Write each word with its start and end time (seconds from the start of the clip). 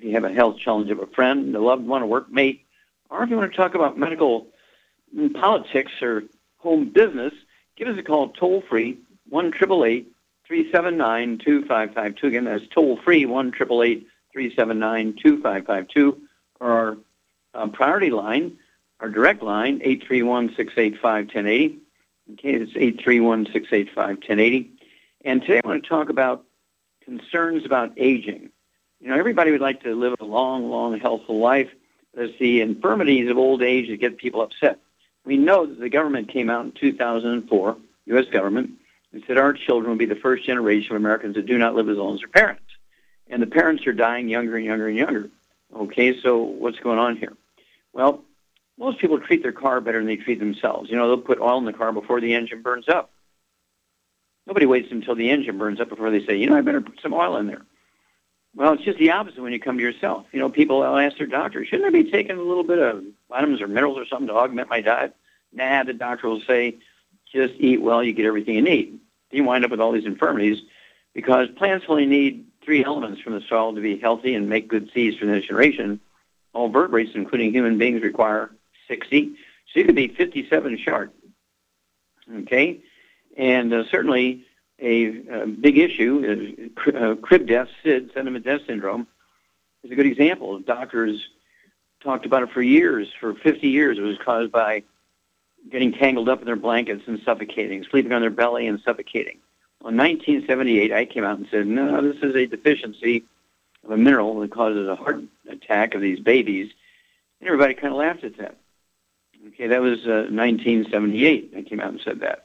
if 0.00 0.06
you 0.06 0.14
have 0.14 0.24
a 0.24 0.32
health 0.32 0.56
challenge 0.58 0.90
of 0.90 0.98
a 0.98 1.06
friend, 1.06 1.54
a 1.54 1.60
loved 1.60 1.86
one, 1.86 2.02
a 2.02 2.06
workmate, 2.06 2.60
or 3.10 3.22
if 3.22 3.28
you 3.28 3.36
want 3.36 3.50
to 3.52 3.56
talk 3.56 3.74
about 3.74 3.98
medical 3.98 4.46
politics 5.34 5.92
or 6.00 6.22
home 6.56 6.88
business, 6.88 7.34
give 7.76 7.86
us 7.86 7.98
a 7.98 8.02
call 8.02 8.30
toll 8.30 8.62
free, 8.62 8.98
1 9.28 9.52
379 9.52 11.38
2552. 11.44 12.26
Again, 12.26 12.44
that's 12.44 12.64
toll 12.68 12.96
free, 12.96 13.26
1 13.26 13.52
379 13.52 15.16
2552. 15.22 16.22
Or 16.60 16.72
our 16.72 16.96
um, 17.62 17.70
priority 17.70 18.10
line, 18.10 18.56
our 19.00 19.10
direct 19.10 19.42
line, 19.42 19.82
831 19.82 20.54
685 20.56 21.24
1080. 21.26 21.78
Okay, 22.32 22.54
it's 22.54 22.72
831 22.74 23.46
685 23.52 24.08
1080. 24.08 24.70
And 25.26 25.42
today 25.42 25.60
I 25.62 25.68
want 25.68 25.82
to 25.82 25.88
talk 25.88 26.08
about 26.08 26.44
concerns 27.04 27.66
about 27.66 27.92
aging. 27.98 28.50
You 29.00 29.08
know, 29.08 29.18
everybody 29.18 29.50
would 29.50 29.60
like 29.62 29.82
to 29.84 29.94
live 29.94 30.14
a 30.20 30.24
long, 30.24 30.68
long, 30.68 30.98
healthful 30.98 31.38
life. 31.38 31.70
There's 32.14 32.38
the 32.38 32.60
infirmities 32.60 33.30
of 33.30 33.38
old 33.38 33.62
age 33.62 33.88
that 33.88 33.98
get 33.98 34.18
people 34.18 34.42
upset. 34.42 34.78
We 35.24 35.36
know 35.36 35.64
that 35.66 35.80
the 35.80 35.88
government 35.88 36.28
came 36.28 36.50
out 36.50 36.64
in 36.66 36.72
2004, 36.72 37.76
U.S. 38.06 38.26
government, 38.26 38.72
and 39.12 39.22
said 39.26 39.38
our 39.38 39.52
children 39.54 39.90
will 39.90 39.98
be 39.98 40.06
the 40.06 40.16
first 40.16 40.44
generation 40.44 40.94
of 40.94 41.00
Americans 41.00 41.36
that 41.36 41.46
do 41.46 41.56
not 41.56 41.74
live 41.74 41.88
as 41.88 41.96
long 41.96 42.14
as 42.14 42.20
their 42.20 42.28
parents. 42.28 42.62
And 43.28 43.42
the 43.42 43.46
parents 43.46 43.86
are 43.86 43.92
dying 43.92 44.28
younger 44.28 44.56
and 44.56 44.66
younger 44.66 44.88
and 44.88 44.96
younger. 44.96 45.30
Okay, 45.74 46.20
so 46.20 46.38
what's 46.38 46.78
going 46.80 46.98
on 46.98 47.16
here? 47.16 47.32
Well, 47.92 48.22
most 48.78 48.98
people 48.98 49.20
treat 49.20 49.42
their 49.42 49.52
car 49.52 49.80
better 49.80 49.98
than 49.98 50.06
they 50.06 50.16
treat 50.16 50.40
themselves. 50.40 50.90
You 50.90 50.96
know, 50.96 51.08
they'll 51.08 51.24
put 51.24 51.40
oil 51.40 51.58
in 51.58 51.64
the 51.64 51.72
car 51.72 51.92
before 51.92 52.20
the 52.20 52.34
engine 52.34 52.62
burns 52.62 52.88
up. 52.88 53.10
Nobody 54.46 54.66
waits 54.66 54.88
until 54.90 55.14
the 55.14 55.30
engine 55.30 55.58
burns 55.58 55.80
up 55.80 55.88
before 55.88 56.10
they 56.10 56.24
say, 56.24 56.36
you 56.36 56.48
know, 56.48 56.56
I 56.56 56.60
better 56.60 56.80
put 56.80 57.00
some 57.00 57.14
oil 57.14 57.36
in 57.36 57.46
there. 57.46 57.62
Well, 58.54 58.72
it's 58.72 58.82
just 58.82 58.98
the 58.98 59.12
opposite 59.12 59.40
when 59.40 59.52
you 59.52 59.60
come 59.60 59.76
to 59.76 59.82
yourself. 59.82 60.26
You 60.32 60.40
know, 60.40 60.50
people 60.50 60.80
will 60.80 60.98
ask 60.98 61.18
their 61.18 61.26
doctor, 61.26 61.64
shouldn't 61.64 61.86
I 61.86 61.90
be 61.90 62.10
taking 62.10 62.36
a 62.36 62.42
little 62.42 62.64
bit 62.64 62.78
of 62.78 63.04
vitamins 63.28 63.60
or 63.60 63.68
minerals 63.68 63.98
or 63.98 64.06
something 64.06 64.26
to 64.26 64.34
augment 64.34 64.68
my 64.68 64.80
diet? 64.80 65.14
Nah, 65.52 65.84
the 65.84 65.92
doctor 65.92 66.28
will 66.28 66.40
say, 66.40 66.76
just 67.32 67.54
eat 67.58 67.80
well, 67.80 68.02
you 68.02 68.12
get 68.12 68.26
everything 68.26 68.56
you 68.56 68.62
need. 68.62 68.98
You 69.30 69.44
wind 69.44 69.64
up 69.64 69.70
with 69.70 69.80
all 69.80 69.92
these 69.92 70.04
infirmities 70.04 70.60
because 71.14 71.48
plants 71.56 71.86
only 71.88 72.06
need 72.06 72.46
three 72.64 72.84
elements 72.84 73.20
from 73.20 73.34
the 73.34 73.40
soil 73.48 73.74
to 73.74 73.80
be 73.80 73.98
healthy 73.98 74.34
and 74.34 74.48
make 74.48 74.68
good 74.68 74.90
seeds 74.92 75.16
for 75.16 75.26
the 75.26 75.32
next 75.32 75.46
generation. 75.46 76.00
All 76.52 76.68
vertebrates, 76.68 77.12
including 77.14 77.52
human 77.52 77.78
beings, 77.78 78.02
require 78.02 78.50
60. 78.88 79.36
So 79.72 79.78
you 79.78 79.84
could 79.84 79.94
be 79.94 80.08
57 80.08 80.78
short. 80.78 81.12
Okay? 82.38 82.80
And 83.36 83.72
uh, 83.72 83.84
certainly 83.90 84.44
a, 84.80 85.46
big 85.46 85.78
issue 85.78 86.70
is 86.86 86.94
uh, 86.94 87.14
crib 87.16 87.46
death, 87.46 87.68
SID, 87.82 88.10
sudden 88.14 88.28
infant 88.28 88.44
death 88.44 88.60
syndrome, 88.66 89.06
is 89.82 89.90
a 89.90 89.94
good 89.94 90.06
example. 90.06 90.58
Doctors 90.60 91.28
talked 92.02 92.26
about 92.26 92.42
it 92.42 92.50
for 92.50 92.62
years. 92.62 93.08
For 93.20 93.34
50 93.34 93.68
years, 93.68 93.98
it 93.98 94.02
was 94.02 94.18
caused 94.24 94.52
by 94.52 94.82
getting 95.70 95.92
tangled 95.92 96.28
up 96.28 96.40
in 96.40 96.46
their 96.46 96.56
blankets 96.56 97.02
and 97.06 97.20
suffocating, 97.24 97.84
sleeping 97.90 98.12
on 98.12 98.20
their 98.20 98.30
belly 98.30 98.66
and 98.66 98.80
suffocating. 98.80 99.38
Well, 99.80 99.90
in 99.90 99.96
1978, 99.96 100.92
I 100.92 101.04
came 101.04 101.24
out 101.24 101.38
and 101.38 101.46
said, 101.50 101.66
no, 101.66 102.00
this 102.02 102.22
is 102.22 102.34
a 102.34 102.46
deficiency 102.46 103.24
of 103.84 103.90
a 103.90 103.96
mineral 103.96 104.40
that 104.40 104.50
causes 104.50 104.88
a 104.88 104.96
heart 104.96 105.22
attack 105.48 105.94
of 105.94 106.00
these 106.00 106.20
babies. 106.20 106.70
And 107.40 107.48
everybody 107.48 107.74
kind 107.74 107.92
of 107.92 107.98
laughed 107.98 108.24
at 108.24 108.36
that. 108.38 108.56
Okay, 109.48 109.68
that 109.68 109.80
was 109.80 110.00
uh, 110.06 110.28
1978. 110.30 111.54
I 111.56 111.62
came 111.62 111.80
out 111.80 111.92
and 111.92 112.00
said 112.04 112.20
that. 112.20 112.44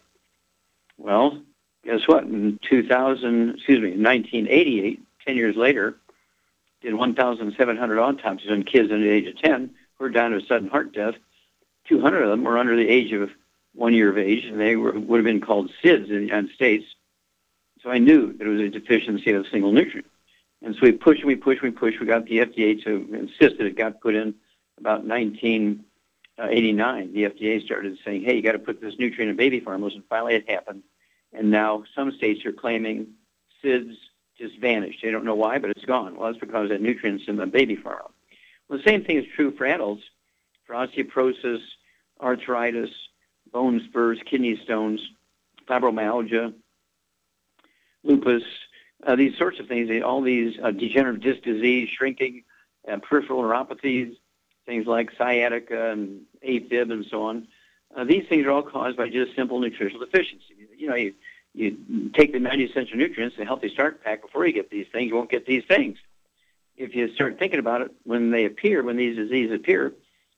Well, 0.97 1.41
guess 1.85 2.07
what? 2.07 2.23
In 2.23 2.59
2000, 2.67 3.55
excuse 3.55 3.79
me, 3.79 3.93
in 3.93 4.03
1988, 4.03 5.01
10 5.25 5.35
years 5.35 5.55
later, 5.55 5.95
did 6.81 6.93
1,700 6.93 7.99
autopsies 7.99 8.51
on 8.51 8.63
kids 8.63 8.91
under 8.91 9.05
the 9.05 9.11
age 9.11 9.27
of 9.27 9.37
10 9.37 9.69
who 9.97 10.03
were 10.03 10.09
dying 10.09 10.33
of 10.33 10.45
sudden 10.47 10.67
heart 10.67 10.93
death. 10.93 11.15
200 11.87 12.23
of 12.23 12.29
them 12.29 12.43
were 12.43 12.57
under 12.57 12.75
the 12.75 12.87
age 12.87 13.13
of 13.13 13.29
one 13.73 13.93
year 13.93 14.09
of 14.09 14.17
age, 14.17 14.45
and 14.45 14.59
they 14.59 14.75
were, 14.75 14.93
would 14.93 15.17
have 15.17 15.25
been 15.25 15.41
called 15.41 15.69
SIDS 15.83 16.09
in 16.09 16.15
the 16.15 16.25
United 16.25 16.51
States. 16.51 16.85
So 17.81 17.91
I 17.91 17.99
knew 17.99 18.33
that 18.33 18.47
it 18.47 18.49
was 18.49 18.61
a 18.61 18.69
deficiency 18.69 19.31
of 19.31 19.45
a 19.45 19.49
single 19.49 19.71
nutrient. 19.71 20.07
And 20.61 20.73
so 20.73 20.81
we 20.81 20.91
pushed 20.91 21.21
and 21.21 21.27
we 21.27 21.35
pushed 21.35 21.61
and 21.61 21.71
we 21.71 21.77
pushed. 21.77 21.99
We 21.99 22.07
got 22.07 22.25
the 22.25 22.39
FDA 22.39 22.83
to 22.83 23.07
insist 23.13 23.57
that 23.57 23.67
it 23.67 23.77
got 23.77 24.01
put 24.01 24.15
in 24.15 24.33
about 24.79 25.05
1989. 25.05 27.13
The 27.13 27.25
FDA 27.25 27.63
started 27.63 27.99
saying, 28.03 28.23
hey, 28.23 28.35
you 28.35 28.41
got 28.41 28.53
to 28.53 28.59
put 28.59 28.81
this 28.81 28.95
nutrient 28.97 29.29
in 29.29 29.35
baby 29.35 29.59
formulas, 29.59 29.93
and 29.93 30.03
finally 30.09 30.33
it 30.35 30.49
happened. 30.49 30.81
And 31.37 31.51
now 31.51 31.83
some 31.95 32.11
states 32.13 32.45
are 32.45 32.51
claiming 32.51 33.07
SIDS 33.63 33.95
just 34.37 34.57
vanished. 34.59 34.99
They 35.01 35.11
don't 35.11 35.25
know 35.25 35.35
why, 35.35 35.59
but 35.59 35.69
it's 35.69 35.85
gone. 35.85 36.15
Well, 36.15 36.27
that's 36.27 36.39
because 36.39 36.69
that 36.69 36.81
nutrient's 36.81 37.27
in 37.27 37.37
the 37.37 37.45
baby 37.45 37.75
formula. 37.75 38.09
Well, 38.67 38.79
the 38.79 38.89
same 38.89 39.03
thing 39.03 39.17
is 39.17 39.25
true 39.35 39.51
for 39.55 39.65
adults. 39.65 40.03
For 40.65 40.73
osteoporosis, 40.73 41.61
arthritis, 42.19 42.89
bone 43.51 43.81
spurs, 43.87 44.19
kidney 44.25 44.59
stones, 44.63 44.99
fibromyalgia, 45.67 46.53
lupus, 48.03 48.43
uh, 49.05 49.15
these 49.15 49.37
sorts 49.37 49.59
of 49.59 49.67
things, 49.67 49.89
all 50.03 50.21
these 50.21 50.57
uh, 50.63 50.71
degenerative 50.71 51.21
disc 51.21 51.43
disease, 51.43 51.89
shrinking, 51.89 52.43
uh, 52.91 52.97
peripheral 52.97 53.43
neuropathies, 53.43 54.15
things 54.65 54.87
like 54.87 55.11
sciatica 55.17 55.91
and 55.91 56.21
AFib 56.47 56.91
and 56.91 57.05
so 57.09 57.23
on. 57.23 57.47
Uh, 57.95 58.03
these 58.03 58.27
things 58.27 58.45
are 58.45 58.51
all 58.51 58.63
caused 58.63 58.97
by 58.97 59.09
just 59.09 59.35
simple 59.35 59.59
nutritional 59.59 60.05
deficiency. 60.05 60.55
You 60.77 60.89
know, 60.89 60.95
you, 60.95 61.13
you 61.53 62.09
take 62.13 62.33
the 62.33 62.39
90 62.39 62.65
essential 62.65 62.97
nutrients, 62.97 63.37
the 63.37 63.45
healthy 63.45 63.69
start 63.69 64.03
pack, 64.03 64.21
before 64.21 64.45
you 64.45 64.53
get 64.53 64.69
these 64.69 64.87
things, 64.91 65.09
you 65.09 65.15
won't 65.15 65.29
get 65.31 65.45
these 65.45 65.63
things. 65.67 65.97
If 66.75 66.93
you 66.93 67.13
start 67.15 67.39
thinking 67.39 67.59
about 67.59 67.81
it 67.81 67.91
when 68.03 68.31
they 68.31 68.45
appear, 68.45 68.83
when 68.83 68.97
these 68.97 69.15
diseases 69.15 69.55
appear, 69.55 69.93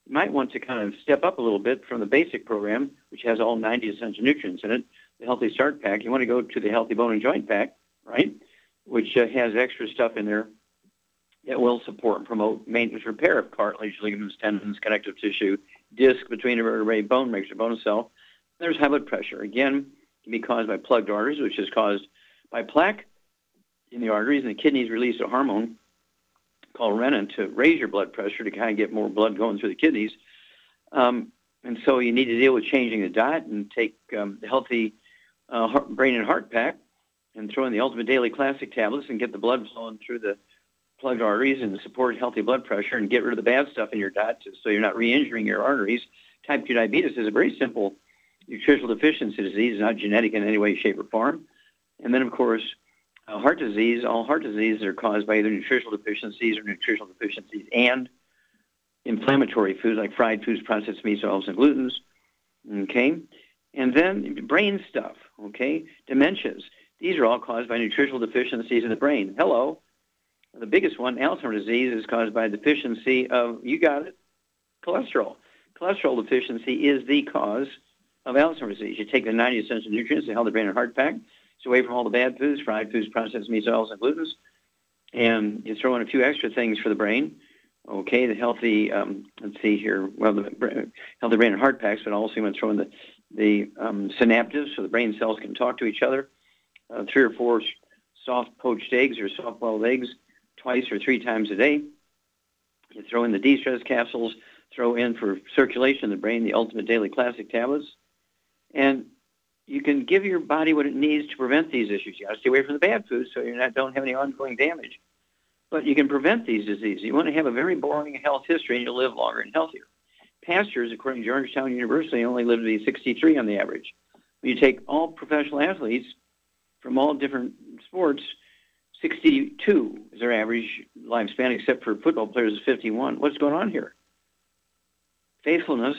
you 0.05 0.13
might 0.13 0.31
want 0.31 0.51
to 0.51 0.59
kind 0.59 0.87
of 0.87 0.99
step 1.01 1.23
up 1.23 1.39
a 1.39 1.41
little 1.41 1.59
bit 1.59 1.83
from 1.85 1.99
the 1.99 2.05
basic 2.05 2.45
program, 2.45 2.91
which 3.09 3.23
has 3.23 3.39
all 3.39 3.55
90 3.55 3.89
essential 3.89 4.23
nutrients 4.23 4.63
in 4.63 4.71
it, 4.71 4.83
the 5.19 5.25
healthy 5.25 5.51
start 5.51 5.81
pack. 5.81 6.03
You 6.03 6.11
want 6.11 6.21
to 6.21 6.27
go 6.27 6.43
to 6.43 6.59
the 6.59 6.69
healthy 6.69 6.93
bone 6.93 7.13
and 7.13 7.21
joint 7.21 7.47
pack, 7.47 7.73
right? 8.05 8.35
which 8.87 9.17
uh, 9.17 9.27
has 9.27 9.53
extra 9.55 9.87
stuff 9.89 10.15
in 10.15 10.25
there 10.25 10.47
that 11.45 11.59
will 11.59 11.81
support 11.85 12.19
and 12.19 12.27
promote 12.27 12.67
maintenance 12.67 13.05
repair 13.05 13.37
of 13.37 13.51
cartilage, 13.51 13.97
ligaments, 14.01 14.35
tendons, 14.41 14.79
connective 14.79 15.15
tissue, 15.19 15.57
disc 15.93 16.27
between 16.29 16.61
vertebrae, 16.61 17.01
bone 17.01 17.31
makes 17.31 17.49
a 17.51 17.55
bone 17.55 17.79
cell. 17.83 18.11
There's 18.59 18.77
high 18.77 18.87
blood 18.87 19.05
pressure. 19.05 19.41
Again, 19.41 19.87
can 20.23 20.31
be 20.31 20.39
caused 20.39 20.67
by 20.67 20.77
plugged 20.77 21.09
arteries, 21.09 21.41
which 21.41 21.57
is 21.57 21.69
caused 21.69 22.05
by 22.51 22.63
plaque 22.63 23.05
in 23.91 24.01
the 24.01 24.09
arteries, 24.09 24.43
and 24.43 24.49
the 24.49 24.61
kidneys 24.61 24.89
release 24.89 25.19
a 25.21 25.27
hormone 25.27 25.75
called 26.73 26.99
renin 26.99 27.33
to 27.35 27.47
raise 27.47 27.79
your 27.79 27.87
blood 27.87 28.13
pressure 28.13 28.43
to 28.43 28.51
kind 28.51 28.69
of 28.69 28.77
get 28.77 28.93
more 28.93 29.09
blood 29.09 29.37
going 29.37 29.57
through 29.57 29.69
the 29.69 29.75
kidneys. 29.75 30.11
Um, 30.91 31.31
and 31.63 31.79
so 31.85 31.99
you 31.99 32.11
need 32.11 32.25
to 32.25 32.39
deal 32.39 32.53
with 32.53 32.65
changing 32.65 33.01
the 33.01 33.09
diet 33.09 33.45
and 33.45 33.69
take 33.71 33.97
um, 34.17 34.37
the 34.41 34.47
healthy 34.47 34.93
uh, 35.49 35.67
heart, 35.67 35.89
brain 35.89 36.15
and 36.15 36.25
heart 36.25 36.51
pack 36.51 36.77
and 37.35 37.49
throw 37.49 37.65
in 37.65 37.73
the 37.73 37.79
Ultimate 37.79 38.05
Daily 38.05 38.29
Classic 38.29 38.73
tablets 38.73 39.07
and 39.09 39.19
get 39.19 39.31
the 39.31 39.37
blood 39.37 39.67
flowing 39.73 39.99
through 40.05 40.19
the 40.19 40.37
plugged 40.99 41.21
arteries 41.21 41.61
and 41.61 41.79
support 41.81 42.17
healthy 42.17 42.41
blood 42.41 42.65
pressure 42.65 42.97
and 42.97 43.09
get 43.09 43.23
rid 43.23 43.33
of 43.33 43.37
the 43.37 43.43
bad 43.43 43.67
stuff 43.71 43.89
in 43.93 43.99
your 43.99 44.09
diet 44.09 44.43
so 44.63 44.69
you're 44.69 44.81
not 44.81 44.95
re-injuring 44.95 45.45
your 45.45 45.63
arteries. 45.63 46.01
Type 46.45 46.65
2 46.65 46.73
diabetes 46.73 47.17
is 47.17 47.27
a 47.27 47.31
very 47.31 47.55
simple 47.57 47.95
nutritional 48.47 48.93
deficiency 48.93 49.41
disease, 49.43 49.79
not 49.79 49.97
genetic 49.97 50.33
in 50.33 50.43
any 50.43 50.57
way, 50.57 50.75
shape, 50.77 50.97
or 50.97 51.03
form. 51.05 51.45
And 52.03 52.13
then, 52.13 52.21
of 52.21 52.31
course, 52.31 52.63
Uh, 53.27 53.39
heart 53.39 53.59
disease, 53.59 54.05
all 54.05 54.23
heart 54.23 54.41
diseases 54.41 54.83
are 54.83 54.93
caused 54.93 55.27
by 55.27 55.35
either 55.35 55.49
nutritional 55.49 55.97
deficiencies 55.97 56.57
or 56.57 56.63
nutritional 56.63 57.07
deficiencies 57.07 57.67
and 57.73 58.07
inflammatory 59.03 59.73
foods 59.73 59.97
like 59.97 60.15
fried 60.15 60.43
foods, 60.45 60.61
processed 60.63 61.03
meats, 61.03 61.23
oils, 61.23 61.47
and 61.47 61.57
glutens. 61.57 61.91
Okay? 62.83 63.19
And 63.73 63.93
then 63.93 64.45
brain 64.47 64.83
stuff, 64.89 65.17
okay? 65.47 65.85
Dementias. 66.09 66.63
These 66.99 67.17
are 67.17 67.25
all 67.25 67.39
caused 67.39 67.67
by 67.67 67.77
nutritional 67.77 68.19
deficiencies 68.19 68.83
in 68.83 68.89
the 68.89 68.95
brain. 68.95 69.35
Hello. 69.37 69.81
The 70.59 70.65
biggest 70.65 70.99
one, 70.99 71.17
Alzheimer's 71.17 71.65
disease, 71.65 71.93
is 71.93 72.05
caused 72.05 72.33
by 72.33 72.47
deficiency 72.47 73.29
of, 73.29 73.63
you 73.63 73.79
got 73.79 74.07
it, 74.07 74.17
cholesterol. 74.85 75.35
Cholesterol 75.79 76.23
deficiency 76.23 76.87
is 76.87 77.05
the 77.07 77.23
cause 77.23 77.67
of 78.25 78.35
Alzheimer's 78.35 78.79
disease. 78.79 78.97
You 78.97 79.05
take 79.05 79.25
the 79.25 79.33
90 79.33 79.59
essential 79.59 79.91
nutrients 79.91 80.27
the 80.27 80.51
brain 80.51 80.67
and 80.67 80.75
heart 80.75 80.95
pack, 80.95 81.15
so 81.59 81.69
away 81.69 81.83
from 81.83 81.93
all 81.93 82.03
the 82.03 82.09
bad 82.09 82.37
foods, 82.37 82.61
fried 82.61 82.91
foods, 82.91 83.07
processed 83.09 83.49
meats, 83.49 83.67
oils, 83.67 83.91
and 83.91 83.99
glutens, 83.99 84.29
and 85.13 85.61
you 85.65 85.75
throw 85.75 85.95
in 85.95 86.01
a 86.01 86.05
few 86.05 86.23
extra 86.23 86.49
things 86.49 86.79
for 86.79 86.89
the 86.89 86.95
brain. 86.95 87.37
Okay, 87.87 88.25
the 88.25 88.33
healthy, 88.33 88.91
um, 88.91 89.25
let's 89.41 89.61
see 89.61 89.77
here, 89.77 90.09
well, 90.17 90.33
the 90.33 90.91
healthy 91.21 91.37
brain 91.37 91.53
and 91.53 91.61
heart 91.61 91.79
packs, 91.79 92.01
but 92.03 92.11
also 92.11 92.35
you 92.35 92.43
want 92.43 92.55
to 92.55 92.59
throw 92.59 92.69
in 92.71 92.77
the, 92.77 92.89
the 93.33 93.71
um, 93.79 94.09
synapses 94.19 94.75
so 94.75 94.81
the 94.81 94.89
brain 94.89 95.15
cells 95.17 95.39
can 95.39 95.53
talk 95.53 95.77
to 95.77 95.85
each 95.85 96.01
other. 96.01 96.29
Uh, 96.93 97.05
three 97.07 97.23
or 97.23 97.29
four 97.29 97.61
soft 98.25 98.57
poached 98.57 98.91
eggs 98.91 99.19
or 99.19 99.29
soft 99.29 99.59
boiled 99.59 99.85
eggs 99.85 100.09
twice 100.57 100.91
or 100.91 100.99
three 100.99 101.19
times 101.19 101.51
a 101.51 101.55
day. 101.55 101.81
You 102.93 103.03
throw 103.09 103.23
in 103.23 103.31
the 103.31 103.39
de-stress 103.39 103.83
capsules, 103.83 104.35
throw 104.73 104.95
in 104.95 105.15
for 105.15 105.39
circulation 105.55 106.05
in 106.05 106.09
the 106.09 106.17
brain 106.17 106.43
the 106.43 106.53
ultimate 106.53 106.87
daily 106.87 107.09
classic 107.09 107.49
tablets, 107.49 107.85
and 108.73 109.05
you 109.65 109.81
can 109.81 110.05
give 110.05 110.25
your 110.25 110.39
body 110.39 110.73
what 110.73 110.85
it 110.85 110.95
needs 110.95 111.27
to 111.29 111.37
prevent 111.37 111.71
these 111.71 111.91
issues. 111.91 112.17
You 112.17 112.27
got 112.27 112.33
to 112.33 112.39
stay 112.39 112.49
away 112.49 112.63
from 112.63 112.73
the 112.73 112.79
bad 112.79 113.05
foods 113.07 113.29
so 113.33 113.41
you 113.41 113.55
don't 113.75 113.93
have 113.93 114.03
any 114.03 114.13
ongoing 114.13 114.55
damage. 114.55 114.99
But 115.69 115.85
you 115.85 115.93
can 115.93 116.07
prevent 116.07 116.45
these 116.45 116.65
diseases. 116.65 117.03
You 117.03 117.13
want 117.13 117.27
to 117.27 117.33
have 117.33 117.45
a 117.45 117.51
very 117.51 117.75
boring 117.75 118.21
health 118.23 118.43
history 118.47 118.77
and 118.77 118.85
you'll 118.85 118.95
live 118.95 119.13
longer 119.13 119.41
and 119.41 119.53
healthier. 119.53 119.83
Pastors, 120.41 120.93
according 120.93 121.23
to 121.23 121.27
Georgetown 121.27 121.73
University, 121.73 122.23
only 122.23 122.45
live 122.45 122.59
to 122.59 122.65
be 122.65 122.85
63 122.85 123.37
on 123.37 123.45
the 123.45 123.59
average. 123.59 123.93
When 124.39 124.55
you 124.55 124.61
take 124.61 124.79
all 124.87 125.09
professional 125.09 125.59
athletes 125.59 126.07
from 126.79 126.97
all 126.97 127.13
different 127.13 127.53
sports, 127.85 128.23
62 129.01 129.99
is 130.11 130.19
their 130.19 130.33
average 130.33 130.81
lifespan, 131.07 131.51
except 131.51 131.83
for 131.83 131.95
football 131.97 132.27
players 132.27 132.53
is 132.53 132.59
51. 132.65 133.19
What's 133.19 133.37
going 133.37 133.53
on 133.53 133.69
here? 133.69 133.93
Faithfulness 135.43 135.97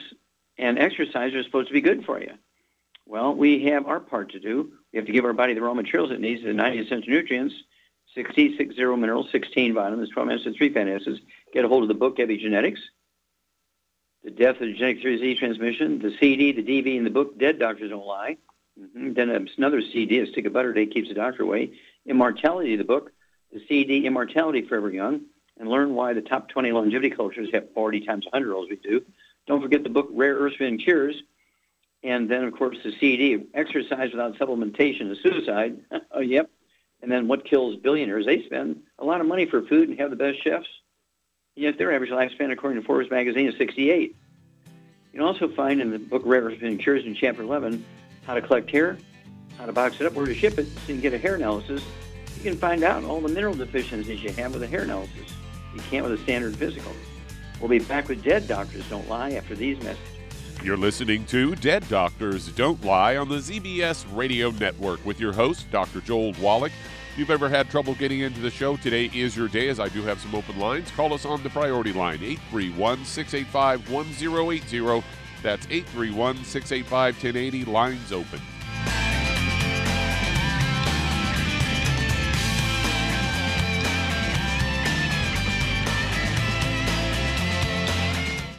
and 0.59 0.79
exercise 0.79 1.35
are 1.35 1.43
supposed 1.45 1.69
to 1.69 1.75
be 1.75 1.81
good 1.81 2.05
for 2.05 2.21
you. 2.21 2.33
Well, 3.07 3.35
we 3.35 3.65
have 3.65 3.87
our 3.87 4.01
part 4.01 4.33
to 4.33 4.41
do. 4.41 4.73
We 4.93 4.99
have 4.99 5.07
to 5.07 5.13
give 5.13 5.25
our 5.25 5.33
body 5.33 5.55
the 5.55 5.63
raw 5.63 5.75
materials 5.75 6.11
it 6.11 6.21
needs, 6.21 6.43
the 6.43 6.53
90 6.53 6.79
essential 6.81 7.13
nutrients, 7.13 7.55
60, 8.15 8.57
60 8.57 8.85
minerals, 8.97 9.29
16 9.33 9.75
vitamins, 9.75 10.11
12 10.11 10.31
acids, 10.31 10.57
3 10.57 10.75
fatty 10.75 10.93
acids. 10.93 11.21
Get 11.53 11.65
a 11.65 11.69
hold 11.69 11.83
of 11.83 11.89
the 11.89 11.95
book, 11.95 12.19
Epigenetics. 12.19 12.81
The 14.25 14.31
Death 14.31 14.57
of 14.57 14.67
the 14.67 14.75
Genetic 14.75 15.03
Disease 15.03 15.39
Transmission, 15.39 16.01
the 16.01 16.15
CD, 16.19 16.53
the 16.53 16.63
DV 16.63 16.97
in 16.97 17.05
the 17.05 17.11
book, 17.11 17.39
Dead 17.39 17.59
Doctors 17.59 17.91
Don't 17.91 18.05
Lie. 18.05 18.37
Mm-hmm. 18.79 19.13
Then 19.15 19.49
another 19.57 19.81
CD, 19.81 20.19
A 20.19 20.27
Stick 20.27 20.47
of 20.47 20.53
Butter 20.53 20.73
Day 20.73 20.87
Keeps 20.87 21.09
the 21.09 21.15
Doctor 21.15 21.45
Away. 21.45 21.73
Immortality, 22.09 22.77
the 22.77 22.85
book, 22.85 23.13
the 23.53 23.61
CD, 23.69 24.07
Immortality 24.07 24.63
Forever 24.63 24.91
Young, 24.91 25.23
and 25.59 25.69
learn 25.69 25.95
why 25.95 26.13
the 26.13 26.23
top 26.23 26.49
20 26.49 26.73
longevity 26.73 27.11
cultures 27.11 27.49
have 27.53 27.73
40 27.75 28.01
times 28.01 28.25
100 28.27 28.55
olds 28.55 28.71
we 28.71 28.77
do. 28.77 29.05
Don't 29.47 29.63
forget 29.63 29.83
the 29.83 29.91
book, 29.91 30.09
Rare 30.13 30.35
Earths 30.35 30.57
and 30.61 30.81
Cures. 30.83 31.23
And 32.03 32.31
then, 32.31 32.45
of 32.45 32.55
course, 32.55 32.77
the 32.85 32.93
CD, 33.01 33.45
Exercise 33.55 34.11
Without 34.13 34.37
Supplementation 34.37 35.11
is 35.11 35.19
Suicide. 35.23 35.81
oh, 36.13 36.21
yep. 36.21 36.51
And 37.03 37.11
then 37.11 37.29
What 37.29 37.45
Kills 37.45 37.77
Billionaires? 37.77 38.27
They 38.27 38.45
spend 38.45 38.83
a 38.99 39.05
lot 39.05 39.21
of 39.21 39.27
money 39.27 39.47
for 39.47 39.63
food 39.63 39.89
and 39.89 39.99
have 39.99 40.11
the 40.11 40.17
best 40.17 40.43
chefs. 40.43 40.69
Yet 41.57 41.77
their 41.77 41.93
average 41.93 42.11
lifespan, 42.11 42.53
according 42.53 42.81
to 42.81 42.87
Forbes 42.87 43.11
magazine, 43.11 43.49
is 43.49 43.57
68. 43.59 44.15
You 45.13 45.19
can 45.19 45.21
also 45.23 45.49
find 45.49 45.81
in 45.81 45.91
the 45.91 45.99
book 45.99 46.23
Rare 46.25 46.43
Earths 46.43 46.63
and 46.63 46.79
Cures 46.79 47.05
in 47.05 47.15
Chapter 47.15 47.43
11 47.43 47.85
how 48.27 48.35
to 48.35 48.43
collect 48.43 48.71
hair, 48.71 48.99
how 49.59 49.67
to 49.67 49.73
box 49.73 50.01
it 50.01 50.07
up, 50.07 50.15
where 50.15 50.25
to 50.25 50.35
ship 50.35 50.57
it, 50.59 50.67
so 50.67 50.81
you 50.87 50.95
can 50.95 51.01
get 51.01 51.13
a 51.13 51.19
hair 51.19 51.35
analysis. 51.35 51.83
You 52.37 52.43
can 52.43 52.57
find 52.57 52.85
out 52.85 53.03
all 53.03 53.21
the 53.21 53.29
mineral 53.29 53.55
deficiencies 53.55 54.23
you 54.23 54.31
have 54.35 54.55
with 54.55 54.63
a 54.63 54.67
hair 54.67 54.83
analysis. 54.83 55.35
You 55.75 55.81
can't 55.91 56.09
with 56.09 56.19
a 56.19 56.23
standard 56.23 56.55
physical. 56.57 56.93
We'll 57.61 57.69
be 57.69 57.81
back 57.81 58.09
with 58.09 58.23
Dead 58.23 58.47
Doctors 58.47 58.89
Don't 58.89 59.09
Lie 59.09 59.33
after 59.33 59.57
these 59.57 59.77
messages. 59.79 59.99
You're 60.63 60.77
listening 60.77 61.25
to 61.27 61.57
Dead 61.57 61.89
Doctors 61.89 62.49
Don't 62.53 62.83
Lie 62.85 63.17
on 63.17 63.29
the 63.29 63.37
ZBS 63.37 64.05
Radio 64.15 64.51
Network 64.53 65.05
with 65.05 65.19
your 65.19 65.33
host, 65.33 65.69
Dr. 65.73 66.01
Joel 66.01 66.35
Wallach. 66.41 66.73
If 67.13 67.19
you've 67.19 67.31
ever 67.31 67.49
had 67.49 67.69
trouble 67.69 67.95
getting 67.95 68.21
into 68.21 68.41
the 68.41 68.51
show, 68.51 68.77
today 68.77 69.11
is 69.13 69.37
your 69.37 69.49
day 69.49 69.69
as 69.69 69.81
I 69.81 69.89
do 69.89 70.03
have 70.03 70.21
some 70.21 70.37
open 70.37 70.57
lines. 70.59 70.89
Call 70.93 71.13
us 71.13 71.25
on 71.25 71.43
the 71.43 71.51
priority 71.51 71.93
line, 71.93 72.23
831 72.23 73.05
685 73.05 73.91
1080. 73.91 75.05
That's 75.43 75.67
831 75.67 76.45
685 76.45 77.15
1080. 77.15 77.65
Lines 77.65 78.13
open. 78.13 78.41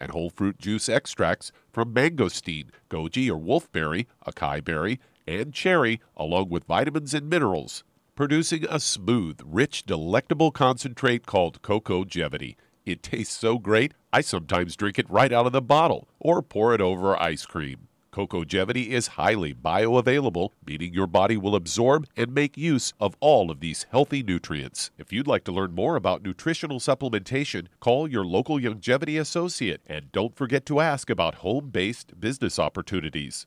and 0.00 0.10
whole 0.10 0.30
fruit 0.30 0.58
juice 0.58 0.88
extracts 0.88 1.52
from 1.70 1.94
mangosteen, 1.94 2.70
goji 2.88 3.28
or 3.28 3.38
wolfberry, 3.38 4.06
acai 4.26 4.64
berry, 4.64 5.00
and 5.26 5.52
cherry, 5.52 6.00
along 6.16 6.48
with 6.48 6.64
vitamins 6.64 7.12
and 7.12 7.28
minerals, 7.28 7.84
producing 8.14 8.64
a 8.68 8.80
smooth, 8.80 9.40
rich, 9.44 9.84
delectable 9.84 10.50
concentrate 10.50 11.26
called 11.26 11.62
Cocogevity. 11.62 12.56
It 12.86 13.02
tastes 13.02 13.36
so 13.36 13.58
great, 13.58 13.92
I 14.12 14.22
sometimes 14.22 14.76
drink 14.76 14.98
it 14.98 15.10
right 15.10 15.32
out 15.32 15.46
of 15.46 15.52
the 15.52 15.60
bottle 15.60 16.08
or 16.18 16.40
pour 16.40 16.74
it 16.74 16.80
over 16.80 17.20
ice 17.20 17.44
cream. 17.44 17.88
Cocogevity 18.18 18.88
is 18.88 19.14
highly 19.14 19.54
bioavailable, 19.54 20.50
meaning 20.66 20.92
your 20.92 21.06
body 21.06 21.36
will 21.36 21.54
absorb 21.54 22.04
and 22.16 22.34
make 22.34 22.56
use 22.56 22.92
of 22.98 23.14
all 23.20 23.48
of 23.48 23.60
these 23.60 23.86
healthy 23.92 24.24
nutrients. 24.24 24.90
If 24.98 25.12
you'd 25.12 25.28
like 25.28 25.44
to 25.44 25.52
learn 25.52 25.72
more 25.72 25.94
about 25.94 26.24
nutritional 26.24 26.80
supplementation, 26.80 27.68
call 27.78 28.10
your 28.10 28.24
local 28.24 28.58
Youngevity 28.58 29.20
associate 29.20 29.82
and 29.86 30.10
don't 30.10 30.34
forget 30.34 30.66
to 30.66 30.80
ask 30.80 31.10
about 31.10 31.46
home 31.46 31.70
based 31.70 32.18
business 32.18 32.58
opportunities. 32.58 33.46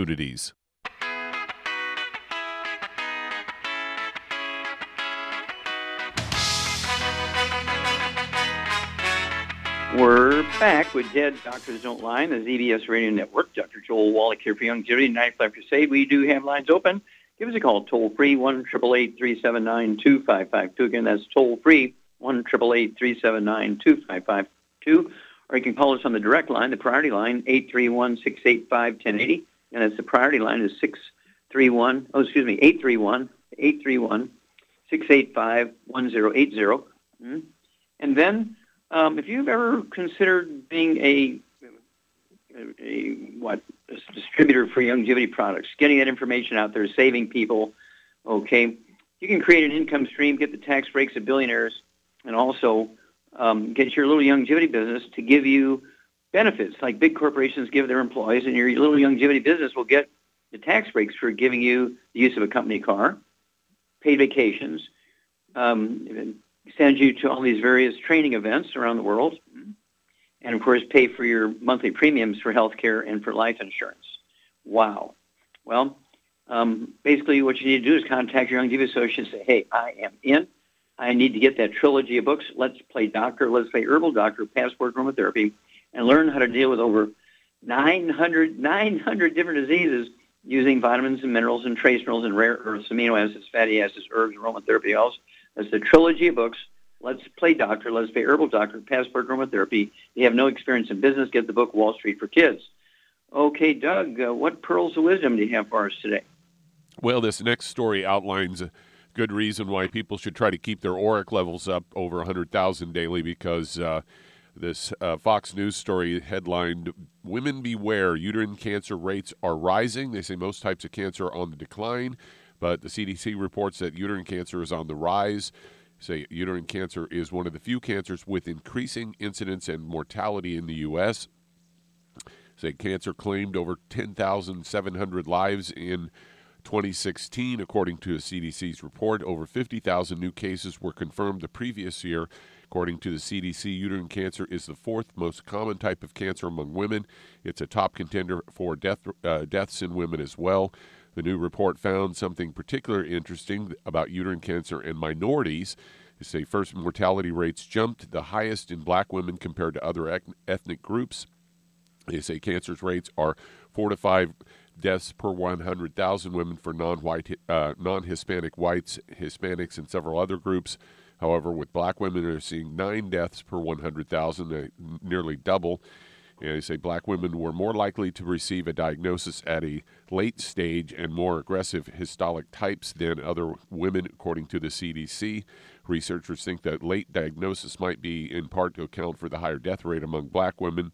We're 9.95 10.43
back 10.59 10.93
with 10.93 11.11
Dead 11.13 11.35
Doctors 11.43 11.81
Don't 11.81 12.01
Lie 12.01 12.23
on 12.23 12.29
the 12.29 12.37
ZBS 12.37 12.87
Radio 12.87 13.11
Network. 13.11 13.53
Dr. 13.53 13.81
Joel 13.81 14.13
Wallach 14.13 14.41
here 14.41 14.55
for 14.55 14.63
Youngevity 14.63 15.11
95 15.11 15.53
Crusade. 15.53 15.89
We 15.89 16.05
do 16.05 16.25
have 16.27 16.45
lines 16.45 16.69
open. 16.69 17.01
Give 17.37 17.49
us 17.49 17.55
a 17.55 17.59
call, 17.59 17.83
toll 17.83 18.09
free, 18.15 18.35
1 18.35 18.65
379 18.65 19.97
2552 19.97 20.85
Again, 20.85 21.03
that's 21.03 21.23
toll 21.33 21.57
free, 21.57 21.93
1 22.19 22.43
379 22.43 23.79
2552 23.83 25.11
Or 25.49 25.57
you 25.57 25.63
can 25.63 25.75
call 25.75 25.93
us 25.93 26.01
on 26.05 26.13
the 26.13 26.19
direct 26.19 26.49
line, 26.49 26.71
the 26.71 26.77
priority 26.77 27.11
line, 27.11 27.41
831-685-1080. 27.43 29.43
And 29.71 29.83
it's 29.83 29.97
the 29.97 30.03
priority 30.03 30.39
line 30.39 30.61
is 30.61 30.71
631, 30.79 32.07
oh, 32.13 32.21
excuse 32.21 32.45
me, 32.45 32.53
831 32.61 33.29
831 33.57 34.29
685 34.89 35.73
1080. 35.85 36.55
Mm-hmm. 36.55 37.39
And 37.99 38.17
then 38.17 38.55
um, 38.89 39.19
if 39.19 39.27
you've 39.27 39.47
ever 39.47 39.83
considered 39.83 40.67
being 40.67 40.97
a, 40.97 41.39
a, 42.55 42.83
a 42.83 43.11
what 43.39 43.61
a 43.89 44.13
distributor 44.13 44.67
for 44.67 44.81
Youngevity 44.81 45.31
products, 45.31 45.69
getting 45.77 45.99
that 45.99 46.07
information 46.07 46.57
out 46.57 46.73
there, 46.73 46.87
saving 46.87 47.29
people, 47.29 47.73
okay, 48.25 48.75
you 49.19 49.27
can 49.27 49.39
create 49.39 49.63
an 49.63 49.71
income 49.71 50.07
stream, 50.07 50.35
get 50.35 50.51
the 50.51 50.57
tax 50.57 50.89
breaks 50.89 51.15
of 51.15 51.23
billionaires, 51.23 51.81
and 52.25 52.35
also 52.35 52.89
um, 53.37 53.73
get 53.73 53.95
your 53.95 54.07
little 54.07 54.23
Youngevity 54.23 54.69
business 54.69 55.03
to 55.15 55.21
give 55.21 55.45
you 55.45 55.83
benefits 56.31 56.75
like 56.81 56.99
big 56.99 57.15
corporations 57.15 57.69
give 57.69 57.87
their 57.87 57.99
employees, 57.99 58.45
and 58.45 58.55
your 58.55 58.69
little 58.79 58.95
Youngevity 58.95 59.43
business 59.43 59.75
will 59.75 59.83
get 59.83 60.09
the 60.51 60.57
tax 60.57 60.91
breaks 60.91 61.15
for 61.15 61.31
giving 61.31 61.61
you 61.61 61.97
the 62.13 62.19
use 62.19 62.35
of 62.37 62.43
a 62.43 62.47
company 62.47 62.79
car, 62.79 63.17
paid 64.01 64.17
vacations, 64.17 64.81
um, 65.55 66.35
send 66.77 66.99
you 66.99 67.13
to 67.13 67.29
all 67.29 67.41
these 67.41 67.61
various 67.61 67.97
training 67.97 68.33
events 68.33 68.75
around 68.75 68.97
the 68.97 69.03
world, 69.03 69.37
and 70.41 70.55
of 70.55 70.61
course 70.61 70.81
pay 70.89 71.07
for 71.07 71.23
your 71.23 71.53
monthly 71.61 71.91
premiums 71.91 72.39
for 72.39 72.51
health 72.51 72.77
care 72.77 73.01
and 73.01 73.23
for 73.23 73.33
life 73.33 73.57
insurance. 73.59 74.05
Wow. 74.65 75.15
Well, 75.65 75.97
um, 76.47 76.93
basically 77.03 77.41
what 77.41 77.59
you 77.59 77.67
need 77.67 77.83
to 77.83 77.89
do 77.89 77.95
is 77.95 78.03
contact 78.07 78.51
your 78.51 78.61
Youngevity 78.61 78.89
associate 78.89 79.19
and 79.19 79.27
say, 79.27 79.43
hey, 79.45 79.65
I 79.71 79.95
am 80.01 80.13
in. 80.23 80.47
I 80.97 81.13
need 81.13 81.33
to 81.33 81.39
get 81.39 81.57
that 81.57 81.73
trilogy 81.73 82.17
of 82.17 82.25
books, 82.25 82.45
Let's 82.55 82.79
Play 82.91 83.07
Doctor, 83.07 83.49
Let's 83.49 83.69
Play 83.69 83.85
Herbal 83.85 84.11
Doctor, 84.11 84.45
Passport 84.45 84.93
Aromatherapy, 84.95 85.53
and 85.93 86.05
learn 86.05 86.27
how 86.27 86.39
to 86.39 86.47
deal 86.47 86.69
with 86.69 86.79
over 86.79 87.09
900, 87.63 88.59
900 88.59 89.35
different 89.35 89.67
diseases 89.67 90.07
using 90.43 90.81
vitamins 90.81 91.23
and 91.23 91.33
minerals 91.33 91.65
and 91.65 91.77
trace 91.77 91.99
minerals 91.99 92.25
and 92.25 92.35
rare 92.35 92.59
earths, 92.63 92.89
amino 92.89 93.19
acids, 93.19 93.45
fatty 93.51 93.81
acids, 93.81 94.07
herbs, 94.11 94.35
aromatherapy 94.35 94.97
oils, 94.97 95.19
that's 95.55 95.69
the 95.71 95.79
trilogy 95.79 96.27
of 96.27 96.35
books. 96.35 96.57
Let's 97.01 97.21
play 97.37 97.53
doctor. 97.53 97.91
Let's 97.91 98.11
play 98.11 98.23
herbal 98.23 98.47
doctor. 98.47 98.79
Passport 98.79 99.27
aromatherapy. 99.27 99.87
If 99.87 99.91
you 100.15 100.23
have 100.25 100.35
no 100.35 100.47
experience 100.47 100.89
in 100.89 101.01
business. 101.01 101.29
Get 101.29 101.47
the 101.47 101.53
book 101.53 101.73
Wall 101.73 101.93
Street 101.93 102.19
for 102.19 102.27
Kids. 102.27 102.61
Okay, 103.33 103.73
Doug, 103.73 104.19
uh, 104.19 104.33
what 104.33 104.61
pearls 104.61 104.97
of 104.97 105.03
wisdom 105.03 105.37
do 105.37 105.43
you 105.43 105.55
have 105.55 105.69
for 105.69 105.85
us 105.85 105.93
today? 106.01 106.21
Well, 107.01 107.21
this 107.21 107.41
next 107.41 107.67
story 107.67 108.05
outlines 108.05 108.61
a 108.61 108.71
good 109.13 109.31
reason 109.31 109.67
why 109.67 109.87
people 109.87 110.17
should 110.17 110.35
try 110.35 110.51
to 110.51 110.57
keep 110.57 110.81
their 110.81 110.91
ORAC 110.91 111.31
levels 111.31 111.67
up 111.67 111.85
over 111.95 112.17
100,000 112.17 112.93
daily 112.93 113.21
because 113.21 113.79
uh, 113.79 114.01
this 114.55 114.93
uh, 114.99 115.17
Fox 115.17 115.55
News 115.55 115.75
story 115.75 116.19
headlined 116.19 116.93
Women 117.23 117.61
Beware, 117.61 118.15
uterine 118.15 118.55
cancer 118.55 118.97
rates 118.97 119.33
are 119.41 119.55
rising. 119.55 120.11
They 120.11 120.21
say 120.21 120.35
most 120.35 120.61
types 120.61 120.83
of 120.83 120.91
cancer 120.91 121.27
are 121.27 121.35
on 121.35 121.49
the 121.49 121.55
decline. 121.55 122.17
But 122.59 122.81
the 122.81 122.89
CDC 122.89 123.39
reports 123.39 123.79
that 123.79 123.95
uterine 123.95 124.25
cancer 124.25 124.61
is 124.61 124.71
on 124.71 124.87
the 124.87 124.95
rise. 124.95 125.51
Say 125.99 126.25
uterine 126.29 126.65
cancer 126.65 127.07
is 127.11 127.31
one 127.31 127.47
of 127.47 127.53
the 127.53 127.59
few 127.59 127.79
cancers 127.79 128.27
with 128.27 128.47
increasing 128.47 129.15
incidence 129.19 129.67
and 129.67 129.83
mortality 129.83 130.57
in 130.57 130.67
the 130.67 130.75
U.S. 130.75 131.27
Say 132.55 132.73
cancer 132.73 133.13
claimed 133.13 133.55
over 133.55 133.77
10,700 133.89 135.27
lives 135.27 135.71
in 135.71 136.11
2016, 136.63 137.59
according 137.59 137.97
to 137.97 138.13
the 138.13 138.19
CDC's 138.19 138.83
report. 138.83 139.23
Over 139.23 139.45
50,000 139.45 140.19
new 140.19 140.31
cases 140.31 140.81
were 140.81 140.93
confirmed 140.93 141.41
the 141.41 141.47
previous 141.47 142.03
year. 142.03 142.29
According 142.71 142.99
to 142.99 143.11
the 143.11 143.17
CDC, 143.17 143.77
uterine 143.77 144.07
cancer 144.07 144.47
is 144.49 144.65
the 144.65 144.75
fourth 144.75 145.07
most 145.17 145.45
common 145.45 145.77
type 145.77 146.03
of 146.03 146.13
cancer 146.13 146.47
among 146.47 146.73
women. 146.73 147.05
It's 147.43 147.59
a 147.59 147.67
top 147.67 147.95
contender 147.95 148.45
for 148.49 148.77
death, 148.77 148.99
uh, 149.25 149.39
deaths 149.39 149.81
in 149.81 149.93
women 149.93 150.21
as 150.21 150.37
well. 150.37 150.71
The 151.15 151.21
new 151.21 151.37
report 151.37 151.77
found 151.77 152.15
something 152.15 152.53
particularly 152.53 153.13
interesting 153.13 153.73
about 153.85 154.09
uterine 154.09 154.39
cancer 154.39 154.79
in 154.79 154.95
minorities. 154.95 155.75
They 156.17 156.23
say 156.23 156.43
first 156.45 156.73
mortality 156.73 157.29
rates 157.29 157.65
jumped 157.65 158.11
the 158.11 158.21
highest 158.21 158.71
in 158.71 158.85
black 158.85 159.11
women 159.11 159.35
compared 159.35 159.73
to 159.73 159.83
other 159.83 160.21
ethnic 160.47 160.81
groups. 160.81 161.27
They 162.07 162.21
say 162.21 162.39
cancer 162.39 162.77
rates 162.81 163.09
are 163.17 163.35
four 163.73 163.89
to 163.89 163.97
five 163.97 164.31
deaths 164.79 165.11
per 165.11 165.29
100,000 165.29 166.31
women 166.31 166.55
for 166.55 166.71
non-white, 166.71 167.37
uh, 167.49 167.73
non-Hispanic 167.77 168.57
whites, 168.57 168.97
Hispanics, 169.19 169.77
and 169.77 169.89
several 169.89 170.17
other 170.17 170.37
groups. 170.37 170.77
However, 171.21 171.51
with 171.51 171.71
black 171.71 171.99
women, 171.99 172.23
they're 172.23 172.39
seeing 172.39 172.75
nine 172.75 173.11
deaths 173.11 173.43
per 173.43 173.59
100,000, 173.59 174.71
nearly 175.01 175.35
double. 175.37 175.81
And 176.41 176.55
they 176.55 176.61
say 176.61 176.75
black 176.75 177.07
women 177.07 177.37
were 177.37 177.53
more 177.53 177.75
likely 177.75 178.11
to 178.13 178.25
receive 178.25 178.67
a 178.67 178.73
diagnosis 178.73 179.43
at 179.45 179.63
a 179.63 179.83
late 180.09 180.41
stage 180.41 180.91
and 180.91 181.13
more 181.13 181.37
aggressive 181.37 181.85
histologic 181.95 182.45
types 182.51 182.91
than 182.91 183.19
other 183.19 183.53
women, 183.69 184.07
according 184.07 184.47
to 184.47 184.59
the 184.59 184.69
CDC. 184.69 185.43
Researchers 185.87 186.43
think 186.43 186.63
that 186.63 186.81
late 186.81 187.13
diagnosis 187.13 187.79
might 187.79 188.01
be 188.01 188.25
in 188.25 188.47
part 188.47 188.73
to 188.73 188.81
account 188.81 189.19
for 189.19 189.29
the 189.29 189.37
higher 189.37 189.59
death 189.59 189.85
rate 189.85 190.03
among 190.03 190.29
black 190.29 190.59
women. 190.59 190.91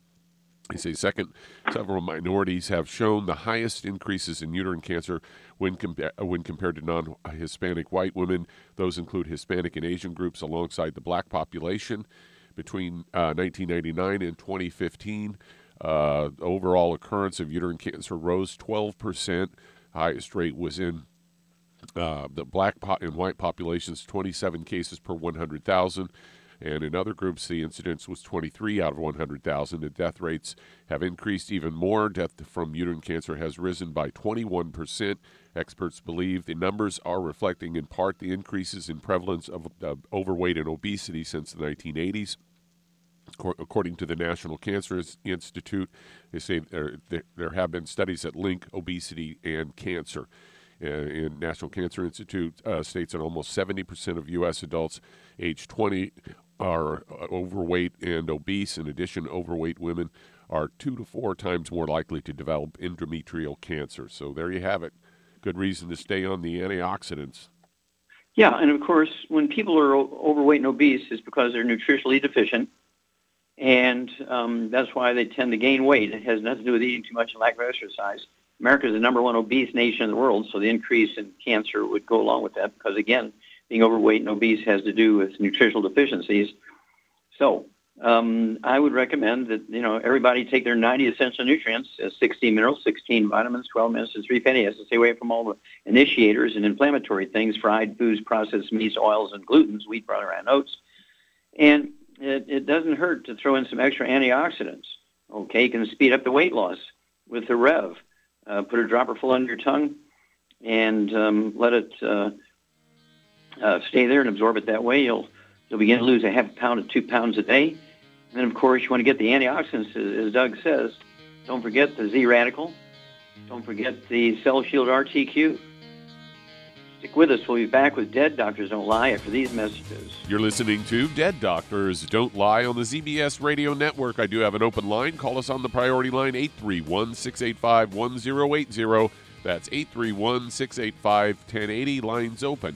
They 0.69 0.77
say, 0.77 0.93
second, 0.93 1.33
several 1.71 2.01
minorities 2.01 2.67
have 2.67 2.89
shown 2.89 3.25
the 3.25 3.35
highest 3.35 3.85
increases 3.85 4.41
in 4.41 4.53
uterine 4.53 4.81
cancer 4.81 5.21
when, 5.57 5.77
compa- 5.77 6.11
when 6.17 6.43
compared 6.43 6.75
to 6.75 6.85
non 6.85 7.15
Hispanic 7.31 7.91
white 7.91 8.15
women. 8.15 8.47
Those 8.75 8.97
include 8.97 9.27
Hispanic 9.27 9.75
and 9.75 9.85
Asian 9.85 10.13
groups 10.13 10.41
alongside 10.41 10.93
the 10.93 11.01
black 11.01 11.29
population 11.29 12.05
between 12.55 13.05
uh, 13.13 13.33
1999 13.33 14.21
and 14.21 14.37
2015. 14.37 15.37
Uh, 15.79 16.29
overall 16.41 16.93
occurrence 16.93 17.39
of 17.39 17.51
uterine 17.51 17.77
cancer 17.77 18.17
rose 18.17 18.57
12%. 18.57 19.49
Highest 19.93 20.35
rate 20.35 20.57
was 20.57 20.79
in 20.79 21.03
uh, 21.95 22.27
the 22.33 22.43
black 22.43 22.79
po- 22.79 22.97
and 22.99 23.15
white 23.15 23.37
populations, 23.37 24.03
27 24.03 24.63
cases 24.63 24.99
per 24.99 25.13
100,000. 25.13 26.11
And 26.59 26.83
in 26.83 26.95
other 26.95 27.13
groups, 27.13 27.47
the 27.47 27.61
incidence 27.61 28.07
was 28.07 28.23
23 28.23 28.81
out 28.81 28.93
of 28.93 28.97
100,000. 28.97 29.79
The 29.79 29.89
death 29.89 30.19
rates 30.19 30.55
have 30.87 31.03
increased 31.03 31.51
even 31.51 31.73
more. 31.73 32.09
Death 32.09 32.45
from 32.47 32.73
uterine 32.73 33.01
cancer 33.01 33.37
has 33.37 33.59
risen 33.59 33.91
by 33.91 34.09
21%. 34.09 35.17
Experts 35.55 35.99
believe 35.99 36.45
the 36.45 36.55
numbers 36.55 36.99
are 37.05 37.21
reflecting 37.21 37.75
in 37.75 37.85
part 37.85 38.17
the 38.17 38.31
increases 38.31 38.89
in 38.89 38.99
prevalence 38.99 39.47
of 39.47 39.67
uh, 39.83 39.95
overweight 40.11 40.57
and 40.57 40.67
obesity 40.67 41.23
since 41.23 41.53
the 41.53 41.63
1980s. 41.63 42.37
According 43.39 43.97
to 43.97 44.05
the 44.05 44.15
National 44.15 44.57
Cancer 44.57 45.01
Institute, 45.23 45.91
they 46.31 46.39
say 46.39 46.59
there, 46.59 46.95
there 47.35 47.51
have 47.51 47.71
been 47.71 47.85
studies 47.85 48.21
that 48.23 48.35
link 48.35 48.65
obesity 48.73 49.37
and 49.43 49.75
cancer. 49.75 50.27
Uh, 50.79 50.87
in 50.87 51.39
National 51.39 51.69
Cancer 51.69 52.05
Institute 52.05 52.61
uh, 52.63 52.83
states 52.83 53.13
that 53.13 53.19
almost 53.19 53.55
70% 53.55 54.15
of 54.15 54.29
U.S. 54.29 54.61
adults 54.61 55.01
age 55.39 55.67
20 55.67 56.11
are 56.59 57.03
uh, 57.11 57.25
overweight 57.31 57.93
and 58.01 58.29
obese. 58.29 58.77
In 58.77 58.87
addition, 58.87 59.27
overweight 59.27 59.79
women 59.79 60.09
are 60.49 60.71
two 60.79 60.95
to 60.95 61.05
four 61.05 61.35
times 61.35 61.71
more 61.71 61.87
likely 61.87 62.21
to 62.21 62.33
develop 62.33 62.77
endometrial 62.77 63.59
cancer. 63.59 64.07
So 64.09 64.33
there 64.33 64.51
you 64.51 64.61
have 64.61 64.83
it. 64.83 64.93
Good 65.41 65.57
reason 65.57 65.89
to 65.89 65.95
stay 65.95 66.25
on 66.25 66.41
the 66.41 66.59
antioxidants. 66.61 67.49
Yeah, 68.35 68.57
and 68.59 68.69
of 68.69 68.81
course, 68.81 69.09
when 69.29 69.47
people 69.47 69.77
are 69.79 69.95
overweight 69.95 70.59
and 70.59 70.67
obese, 70.67 71.01
it's 71.09 71.21
because 71.21 71.53
they're 71.53 71.65
nutritionally 71.65 72.21
deficient 72.21 72.69
and 73.57 74.11
um, 74.27 74.69
that's 74.69 74.93
why 74.93 75.13
they 75.13 75.25
tend 75.25 75.51
to 75.51 75.57
gain 75.57 75.85
weight. 75.85 76.13
It 76.13 76.23
has 76.23 76.41
nothing 76.41 76.59
to 76.59 76.65
do 76.65 76.71
with 76.73 76.83
eating 76.83 77.03
too 77.03 77.13
much 77.13 77.33
and 77.33 77.41
lack 77.41 77.55
of 77.55 77.61
exercise. 77.61 78.19
America 78.59 78.87
is 78.87 78.93
the 78.93 78.99
number 78.99 79.21
one 79.21 79.35
obese 79.35 79.73
nation 79.73 80.03
in 80.03 80.11
the 80.11 80.15
world, 80.15 80.47
so 80.51 80.59
the 80.59 80.69
increase 80.69 81.17
in 81.17 81.31
cancer 81.43 81.85
would 81.85 82.05
go 82.05 82.21
along 82.21 82.43
with 82.43 82.53
that 82.55 82.73
because, 82.77 82.95
again, 82.97 83.33
being 83.69 83.83
overweight 83.83 84.21
and 84.21 84.29
obese 84.29 84.65
has 84.65 84.81
to 84.83 84.93
do 84.93 85.17
with 85.17 85.39
nutritional 85.39 85.81
deficiencies. 85.81 86.53
So 87.37 87.65
um, 88.01 88.59
I 88.63 88.77
would 88.77 88.93
recommend 88.93 89.47
that 89.47 89.63
you 89.69 89.81
know 89.81 89.97
everybody 89.97 90.45
take 90.45 90.63
their 90.63 90.75
90 90.75 91.07
essential 91.07 91.45
nutrients, 91.45 91.89
uh, 92.03 92.09
16 92.19 92.53
minerals, 92.53 92.83
16 92.83 93.29
vitamins, 93.29 93.67
12 93.71 93.91
minerals, 93.91 94.15
and 94.15 94.23
3 94.25 94.39
fatty 94.39 94.67
acids. 94.67 94.87
Stay 94.87 94.97
away 94.97 95.13
from 95.13 95.31
all 95.31 95.45
the 95.45 95.55
initiators 95.85 96.55
and 96.55 96.65
inflammatory 96.65 97.25
things, 97.25 97.57
fried 97.57 97.97
foods, 97.97 98.21
processed 98.21 98.71
meats, 98.71 98.97
oils, 98.97 99.33
and 99.33 99.45
glutens, 99.47 99.87
wheat, 99.87 100.05
butter, 100.05 100.31
and 100.31 100.47
oats. 100.47 100.77
And 101.57 101.89
it, 102.19 102.45
it 102.47 102.65
doesn't 102.65 102.97
hurt 102.97 103.25
to 103.25 103.35
throw 103.35 103.55
in 103.55 103.65
some 103.67 103.79
extra 103.79 104.07
antioxidants. 104.07 104.85
Okay, 105.33 105.63
you 105.63 105.69
can 105.69 105.85
speed 105.87 106.13
up 106.13 106.23
the 106.23 106.31
weight 106.31 106.53
loss 106.53 106.77
with 107.27 107.47
the 107.47 107.55
Rev. 107.55 107.95
Uh, 108.45 108.61
put 108.61 108.79
a 108.79 108.87
dropper 108.87 109.15
full 109.15 109.31
under 109.31 109.47
your 109.47 109.57
tongue 109.57 109.95
and 110.63 111.13
um, 111.13 111.53
let 111.55 111.73
it 111.73 111.91
uh, 112.01 112.29
uh, 113.61 113.79
stay 113.87 114.05
there 114.07 114.21
and 114.21 114.29
absorb 114.29 114.57
it 114.57 114.65
that 114.67 114.83
way. 114.83 115.03
You'll 115.03 115.27
you'll 115.69 115.79
begin 115.79 115.99
to 115.99 116.05
lose 116.05 116.23
a 116.23 116.31
half 116.31 116.55
pound 116.55 116.81
to 116.81 116.87
two 116.87 117.05
pounds 117.05 117.37
a 117.37 117.43
day, 117.43 117.69
And 117.69 117.79
then, 118.33 118.45
of 118.45 118.53
course, 118.53 118.83
you 118.83 118.89
want 118.89 118.99
to 118.99 119.05
get 119.05 119.17
the 119.17 119.27
antioxidants, 119.27 119.95
as 119.95 120.33
Doug 120.33 120.57
says. 120.61 120.93
Don't 121.45 121.61
forget 121.61 121.95
the 121.95 122.09
Z 122.09 122.25
radical. 122.25 122.73
Don't 123.47 123.63
forget 123.63 124.07
the 124.09 124.41
Cell 124.43 124.63
Shield 124.63 124.87
RTQ. 124.87 125.59
Stick 126.99 127.15
with 127.15 127.29
us. 127.29 127.47
We'll 127.47 127.57
be 127.57 127.67
back 127.67 127.95
with 127.95 128.11
Dead 128.11 128.35
Doctors 128.35 128.71
Don't 128.71 128.87
Lie 128.87 129.11
after 129.11 129.29
these 129.29 129.53
messages. 129.53 130.11
You're 130.27 130.39
listening 130.39 130.83
to 130.85 131.07
Dead 131.09 131.39
Doctors 131.39 132.05
Don't 132.07 132.35
Lie 132.35 132.65
on 132.65 132.75
the 132.75 132.81
ZBS 132.81 133.41
Radio 133.41 133.73
Network. 133.75 134.19
I 134.19 134.25
do 134.25 134.39
have 134.39 134.55
an 134.55 134.63
open 134.63 134.89
line. 134.89 135.15
Call 135.15 135.37
us 135.37 135.49
on 135.49 135.61
the 135.61 135.69
priority 135.69 136.09
line 136.09 136.35
831 136.35 137.13
685 137.13 137.93
1080. 137.93 139.13
That's 139.43 139.69
831 139.71 140.49
685 140.49 141.37
1080. 141.37 142.01
Lines 142.01 142.43
open. 142.43 142.75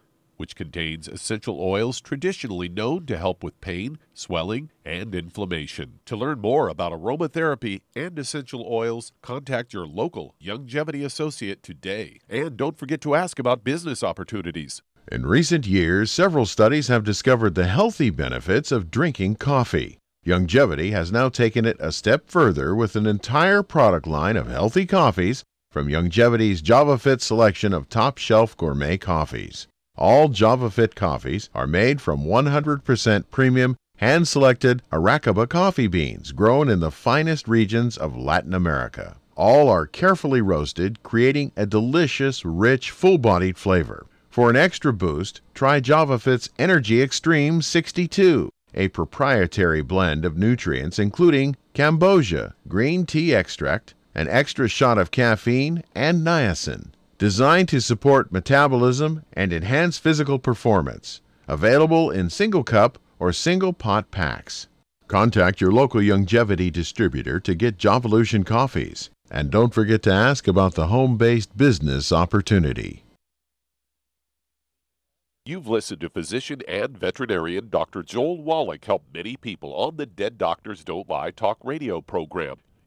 which 0.41 0.55
contains 0.55 1.07
essential 1.07 1.61
oils 1.61 2.01
traditionally 2.01 2.67
known 2.67 3.05
to 3.05 3.15
help 3.15 3.43
with 3.43 3.61
pain, 3.61 3.99
swelling, 4.11 4.71
and 4.83 5.13
inflammation. 5.13 5.99
To 6.07 6.15
learn 6.15 6.39
more 6.39 6.67
about 6.67 6.91
aromatherapy 6.91 7.81
and 7.95 8.17
essential 8.17 8.65
oils, 8.67 9.11
contact 9.21 9.71
your 9.71 9.85
local 9.85 10.33
Youngevity 10.43 11.05
associate 11.05 11.61
today. 11.61 12.21
And 12.27 12.57
don't 12.57 12.75
forget 12.75 13.01
to 13.01 13.13
ask 13.13 13.37
about 13.37 13.63
business 13.63 14.03
opportunities. 14.03 14.81
In 15.11 15.27
recent 15.27 15.67
years, 15.67 16.09
several 16.09 16.47
studies 16.47 16.87
have 16.87 17.03
discovered 17.03 17.53
the 17.53 17.67
healthy 17.67 18.09
benefits 18.09 18.71
of 18.71 18.89
drinking 18.89 19.35
coffee. 19.35 19.99
Youngevity 20.25 20.91
has 20.91 21.11
now 21.11 21.29
taken 21.29 21.65
it 21.65 21.77
a 21.79 21.91
step 21.91 22.31
further 22.31 22.73
with 22.73 22.95
an 22.95 23.05
entire 23.05 23.61
product 23.61 24.07
line 24.07 24.37
of 24.37 24.47
healthy 24.47 24.87
coffees 24.87 25.43
from 25.69 25.87
Youngevity's 25.87 26.63
JavaFit 26.63 27.21
selection 27.21 27.73
of 27.73 27.89
top 27.89 28.17
shelf 28.17 28.57
gourmet 28.57 28.97
coffees. 28.97 29.67
All 29.97 30.29
JavaFit 30.29 30.95
coffees 30.95 31.49
are 31.53 31.67
made 31.67 32.01
from 32.01 32.23
100% 32.23 33.25
premium, 33.29 33.75
hand 33.97 34.27
selected 34.27 34.81
Arabica 34.91 35.47
coffee 35.47 35.85
beans 35.85 36.31
grown 36.31 36.69
in 36.69 36.79
the 36.79 36.89
finest 36.89 37.47
regions 37.47 37.97
of 37.97 38.17
Latin 38.17 38.53
America. 38.53 39.17
All 39.35 39.69
are 39.69 39.85
carefully 39.85 40.41
roasted, 40.41 41.03
creating 41.03 41.51
a 41.55 41.67
delicious, 41.67 42.43
rich, 42.43 42.89
full 42.89 43.19
bodied 43.19 43.57
flavor. 43.57 44.07
For 44.29 44.49
an 44.49 44.55
extra 44.55 44.91
boost, 44.91 45.41
try 45.53 45.79
JavaFit's 45.79 46.49
Energy 46.57 46.99
Extreme 46.99 47.61
62, 47.61 48.49
a 48.73 48.87
proprietary 48.87 49.81
blend 49.81 50.23
of 50.25 50.37
nutrients 50.37 50.99
including 50.99 51.57
cambogia, 51.75 52.53
green 52.67 53.05
tea 53.05 53.35
extract, 53.35 53.93
an 54.15 54.27
extra 54.29 54.67
shot 54.67 54.97
of 54.97 55.11
caffeine, 55.11 55.83
and 55.93 56.25
niacin 56.25 56.91
designed 57.21 57.69
to 57.69 57.79
support 57.79 58.31
metabolism 58.31 59.23
and 59.33 59.53
enhance 59.53 59.99
physical 59.99 60.39
performance. 60.39 61.21
Available 61.47 62.09
in 62.09 62.31
single 62.31 62.63
cup 62.63 62.97
or 63.19 63.31
single 63.31 63.73
pot 63.73 64.09
packs. 64.09 64.67
Contact 65.07 65.61
your 65.61 65.71
local 65.71 66.01
Youngevity 66.01 66.71
distributor 66.71 67.39
to 67.39 67.53
get 67.53 67.77
Jovolution 67.77 68.43
coffees. 68.43 69.11
And 69.29 69.51
don't 69.51 69.71
forget 69.71 70.01
to 70.01 70.11
ask 70.11 70.47
about 70.47 70.73
the 70.73 70.87
home 70.87 71.17
based 71.17 71.55
business 71.55 72.11
opportunity. 72.11 73.03
You've 75.45 75.67
listened 75.67 76.01
to 76.01 76.09
physician 76.09 76.63
and 76.67 76.97
veterinarian 76.97 77.69
Dr. 77.69 78.01
Joel 78.01 78.41
Wallach 78.41 78.83
help 78.83 79.03
many 79.13 79.37
people 79.37 79.75
on 79.75 79.97
the 79.97 80.07
Dead 80.07 80.39
Doctors 80.39 80.83
Don't 80.83 81.07
Lie 81.07 81.29
talk 81.29 81.59
radio 81.63 82.01
program. 82.01 82.55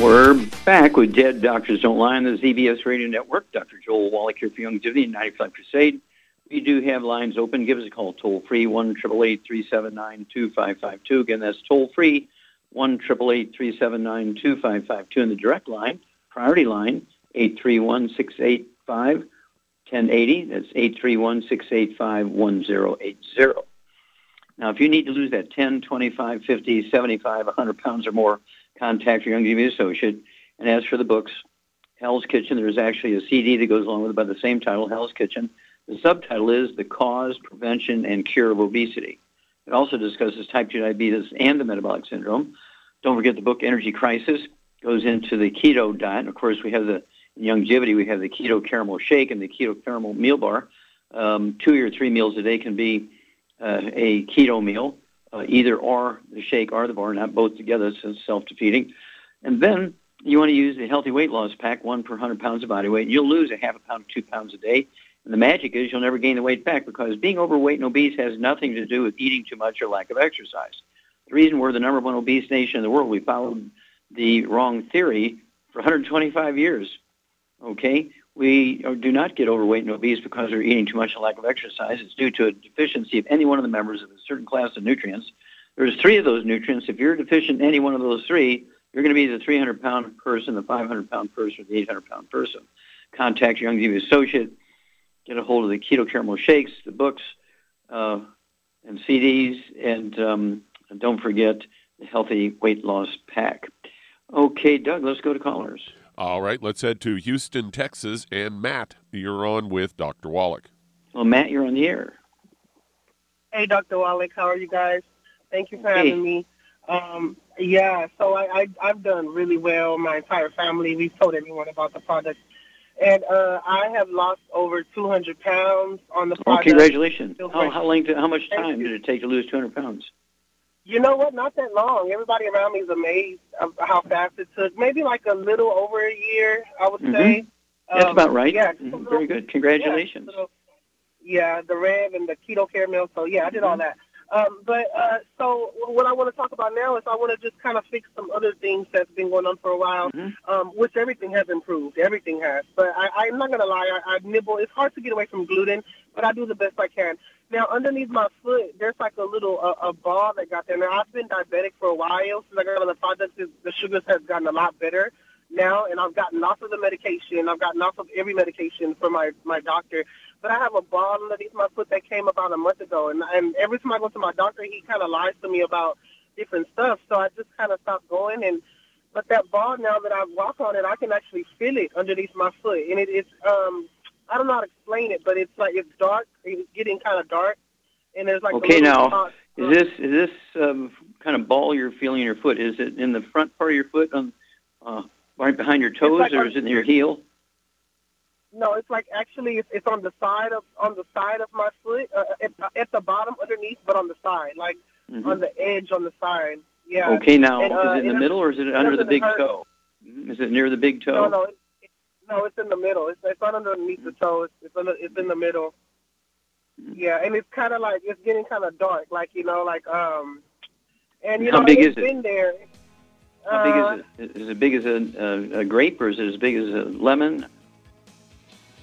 We're 0.00 0.34
back 0.66 0.98
with 0.98 1.14
Dead 1.14 1.40
Doctors 1.40 1.80
Don't 1.80 1.96
Lie 1.96 2.18
on 2.18 2.24
the 2.24 2.32
ZBS 2.32 2.84
Radio 2.84 3.08
Network. 3.08 3.50
Dr. 3.52 3.78
Joel 3.82 4.10
Wallach 4.10 4.36
here 4.38 4.50
for 4.50 4.56
Youngevity 4.56 5.04
and 5.04 5.12
95 5.12 5.54
Crusade. 5.54 6.02
We 6.50 6.60
do 6.60 6.82
have 6.82 7.02
lines 7.02 7.38
open. 7.38 7.64
Give 7.64 7.78
us 7.78 7.86
a 7.86 7.90
call 7.90 8.12
toll 8.12 8.44
free, 8.46 8.66
1 8.66 8.94
379 8.96 10.26
2552. 10.30 11.20
Again, 11.20 11.40
that's 11.40 11.62
toll 11.66 11.90
free, 11.94 12.28
1 12.72 12.98
379 12.98 14.34
2552. 14.34 15.22
And 15.22 15.30
the 15.30 15.34
direct 15.34 15.66
line, 15.66 16.00
priority 16.28 16.66
line, 16.66 17.06
831 17.34 18.10
685 18.10 19.16
1080. 19.88 20.44
That's 20.44 20.66
831 20.74 21.40
685 21.48 22.28
1080. 22.28 23.62
Now, 24.58 24.70
if 24.70 24.78
you 24.78 24.90
need 24.90 25.06
to 25.06 25.12
lose 25.12 25.30
that 25.30 25.52
10, 25.52 25.80
25, 25.80 26.42
50, 26.44 26.90
75, 26.90 27.46
100 27.46 27.78
pounds 27.78 28.06
or 28.06 28.12
more, 28.12 28.40
contact 28.78 29.26
your 29.26 29.38
Youngevity 29.38 29.72
associate. 29.72 30.18
And 30.58 30.68
as 30.68 30.84
for 30.84 30.96
the 30.96 31.04
books, 31.04 31.32
Hell's 32.00 32.26
Kitchen, 32.26 32.56
there's 32.56 32.78
actually 32.78 33.14
a 33.14 33.20
CD 33.20 33.56
that 33.56 33.66
goes 33.66 33.86
along 33.86 34.02
with 34.02 34.10
it 34.10 34.16
by 34.16 34.24
the 34.24 34.38
same 34.40 34.60
title, 34.60 34.88
Hell's 34.88 35.12
Kitchen. 35.12 35.50
The 35.88 35.98
subtitle 35.98 36.50
is 36.50 36.76
The 36.76 36.84
Cause, 36.84 37.38
Prevention, 37.42 38.04
and 38.04 38.24
Cure 38.24 38.50
of 38.50 38.60
Obesity. 38.60 39.18
It 39.66 39.72
also 39.72 39.96
discusses 39.96 40.46
type 40.46 40.70
2 40.70 40.80
diabetes 40.80 41.32
and 41.38 41.58
the 41.58 41.64
metabolic 41.64 42.06
syndrome. 42.06 42.54
Don't 43.02 43.16
forget 43.16 43.34
the 43.34 43.42
book 43.42 43.62
Energy 43.62 43.92
Crisis 43.92 44.40
goes 44.82 45.04
into 45.04 45.36
the 45.36 45.50
keto 45.50 45.96
diet. 45.96 46.28
Of 46.28 46.34
course, 46.34 46.62
we 46.62 46.72
have 46.72 46.86
the 46.86 47.02
in 47.36 47.44
Youngevity, 47.44 47.94
we 47.94 48.06
have 48.06 48.20
the 48.20 48.28
keto 48.28 48.64
caramel 48.64 48.98
shake 48.98 49.30
and 49.30 49.40
the 49.40 49.48
keto 49.48 49.76
caramel 49.84 50.14
meal 50.14 50.38
bar. 50.38 50.68
Um, 51.12 51.56
two 51.58 51.84
or 51.84 51.90
three 51.90 52.10
meals 52.10 52.36
a 52.36 52.42
day 52.42 52.58
can 52.58 52.76
be 52.76 53.10
uh, 53.60 53.80
a 53.92 54.24
keto 54.24 54.62
meal. 54.62 54.96
Uh, 55.36 55.44
either 55.48 55.76
or 55.76 56.20
the 56.32 56.42
shake 56.42 56.72
or 56.72 56.86
the 56.86 56.94
bar, 56.94 57.12
not 57.14 57.34
both 57.34 57.56
together, 57.56 57.92
so 58.02 58.10
it's 58.10 58.24
self-defeating. 58.24 58.92
And 59.42 59.62
then 59.62 59.94
you 60.22 60.38
want 60.38 60.48
to 60.48 60.54
use 60.54 60.76
the 60.76 60.88
healthy 60.88 61.10
weight 61.10 61.30
loss 61.30 61.52
pack, 61.58 61.84
one 61.84 62.02
per 62.02 62.14
100 62.14 62.40
pounds 62.40 62.62
of 62.62 62.68
body 62.68 62.88
weight. 62.88 63.08
You'll 63.08 63.28
lose 63.28 63.50
a 63.50 63.56
half 63.56 63.76
a 63.76 63.78
pound, 63.80 64.06
two 64.12 64.22
pounds 64.22 64.54
a 64.54 64.58
day. 64.58 64.88
And 65.24 65.32
the 65.32 65.38
magic 65.38 65.74
is 65.74 65.90
you'll 65.90 66.00
never 66.00 66.18
gain 66.18 66.36
the 66.36 66.42
weight 66.42 66.64
back 66.64 66.86
because 66.86 67.16
being 67.16 67.38
overweight 67.38 67.78
and 67.78 67.84
obese 67.84 68.16
has 68.18 68.38
nothing 68.38 68.74
to 68.76 68.86
do 68.86 69.02
with 69.02 69.14
eating 69.18 69.44
too 69.48 69.56
much 69.56 69.82
or 69.82 69.88
lack 69.88 70.10
of 70.10 70.18
exercise. 70.18 70.74
The 71.28 71.34
reason 71.34 71.58
we're 71.58 71.72
the 71.72 71.80
number 71.80 72.00
one 72.00 72.14
obese 72.14 72.48
nation 72.50 72.78
in 72.78 72.82
the 72.82 72.90
world, 72.90 73.08
we 73.08 73.20
followed 73.20 73.70
the 74.10 74.46
wrong 74.46 74.84
theory 74.84 75.38
for 75.72 75.80
125 75.80 76.58
years. 76.58 76.88
Okay? 77.62 78.10
We 78.36 78.84
do 79.00 79.10
not 79.10 79.34
get 79.34 79.48
overweight 79.48 79.84
and 79.84 79.92
obese 79.92 80.20
because 80.20 80.50
we're 80.50 80.60
eating 80.60 80.84
too 80.84 80.98
much 80.98 81.14
and 81.14 81.22
lack 81.22 81.38
of 81.38 81.46
exercise. 81.46 82.00
It's 82.02 82.12
due 82.12 82.30
to 82.32 82.48
a 82.48 82.52
deficiency 82.52 83.18
of 83.18 83.26
any 83.30 83.46
one 83.46 83.58
of 83.58 83.62
the 83.62 83.68
members 83.68 84.02
of 84.02 84.10
a 84.10 84.18
certain 84.28 84.44
class 84.44 84.76
of 84.76 84.82
nutrients. 84.82 85.32
There's 85.74 85.98
three 85.98 86.18
of 86.18 86.26
those 86.26 86.44
nutrients. 86.44 86.84
If 86.90 86.98
you're 86.98 87.16
deficient 87.16 87.62
in 87.62 87.66
any 87.66 87.80
one 87.80 87.94
of 87.94 88.02
those 88.02 88.26
three, 88.26 88.66
you're 88.92 89.02
going 89.02 89.14
to 89.14 89.14
be 89.14 89.26
the 89.26 89.38
300 89.38 89.80
pound 89.80 90.18
person, 90.18 90.54
the 90.54 90.62
500 90.62 91.10
pound 91.10 91.34
person, 91.34 91.62
or 91.62 91.64
the 91.64 91.78
800 91.78 92.04
pound 92.04 92.30
person. 92.30 92.60
Contact 93.12 93.58
your 93.58 93.72
Youngevity 93.72 94.04
associate. 94.04 94.52
Get 95.24 95.38
a 95.38 95.42
hold 95.42 95.64
of 95.64 95.70
the 95.70 95.78
Keto 95.78 96.10
Caramel 96.10 96.36
Shakes, 96.36 96.72
the 96.84 96.92
books, 96.92 97.22
uh, 97.88 98.20
and 98.86 99.00
CDs, 99.08 99.62
and, 99.82 100.18
um, 100.18 100.62
and 100.90 101.00
don't 101.00 101.22
forget 101.22 101.62
the 101.98 102.04
Healthy 102.04 102.50
Weight 102.60 102.84
Loss 102.84 103.16
Pack. 103.26 103.68
Okay, 104.30 104.76
Doug, 104.76 105.04
let's 105.04 105.22
go 105.22 105.32
to 105.32 105.38
callers. 105.38 105.80
All 106.18 106.40
right, 106.40 106.62
let's 106.62 106.80
head 106.80 106.98
to 107.02 107.16
Houston, 107.16 107.70
Texas. 107.70 108.26
And 108.32 108.62
Matt, 108.62 108.94
you're 109.12 109.46
on 109.46 109.68
with 109.68 109.98
Dr. 109.98 110.30
Wallach. 110.30 110.70
Well, 111.12 111.24
Matt, 111.24 111.50
you're 111.50 111.66
on 111.66 111.74
the 111.74 111.86
air. 111.86 112.14
Hey, 113.52 113.66
Dr. 113.66 113.98
Wallach, 113.98 114.32
how 114.34 114.44
are 114.44 114.56
you 114.56 114.66
guys? 114.66 115.02
Thank 115.50 115.72
you 115.72 115.82
for 115.82 115.90
hey. 115.90 116.08
having 116.08 116.22
me. 116.22 116.46
Um, 116.88 117.36
yeah, 117.58 118.06
so 118.16 118.34
I, 118.34 118.66
I, 118.80 118.86
have 118.86 119.02
done 119.02 119.26
really 119.26 119.58
well. 119.58 119.98
My 119.98 120.18
entire 120.18 120.50
family, 120.50 120.96
we've 120.96 121.16
told 121.18 121.34
everyone 121.34 121.68
about 121.68 121.92
the 121.92 122.00
product. 122.00 122.38
And 123.04 123.22
uh, 123.24 123.60
I 123.66 123.90
have 123.94 124.08
lost 124.08 124.40
over 124.54 124.84
200 124.94 125.38
pounds 125.40 126.00
on 126.14 126.30
the 126.30 126.36
product. 126.36 126.66
Oh, 126.66 126.70
congratulations. 126.70 127.36
How, 127.38 127.70
how, 127.70 127.84
long, 127.84 128.06
how 128.06 128.26
much 128.26 128.48
time 128.48 128.78
did 128.78 128.90
it 128.90 129.04
take 129.04 129.20
to 129.20 129.26
lose 129.26 129.46
200 129.50 129.74
pounds? 129.74 130.04
You 130.86 131.00
know 131.00 131.16
what? 131.16 131.34
Not 131.34 131.56
that 131.56 131.74
long. 131.74 132.12
Everybody 132.12 132.46
around 132.46 132.72
me 132.72 132.78
is 132.78 132.88
amazed 132.88 133.40
of 133.60 133.72
how 133.80 134.02
fast 134.02 134.34
it 134.38 134.46
took. 134.56 134.78
Maybe 134.78 135.02
like 135.02 135.22
a 135.28 135.34
little 135.34 135.72
over 135.72 135.98
a 136.06 136.14
year, 136.14 136.62
I 136.80 136.88
would 136.88 137.00
mm-hmm. 137.00 137.12
say. 137.12 137.46
That's 137.92 138.04
um, 138.04 138.12
about 138.12 138.32
right. 138.32 138.54
Yeah. 138.54 138.72
Mm-hmm. 138.72 139.04
Very 139.08 139.26
good. 139.26 139.48
Congratulations. 139.48 140.30
Yeah, 140.32 140.44
yeah, 141.22 141.62
the 141.62 141.76
Rev 141.76 142.14
and 142.14 142.28
the 142.28 142.36
Keto 142.48 142.70
Caramel. 142.72 143.10
So, 143.16 143.24
yeah, 143.24 143.46
I 143.46 143.50
did 143.50 143.62
mm-hmm. 143.62 143.70
all 143.70 143.76
that. 143.78 143.96
Um, 144.30 144.60
but 144.64 144.86
uh, 144.96 145.18
so 145.38 145.72
what 145.86 146.06
I 146.06 146.12
want 146.12 146.32
to 146.32 146.36
talk 146.36 146.52
about 146.52 146.72
now 146.74 146.96
is 146.96 147.04
I 147.06 147.14
want 147.14 147.32
to 147.32 147.48
just 147.48 147.60
kind 147.62 147.78
of 147.78 147.84
fix 147.90 148.08
some 148.16 148.30
other 148.32 148.54
things 148.60 148.86
that's 148.92 149.10
been 149.12 149.30
going 149.30 149.46
on 149.46 149.56
for 149.58 149.70
a 149.70 149.76
while, 149.76 150.10
mm-hmm. 150.10 150.52
um, 150.52 150.68
which 150.76 150.96
everything 150.96 151.32
has 151.32 151.48
improved. 151.48 151.98
Everything 151.98 152.40
has. 152.40 152.64
But 152.74 152.92
I, 152.96 153.08
I'm 153.16 153.38
not 153.38 153.48
going 153.48 153.60
to 153.60 153.66
lie. 153.66 154.00
I, 154.06 154.16
I 154.16 154.18
nibble. 154.22 154.56
It's 154.58 154.72
hard 154.72 154.94
to 154.96 155.00
get 155.00 155.12
away 155.12 155.26
from 155.26 155.46
gluten, 155.46 155.84
but 156.14 156.24
I 156.24 156.32
do 156.32 156.44
the 156.46 156.56
best 156.56 156.74
I 156.78 156.88
can. 156.88 157.16
Now, 157.50 157.66
underneath 157.70 158.08
my 158.08 158.26
foot, 158.42 158.76
there's 158.78 158.96
like 158.98 159.16
a 159.18 159.24
little 159.24 159.60
uh, 159.62 159.88
a 159.88 159.92
ball 159.92 160.32
that 160.36 160.50
got 160.50 160.66
there. 160.66 160.76
Now, 160.76 160.90
I've 160.90 161.12
been 161.12 161.28
diabetic 161.28 161.72
for 161.78 161.88
a 161.88 161.94
while 161.94 162.44
since 162.48 162.58
I 162.58 162.64
got 162.64 162.80
on 162.80 162.88
the 162.88 162.94
product. 162.94 163.36
The 163.36 163.72
sugars 163.72 164.02
have 164.08 164.26
gotten 164.26 164.48
a 164.48 164.52
lot 164.52 164.78
better 164.78 165.12
now, 165.50 165.84
and 165.84 166.00
I've 166.00 166.14
gotten 166.14 166.42
off 166.42 166.60
of 166.62 166.70
the 166.70 166.78
medication. 166.78 167.48
I've 167.48 167.60
gotten 167.60 167.82
off 167.82 167.98
of 167.98 168.08
every 168.16 168.34
medication 168.34 168.96
from 168.96 169.12
my 169.12 169.30
my 169.44 169.60
doctor. 169.60 170.04
But 170.42 170.50
I 170.50 170.58
have 170.58 170.74
a 170.74 170.82
ball 170.82 171.18
underneath 171.22 171.54
my 171.54 171.68
foot 171.74 171.88
that 171.90 172.08
came 172.08 172.28
about 172.28 172.52
a 172.52 172.56
month 172.56 172.80
ago, 172.80 173.10
and 173.10 173.22
and 173.32 173.54
every 173.56 173.78
time 173.78 173.92
I 173.92 173.98
go 173.98 174.08
to 174.08 174.18
my 174.18 174.32
doctor, 174.32 174.64
he 174.64 174.82
kind 174.86 175.02
of 175.02 175.10
lies 175.10 175.34
to 175.42 175.48
me 175.48 175.60
about 175.60 175.98
different 176.36 176.66
stuff. 176.72 176.98
So 177.08 177.16
I 177.16 177.28
just 177.36 177.48
kind 177.56 177.70
of 177.70 177.80
stopped 177.82 178.08
going. 178.08 178.42
And 178.44 178.60
but 179.14 179.28
that 179.28 179.50
ball 179.50 179.78
now 179.78 179.98
that 180.00 180.12
I 180.12 180.24
walk 180.36 180.60
on 180.60 180.74
it, 180.76 180.84
I 180.84 180.96
can 180.96 181.12
actually 181.12 181.46
feel 181.58 181.76
it 181.76 181.92
underneath 181.96 182.34
my 182.34 182.50
foot, 182.62 182.80
and 182.90 182.98
it, 182.98 183.08
it's 183.08 183.30
um 183.48 183.88
I 184.28 184.38
don't 184.38 184.46
know 184.46 184.54
how 184.54 184.60
to 184.60 184.66
explain 184.66 185.12
it, 185.12 185.22
but 185.24 185.36
it's 185.36 185.56
like 185.56 185.74
it's 185.74 185.88
dark. 185.98 186.26
It's 186.44 186.68
getting 186.74 186.98
kind 186.98 187.20
of 187.20 187.28
dark, 187.28 187.58
and 188.16 188.26
there's 188.26 188.42
like 188.42 188.54
okay 188.54 188.80
now. 188.80 189.30
is 189.56 189.70
this 189.70 189.88
is 189.98 190.10
this 190.10 190.30
um, 190.62 190.92
kind 191.20 191.36
of 191.36 191.48
ball 191.48 191.74
you're 191.74 191.92
feeling 191.92 192.20
in 192.20 192.26
your 192.26 192.36
foot? 192.36 192.58
Is 192.58 192.76
it 192.78 192.98
in 192.98 193.12
the 193.12 193.22
front 193.32 193.56
part 193.58 193.70
of 193.70 193.74
your 193.74 193.88
foot, 193.88 194.12
on 194.12 194.32
uh, 194.84 195.02
right 195.36 195.56
behind 195.56 195.82
your 195.82 195.92
toes, 195.92 196.20
like 196.20 196.32
or 196.32 196.46
is 196.46 196.56
it 196.56 196.58
in 196.58 196.68
your 196.68 196.82
heel? 196.82 197.20
No, 198.52 198.72
it's 198.74 198.88
like 198.88 199.06
actually 199.14 199.58
it's, 199.58 199.68
it's 199.70 199.86
on 199.86 200.02
the 200.02 200.12
side 200.18 200.52
of 200.52 200.64
on 200.78 200.94
the 200.94 201.04
side 201.14 201.40
of 201.40 201.48
my 201.52 201.68
foot, 201.82 202.08
uh, 202.16 202.24
at, 202.40 202.52
at 202.74 202.92
the 202.92 203.00
bottom 203.00 203.34
underneath, 203.40 203.78
but 203.84 203.96
on 203.96 204.08
the 204.08 204.14
side, 204.22 204.52
like 204.56 204.76
mm-hmm. 205.10 205.28
on 205.28 205.40
the 205.40 205.52
edge 205.60 205.92
on 205.92 206.04
the 206.04 206.12
side. 206.20 206.58
Yeah. 206.88 207.10
Okay, 207.10 207.36
now 207.36 207.62
and, 207.62 207.72
uh, 207.72 207.92
is 207.92 207.98
it 207.98 208.06
in 208.06 208.14
the 208.14 208.18
middle 208.18 208.38
or 208.38 208.50
is 208.50 208.58
it 208.58 208.74
under 208.74 208.96
the 208.96 209.04
big 209.04 209.22
hurt. 209.22 209.38
toe? 209.38 209.66
Is 210.06 210.38
it 210.40 210.50
near 210.50 210.70
the 210.70 210.76
big 210.76 211.04
toe? 211.04 211.28
No, 211.28 211.28
no, 211.28 211.46
no, 212.28 212.44
it's 212.44 212.58
in 212.58 212.68
the 212.68 212.76
middle. 212.76 213.08
It's, 213.08 213.20
it's 213.24 213.40
not 213.40 213.54
underneath 213.54 214.04
the 214.04 214.12
toe. 214.12 214.44
It's 214.44 214.54
it's, 214.62 214.76
under, 214.76 214.94
it's 214.98 215.16
in 215.16 215.28
the 215.28 215.36
middle. 215.36 215.74
Yeah, 216.94 217.20
and 217.24 217.34
it's 217.34 217.48
kind 217.50 217.72
of 217.72 217.80
like 217.80 218.02
it's 218.04 218.20
getting 218.24 218.44
kind 218.44 218.64
of 218.64 218.78
dark, 218.78 219.06
like 219.10 219.30
you 219.32 219.44
know, 219.44 219.62
like 219.64 219.86
um, 219.86 220.42
and 221.24 221.42
you 221.42 221.50
How 221.50 221.60
know, 221.60 221.64
big 221.64 221.78
it's 221.78 221.88
is 221.88 221.94
been 221.94 222.18
it? 222.18 222.22
there. 222.22 222.52
How 223.48 223.56
uh, 223.56 223.96
big 223.96 224.04
is 224.04 224.34
it? 224.36 224.42
Is 224.42 224.48
it 224.48 224.60
big 224.60 224.74
as 224.74 224.84
a, 224.84 225.56
a, 225.56 225.60
a 225.60 225.64
grape, 225.64 226.00
or 226.00 226.08
is 226.08 226.18
it 226.18 226.26
as 226.26 226.36
big 226.36 226.56
as 226.56 226.68
a 226.68 226.84
lemon? 226.98 227.46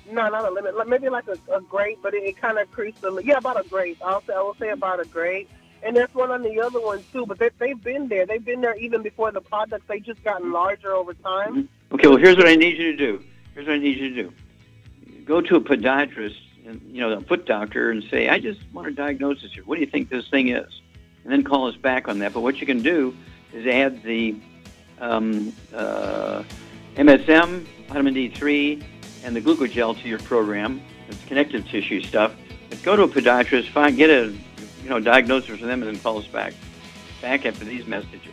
No, 0.10 0.27
not 0.29 0.45
a 0.45 0.49
lemon. 0.49 0.73
Maybe 0.88 1.10
like 1.10 1.27
a, 1.27 1.38
a 1.53 1.62
grape, 1.62 1.99
but 2.01 2.13
it, 2.13 2.23
it 2.23 2.38
kind 2.38 2.58
of 2.58 2.69
creased 2.71 3.03
a 3.03 3.21
Yeah, 3.23 3.38
about 3.38 3.63
a 3.63 3.67
grape. 3.69 3.97
I'll 4.03 4.21
say 4.23 4.34
I 4.34 4.41
will 4.41 4.56
say 4.56 4.69
about 4.69 4.99
a 4.99 5.06
grape. 5.06 5.49
And 5.84 5.95
there's 5.97 6.13
one 6.13 6.32
on 6.32 6.43
the 6.43 6.62
other 6.62 6.79
one 6.79 7.03
too, 7.12 7.25
but 7.25 7.39
they, 7.39 7.49
they've 7.60 7.82
been 7.82 8.08
there. 8.08 8.25
They've 8.25 8.43
been 8.43 8.62
there 8.62 8.75
even 8.77 9.01
before 9.01 9.32
the 9.32 9.41
products. 9.41 9.84
They 9.88 9.99
just 9.99 10.23
gotten 10.23 10.51
larger 10.51 10.93
over 10.93 11.13
time. 11.13 11.63
Mm-hmm. 11.63 11.95
Okay, 11.95 12.08
well 12.08 12.17
here's 12.17 12.38
what 12.38 12.47
I 12.47 12.56
need 12.56 12.77
you 12.77 12.91
to 12.91 12.97
do. 12.97 13.23
Here's 13.53 13.67
what 13.67 13.75
I 13.75 13.79
need 13.79 13.97
you 13.97 14.09
to 14.09 14.23
do. 14.23 14.33
Go 15.25 15.41
to 15.41 15.55
a 15.55 15.61
podiatrist, 15.61 16.37
and, 16.65 16.81
you 16.91 17.01
know, 17.01 17.11
a 17.11 17.21
foot 17.21 17.45
doctor, 17.45 17.91
and 17.91 18.03
say, 18.09 18.29
I 18.29 18.39
just 18.39 18.59
want 18.73 18.87
a 18.87 18.91
diagnosis 18.91 19.51
here. 19.53 19.63
What 19.63 19.75
do 19.75 19.81
you 19.81 19.87
think 19.87 20.09
this 20.09 20.27
thing 20.27 20.49
is? 20.49 20.81
And 21.23 21.31
then 21.31 21.43
call 21.43 21.67
us 21.67 21.75
back 21.75 22.07
on 22.07 22.19
that. 22.19 22.33
But 22.33 22.41
what 22.41 22.59
you 22.59 22.65
can 22.65 22.81
do 22.81 23.15
is 23.53 23.67
add 23.67 24.03
the 24.03 24.35
um, 24.99 25.53
uh, 25.73 26.43
MSM, 26.95 27.65
vitamin 27.87 28.15
D3, 28.15 28.83
and 29.23 29.35
the 29.35 29.41
glucogel 29.41 29.99
to 30.01 30.07
your 30.07 30.19
program. 30.19 30.81
It's 31.07 31.23
connective 31.25 31.67
tissue 31.67 32.01
stuff. 32.01 32.33
But 32.69 32.81
go 32.83 32.95
to 32.95 33.03
a 33.03 33.07
podiatrist, 33.07 33.69
find, 33.69 33.95
get 33.95 34.09
a 34.09 34.33
you 34.83 34.89
know 34.89 34.99
diagnosis 34.99 35.59
from 35.59 35.67
them, 35.67 35.83
and 35.83 35.95
then 35.95 36.01
call 36.01 36.17
us 36.17 36.27
back. 36.27 36.53
Back 37.21 37.45
after 37.45 37.63
these 37.63 37.85
messages. 37.85 38.33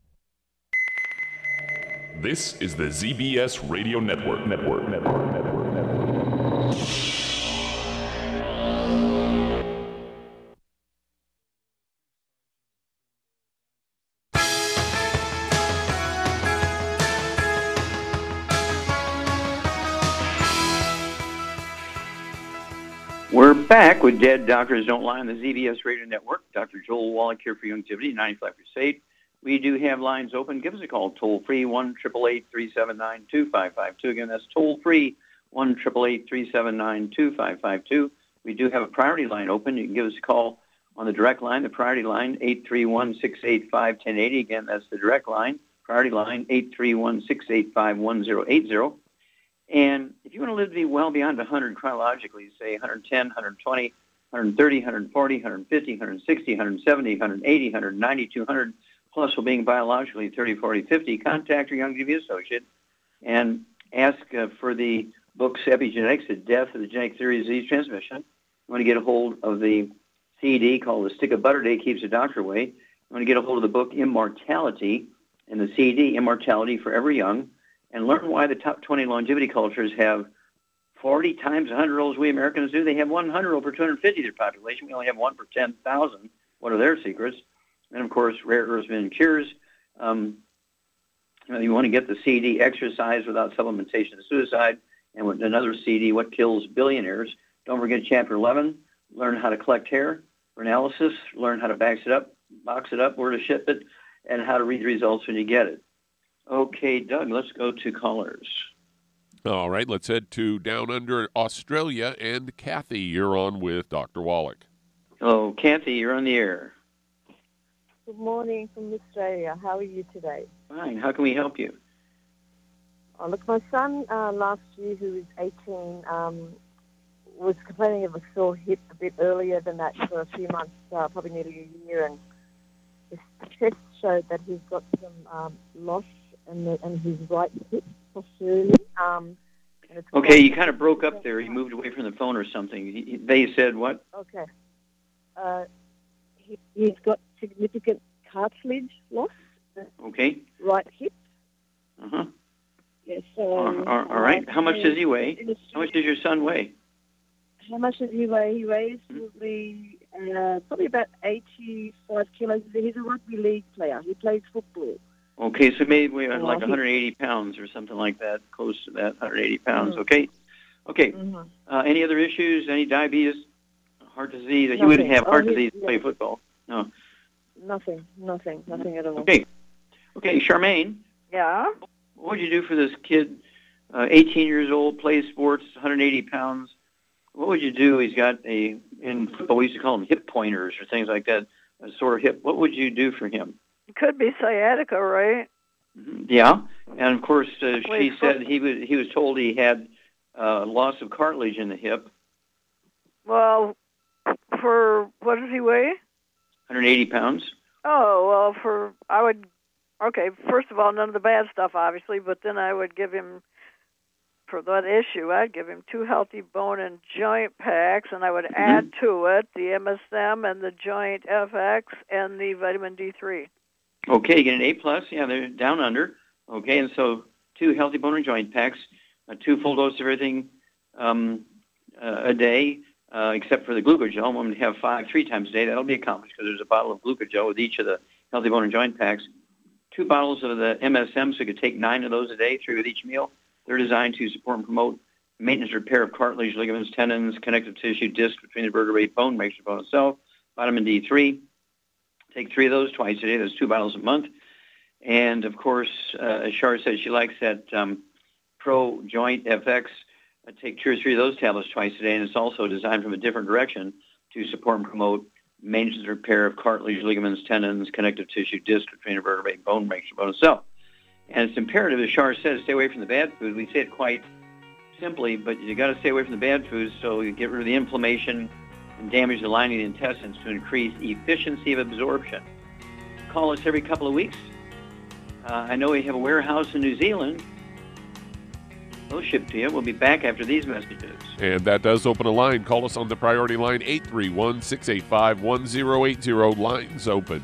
This 2.21 2.55
is 2.61 2.75
the 2.75 2.83
ZBS 2.83 3.67
Radio 3.67 3.99
Network. 3.99 4.45
Network. 4.45 4.87
Network. 4.87 5.33
Network. 5.33 5.73
Network. 5.73 6.75
We're 23.31 23.55
back 23.55 24.03
with 24.03 24.21
Dead 24.21 24.45
Doctors 24.45 24.85
Don't 24.85 25.01
Lie 25.01 25.21
on 25.21 25.25
the 25.25 25.33
ZBS 25.33 25.83
Radio 25.85 26.05
Network. 26.05 26.43
Dr. 26.53 26.83
Joel 26.85 27.13
Wallach 27.13 27.39
here 27.43 27.55
for 27.55 27.65
Youngevity, 27.65 28.13
95 28.13 28.53
Crusade. 28.55 29.01
We 29.43 29.57
do 29.57 29.77
have 29.79 29.99
lines 29.99 30.33
open. 30.33 30.61
Give 30.61 30.75
us 30.75 30.81
a 30.81 30.87
call, 30.87 31.11
toll 31.11 31.41
free, 31.45 31.65
1 31.65 31.95
379 32.01 33.27
2552. 33.31 34.09
Again, 34.09 34.27
that's 34.27 34.45
toll 34.53 34.79
free, 34.83 35.15
1 35.49 35.75
379 35.75 37.11
2552. 37.15 38.11
We 38.43 38.53
do 38.53 38.69
have 38.69 38.83
a 38.83 38.87
priority 38.87 39.27
line 39.27 39.49
open. 39.49 39.77
You 39.77 39.85
can 39.85 39.93
give 39.93 40.05
us 40.05 40.17
a 40.17 40.21
call 40.21 40.59
on 40.95 41.05
the 41.05 41.13
direct 41.13 41.41
line, 41.41 41.63
the 41.63 41.69
priority 41.69 42.03
line, 42.03 42.37
831 42.41 43.15
685 43.15 43.95
1080. 43.95 44.39
Again, 44.39 44.65
that's 44.65 44.85
the 44.91 44.97
direct 44.97 45.27
line, 45.27 45.59
priority 45.83 46.11
line, 46.11 46.45
831 46.49 47.21
685 47.21 47.97
1080. 47.97 48.95
And 49.73 50.13
if 50.25 50.33
you 50.33 50.41
want 50.41 50.51
to 50.51 50.55
live 50.55 50.69
to 50.69 50.75
be 50.75 50.85
well 50.85 51.11
beyond 51.11 51.37
100 51.37 51.75
chronologically, 51.75 52.49
say 52.59 52.73
110, 52.73 53.27
120, 53.27 53.93
130, 54.31 54.77
140, 54.77 55.35
150, 55.35 55.91
160, 55.93 56.51
170, 56.51 57.11
180, 57.11 57.65
190, 57.71 58.27
200, 58.27 58.73
plus 59.13 59.35
while 59.35 59.43
being 59.43 59.63
biologically 59.63 60.29
30, 60.29 60.55
40, 60.55 60.83
50, 60.83 61.17
contact 61.19 61.71
your 61.71 61.87
Youngevity 61.87 62.23
associate 62.23 62.63
and 63.21 63.61
ask 63.93 64.19
uh, 64.33 64.47
for 64.59 64.73
the 64.73 65.09
books 65.35 65.61
Epigenetics, 65.65 66.27
The 66.27 66.35
Death 66.35 66.73
of 66.73 66.81
the 66.81 66.87
Genetic 66.87 67.17
Theory 67.17 67.39
of 67.39 67.45
Disease 67.45 67.67
Transmission. 67.69 68.17
You 68.17 68.71
want 68.71 68.81
to 68.81 68.85
get 68.85 68.97
a 68.97 69.01
hold 69.01 69.37
of 69.43 69.59
the 69.59 69.89
CD 70.39 70.79
called 70.79 71.09
The 71.09 71.15
Stick 71.15 71.31
of 71.31 71.41
Butter 71.41 71.61
Day 71.61 71.77
Keeps 71.77 72.01
the 72.01 72.07
Doctor 72.07 72.39
Away. 72.39 72.63
You 72.63 72.73
want 73.09 73.21
to 73.21 73.25
get 73.25 73.37
a 73.37 73.41
hold 73.41 73.57
of 73.57 73.61
the 73.61 73.67
book 73.67 73.93
Immortality 73.93 75.07
and 75.49 75.59
the 75.59 75.71
CD 75.75 76.15
Immortality 76.15 76.77
Forever 76.77 77.11
Young 77.11 77.49
and 77.91 78.07
learn 78.07 78.29
why 78.29 78.47
the 78.47 78.55
top 78.55 78.81
20 78.81 79.05
longevity 79.05 79.47
cultures 79.47 79.91
have 79.97 80.25
40 81.01 81.33
times 81.33 81.69
100-year-olds 81.69 82.17
we 82.17 82.29
Americans 82.29 82.71
do. 82.71 82.83
They 82.83 82.95
have 82.95 83.09
100 83.09 83.61
per 83.61 83.71
250 83.71 84.19
of 84.19 84.23
their 84.23 84.33
population. 84.33 84.87
We 84.87 84.93
only 84.93 85.07
have 85.07 85.17
one 85.17 85.35
per 85.35 85.47
10,000. 85.53 86.29
What 86.59 86.71
are 86.71 86.77
their 86.77 87.01
secrets? 87.01 87.37
And, 87.91 88.03
of 88.03 88.09
course, 88.09 88.35
rare 88.45 88.65
earths 88.65 88.87
and 88.89 89.11
cures. 89.11 89.47
Um, 89.99 90.37
you, 91.47 91.53
know, 91.53 91.59
you 91.59 91.73
want 91.73 91.85
to 91.85 91.89
get 91.89 92.07
the 92.07 92.15
CD, 92.23 92.61
Exercise 92.61 93.25
Without 93.25 93.55
Supplementation 93.55 94.13
of 94.13 94.25
Suicide, 94.29 94.77
and 95.15 95.25
with 95.25 95.41
another 95.41 95.75
CD, 95.75 96.11
What 96.11 96.31
Kills 96.31 96.67
Billionaires. 96.67 97.35
Don't 97.65 97.79
forget 97.79 98.03
Chapter 98.05 98.35
11, 98.35 98.77
Learn 99.13 99.35
How 99.35 99.49
to 99.49 99.57
Collect 99.57 99.87
Hair 99.89 100.23
for 100.55 100.63
Analysis, 100.63 101.13
Learn 101.35 101.59
How 101.59 101.67
to 101.67 101.75
box 101.75 102.01
it 102.05 102.11
up, 102.11 102.33
box 102.63 102.91
it 102.91 102.99
up, 102.99 103.17
where 103.17 103.31
to 103.31 103.43
ship 103.43 103.67
it, 103.67 103.83
and 104.29 104.41
how 104.41 104.57
to 104.57 104.63
read 104.63 104.81
the 104.81 104.85
results 104.85 105.27
when 105.27 105.35
you 105.35 105.43
get 105.43 105.67
it. 105.67 105.81
Okay, 106.49 106.99
Doug, 106.99 107.29
let's 107.29 107.51
go 107.51 107.71
to 107.71 107.91
callers. 107.91 108.47
All 109.45 109.69
right, 109.69 109.87
let's 109.87 110.07
head 110.07 110.29
to 110.31 110.59
down 110.59 110.91
under 110.91 111.29
Australia. 111.35 112.15
And 112.19 112.55
Kathy, 112.57 112.99
you're 112.99 113.35
on 113.35 113.59
with 113.59 113.89
Dr. 113.89 114.21
Wallach. 114.21 114.65
Oh, 115.19 115.53
Kathy, 115.53 115.93
you're 115.93 116.13
on 116.13 116.25
the 116.25 116.35
air. 116.35 116.73
Good 118.11 118.19
morning 118.19 118.67
from 118.73 118.93
Australia. 118.93 119.57
How 119.63 119.77
are 119.77 119.83
you 119.83 120.03
today? 120.11 120.43
Fine. 120.67 120.97
How 120.97 121.13
can 121.13 121.23
we 121.23 121.33
help 121.33 121.57
you? 121.57 121.77
Oh, 123.17 123.29
look, 123.29 123.47
my 123.47 123.61
son 123.71 124.03
uh, 124.11 124.33
last 124.33 124.59
year, 124.75 124.97
who 124.97 125.15
is 125.15 125.23
18, 125.65 126.03
um, 126.11 126.49
was 127.39 127.55
complaining 127.65 128.03
of 128.03 128.13
a 128.15 128.21
sore 128.35 128.57
hip 128.57 128.79
a 128.91 128.95
bit 128.95 129.13
earlier 129.17 129.61
than 129.61 129.77
that 129.77 129.95
for 130.09 130.19
a 130.19 130.25
few 130.25 130.49
months, 130.49 130.73
uh, 130.93 131.07
probably 131.07 131.31
nearly 131.31 131.69
a 131.73 131.87
year, 131.87 132.05
and 132.05 132.19
his 133.09 133.19
test 133.57 133.75
showed 134.01 134.27
that 134.27 134.41
he's 134.45 134.59
got 134.69 134.83
some 135.01 135.13
um, 135.31 135.57
loss 135.79 136.03
in, 136.51 136.65
the, 136.65 136.77
in 136.83 136.99
his 136.99 137.17
right 137.29 137.51
hip 137.71 137.85
posteriorly. 138.13 138.75
Um, 139.01 139.37
Okay, 140.13 140.37
you 140.39 140.53
kind 140.53 140.69
of 140.69 140.77
broke 140.77 141.05
up 141.05 141.23
there. 141.23 141.39
You 141.39 141.51
moved 141.51 141.71
away 141.71 141.91
from 141.91 142.03
the 142.03 142.11
phone 142.11 142.35
or 142.35 142.43
something. 142.43 142.87
He- 142.87 143.05
he- 143.11 143.17
They 143.17 143.53
said 143.55 143.73
what? 143.73 144.03
Okay. 144.13 144.43
Uh, 145.37 145.63
he, 146.35 146.59
he's 146.75 146.95
got 147.05 147.17
significant 147.51 148.01
cartilage 148.31 148.91
loss, 149.11 149.29
Okay. 150.05 150.37
right 150.61 150.87
hip. 150.97 151.11
Uh-huh. 152.01 152.25
Yes. 153.05 153.23
So, 153.35 153.41
All, 153.41 153.83
all, 153.89 154.05
all 154.09 154.21
right. 154.21 154.47
How 154.49 154.61
much 154.61 154.75
does 154.81 154.95
he 154.95 155.05
weigh? 155.05 155.37
How 155.73 155.81
much 155.81 155.91
does 155.91 156.05
your 156.05 156.15
son 156.23 156.43
weigh? 156.45 156.71
How 157.69 157.77
much 157.77 157.97
does 157.99 158.09
he 158.11 158.25
weigh? 158.27 158.55
He 158.57 158.65
weighs 158.65 158.99
Hmm? 159.09 159.17
probably 159.19 159.97
uh, 160.13 160.59
probably 160.67 160.85
about 160.85 161.07
85 161.23 162.25
kilos. 162.37 162.61
He's 162.73 162.95
a 162.95 163.01
rugby 163.01 163.37
league 163.37 163.63
player. 163.75 164.01
He 164.05 164.13
plays 164.13 164.41
football. 164.53 164.95
Okay, 165.39 165.75
so 165.77 165.85
maybe 165.85 166.13
weigh 166.13 166.27
like 166.27 166.57
he- 166.59 166.63
180 166.69 167.11
pounds 167.15 167.57
or 167.57 167.67
something 167.67 167.95
like 167.97 168.19
that, 168.19 168.41
close 168.51 168.83
to 168.85 168.91
that, 168.91 169.13
180 169.19 169.57
pounds. 169.59 169.95
Mhm. 169.95 169.99
Okay. 170.01 170.29
Okay. 170.87 171.11
Mhm. 171.11 171.47
Uh, 171.67 171.83
any 171.85 172.03
other 172.03 172.17
issues? 172.17 172.67
Any 172.69 172.85
diabetes? 172.85 173.35
Heart 174.15 174.31
disease? 174.33 174.77
He 174.77 174.85
wouldn't 174.85 175.09
have 175.09 175.25
heart 175.25 175.45
Oh, 175.45 175.49
disease 175.49 175.71
to 175.71 175.79
play 175.79 175.97
football. 175.99 176.41
No. 176.67 176.91
Nothing, 177.63 178.05
nothing, 178.17 178.63
nothing 178.67 178.97
at 178.97 179.05
all. 179.05 179.19
Okay. 179.19 179.45
Okay, 180.17 180.39
Charmaine, 180.41 180.95
Yeah. 181.31 181.71
what 182.15 182.31
would 182.31 182.39
you 182.41 182.49
do 182.49 182.63
for 182.63 182.75
this 182.75 182.91
kid, 183.03 183.41
uh, 183.93 184.07
18 184.09 184.47
years 184.47 184.71
old, 184.71 184.99
plays 184.99 185.25
sports, 185.31 185.63
180 185.75 186.23
pounds? 186.23 186.69
What 187.33 187.47
would 187.47 187.61
you 187.61 187.71
do? 187.71 187.97
He's 187.99 188.13
got 188.15 188.45
a, 188.45 188.77
in 189.01 189.27
football, 189.27 189.57
we 189.57 189.65
used 189.67 189.77
to 189.77 189.81
call 189.81 189.97
them 189.97 190.05
hip 190.07 190.27
pointers 190.27 190.73
or 190.81 190.85
things 190.85 191.07
like 191.07 191.25
that, 191.27 191.47
a 191.81 191.89
sore 191.97 192.17
hip. 192.17 192.39
What 192.43 192.57
would 192.57 192.73
you 192.75 192.89
do 192.91 193.11
for 193.11 193.29
him? 193.29 193.55
Could 193.95 194.17
be 194.17 194.31
sciatica, 194.39 194.99
right? 195.01 195.47
Mhm. 195.97 196.25
Yeah. 196.29 196.61
And 196.97 197.15
of 197.15 197.21
course, 197.21 197.49
uh, 197.61 197.79
she 197.85 198.11
said 198.19 198.41
he 198.43 198.59
was 198.59 198.77
he 198.87 198.95
was 198.95 199.09
told 199.09 199.37
he 199.37 199.53
had 199.53 199.87
uh, 200.37 200.65
loss 200.65 201.01
of 201.01 201.09
cartilage 201.09 201.57
in 201.57 201.67
the 201.69 201.75
hip, 201.75 202.09
Well, 203.25 203.75
for 204.61 205.09
what 205.21 205.35
does 205.39 205.49
he 205.51 205.59
weigh? 205.59 205.93
180 206.71 207.05
pounds. 207.07 207.43
Oh, 207.83 208.27
well, 208.29 208.61
for 208.61 208.93
I 209.09 209.21
would. 209.23 209.45
Okay, 210.03 210.29
first 210.49 210.71
of 210.71 210.79
all, 210.79 210.91
none 210.93 211.09
of 211.09 211.13
the 211.13 211.19
bad 211.19 211.45
stuff, 211.51 211.71
obviously, 211.75 212.19
but 212.19 212.39
then 212.43 212.57
I 212.57 212.73
would 212.73 212.95
give 212.95 213.11
him 213.11 213.43
for 214.47 214.61
that 214.63 214.83
issue. 214.85 215.31
I'd 215.31 215.53
give 215.53 215.67
him 215.67 215.83
two 215.91 216.05
healthy 216.05 216.41
bone 216.41 216.79
and 216.79 216.99
joint 217.17 217.57
packs, 217.59 218.09
and 218.11 218.23
I 218.23 218.31
would 218.31 218.45
add 218.55 218.91
to 219.01 219.25
it 219.27 219.47
the 219.53 219.77
MSM 220.11 220.49
and 220.49 220.61
the 220.61 220.71
Joint 220.71 221.25
FX 221.27 221.83
and 222.09 222.39
the 222.39 222.53
vitamin 222.53 222.95
D3. 222.95 223.47
Okay, 224.09 224.37
you 224.37 224.43
get 224.43 224.55
an 224.55 224.61
A 224.61 224.73
plus. 224.73 225.03
Yeah, 225.11 225.25
they're 225.27 225.47
down 225.47 225.79
under. 225.79 226.15
Okay, 226.51 226.79
and 226.79 226.89
so 226.95 227.25
two 227.59 227.73
healthy 227.75 227.97
bone 227.97 228.15
and 228.15 228.25
joint 228.25 228.53
packs, 228.53 228.79
uh, 229.29 229.35
two 229.43 229.61
full 229.61 229.75
dose 229.75 229.93
of 229.95 230.01
everything 230.01 230.49
um, 230.97 231.45
uh, 232.01 232.21
a 232.25 232.33
day, 232.33 232.79
uh, 233.11 233.33
except 233.35 233.65
for 233.65 233.73
the 233.73 233.81
glucogel. 233.81 234.25
I'm 234.25 234.33
going 234.33 234.53
to 234.53 234.59
have 234.59 234.77
five 234.77 235.07
three 235.07 235.25
times 235.25 235.49
a 235.49 235.51
day. 235.51 235.65
That'll 235.65 235.83
be 235.83 235.93
accomplished 235.93 236.35
because 236.37 236.49
there's 236.49 236.61
a 236.61 236.65
bottle 236.65 236.91
of 236.91 237.01
glucogel 237.01 237.47
with 237.47 237.59
each 237.59 237.79
of 237.79 237.85
the 237.85 237.99
healthy 238.31 238.49
bone 238.49 238.63
and 238.63 238.71
joint 238.71 238.97
packs. 238.97 239.23
Two 239.91 240.05
bottles 240.05 240.43
of 240.43 240.57
the 240.57 240.77
MSM, 240.81 241.33
so 241.33 241.39
you 241.39 241.45
could 241.45 241.59
take 241.59 241.75
nine 241.75 242.03
of 242.03 242.11
those 242.11 242.31
a 242.31 242.37
day, 242.37 242.57
three 242.57 242.75
with 242.75 242.87
each 242.87 243.03
meal. 243.03 243.31
They're 243.65 243.77
designed 243.77 244.15
to 244.15 244.29
support 244.29 244.57
and 244.57 244.65
promote 244.65 244.99
maintenance 245.37 245.73
repair 245.73 246.03
of 246.03 246.13
cartilage, 246.13 246.55
ligaments, 246.55 246.91
tendons, 246.91 247.37
connective 247.41 247.75
tissue, 247.75 248.07
disc 248.07 248.41
between 248.41 248.65
the 248.65 248.71
vertebrae, 248.71 249.07
bone, 249.07 249.35
makes 249.35 249.57
the 249.57 249.63
bone 249.63 249.79
itself. 249.79 250.17
Vitamin 250.55 250.85
D3. 250.85 251.39
Take 252.33 252.53
three 252.53 252.65
of 252.67 252.71
those 252.71 252.91
twice 252.93 253.17
a 253.17 253.21
day. 253.21 253.37
That's 253.37 253.55
two 253.55 253.67
bottles 253.67 253.95
a 253.95 253.99
month. 253.99 254.27
And 255.01 255.45
of 255.45 255.57
course, 255.57 255.89
uh, 256.17 256.23
as 256.45 256.53
Shar 256.53 256.77
said, 256.77 256.99
she 256.99 257.09
likes 257.09 257.33
that 257.41 257.65
um, 257.73 258.03
Pro 258.59 259.01
Joint 259.05 259.45
FX. 259.45 259.85
I 260.47 260.51
take 260.51 260.79
two 260.79 260.91
or 260.91 260.95
three 260.95 261.13
of 261.13 261.19
those 261.19 261.37
tablets 261.37 261.69
twice 261.69 261.93
a 261.99 262.03
day, 262.03 262.15
and 262.15 262.23
it's 262.23 262.35
also 262.35 262.67
designed 262.67 263.03
from 263.03 263.13
a 263.13 263.17
different 263.17 263.47
direction 263.47 263.93
to 264.33 264.47
support 264.47 264.79
and 264.79 264.87
promote 264.87 265.27
maintenance 265.61 265.99
and 265.99 266.07
repair 266.07 266.47
of 266.47 266.55
cartilage, 266.55 267.03
ligaments, 267.03 267.43
tendons, 267.47 267.91
connective 267.91 268.27
tissue, 268.27 268.59
disc 268.59 268.87
between 268.89 269.21
vertebrae, 269.21 269.57
bone, 269.57 269.87
the 269.87 270.01
bone 270.15 270.29
itself. 270.29 270.63
And 271.29 271.47
it's 271.47 271.57
imperative, 271.57 271.99
as 271.99 272.09
Shar 272.09 272.33
says, 272.33 272.61
stay 272.63 272.73
away 272.73 272.87
from 272.87 273.01
the 273.01 273.05
bad 273.05 273.31
food. 273.37 273.55
We 273.55 273.67
say 273.67 273.81
it 273.81 273.91
quite 273.91 274.23
simply, 274.99 275.37
but 275.37 275.61
you 275.61 275.75
got 275.75 275.87
to 275.93 275.99
stay 275.99 276.09
away 276.09 276.23
from 276.23 276.31
the 276.31 276.37
bad 276.37 276.67
foods 276.67 276.91
so 277.01 277.21
you 277.21 277.31
get 277.31 277.51
rid 277.51 277.61
of 277.61 277.65
the 277.65 277.75
inflammation 277.75 278.49
and 278.99 279.11
damage 279.11 279.41
the 279.41 279.47
lining 279.47 279.83
of 279.83 279.93
the 279.93 280.05
intestines 280.05 280.37
to 280.43 280.49
increase 280.49 280.93
efficiency 280.99 281.73
of 281.73 281.79
absorption. 281.79 282.43
Call 283.31 283.51
us 283.51 283.59
every 283.65 283.81
couple 283.81 284.07
of 284.07 284.13
weeks. 284.13 284.37
Uh, 285.45 285.67
I 285.69 285.75
know 285.75 285.91
we 285.91 286.01
have 286.03 286.15
a 286.15 286.19
warehouse 286.19 286.73
in 286.73 286.81
New 286.81 286.97
Zealand. 286.97 287.43
They'll 289.11 289.21
ship 289.21 289.45
to 289.49 289.57
you. 289.57 289.69
We'll 289.69 289.81
be 289.81 289.91
back 289.91 290.23
after 290.23 290.45
these 290.45 290.65
messages. 290.65 291.19
And 291.37 291.59
that 291.65 291.81
does 291.81 292.05
open 292.05 292.25
a 292.25 292.31
line. 292.31 292.63
Call 292.63 292.85
us 292.85 292.95
on 292.95 293.09
the 293.09 293.15
priority 293.17 293.57
line 293.57 293.81
831 293.83 294.61
685 294.61 295.41
1080. 295.41 296.31
Lines 296.61 297.07
open. 297.09 297.43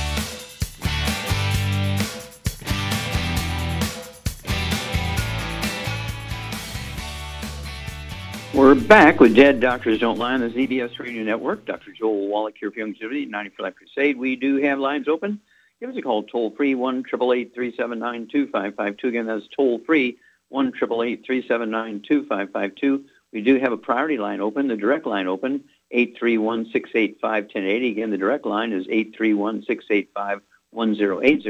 We're 8.61 8.75
back 8.75 9.19
with 9.19 9.35
Dead 9.35 9.59
Doctors 9.59 9.99
Don't 9.99 10.19
Lie 10.19 10.35
on 10.35 10.41
the 10.41 10.49
ZBS 10.49 10.99
Radio 10.99 11.23
Network. 11.23 11.65
Dr. 11.65 11.93
Joel 11.93 12.27
Wallach 12.27 12.53
here 12.59 12.69
for 12.69 12.79
Youngevity, 12.79 13.27
94 13.27 13.65
Life 13.65 13.75
Crusade. 13.75 14.19
We 14.19 14.35
do 14.35 14.57
have 14.57 14.77
lines 14.77 15.07
open. 15.07 15.41
Give 15.79 15.89
us 15.89 15.97
a 15.97 16.01
call 16.03 16.21
toll 16.21 16.51
free, 16.51 16.75
1 16.75 17.03
379 17.03 18.27
2552. 18.31 19.07
Again, 19.07 19.25
that's 19.25 19.47
toll 19.55 19.81
free, 19.83 20.19
1 20.49 20.73
379 20.73 22.03
2552. 22.07 23.03
We 23.33 23.41
do 23.41 23.59
have 23.59 23.71
a 23.71 23.77
priority 23.77 24.19
line 24.19 24.41
open, 24.41 24.67
the 24.67 24.77
direct 24.77 25.07
line 25.07 25.25
open, 25.25 25.63
831 25.89 26.65
685 26.65 27.43
1080. 27.45 27.89
Again, 27.89 28.11
the 28.11 28.17
direct 28.19 28.45
line 28.45 28.73
is 28.73 28.85
831 28.87 29.63
685 29.63 30.41
1080. 30.69 31.49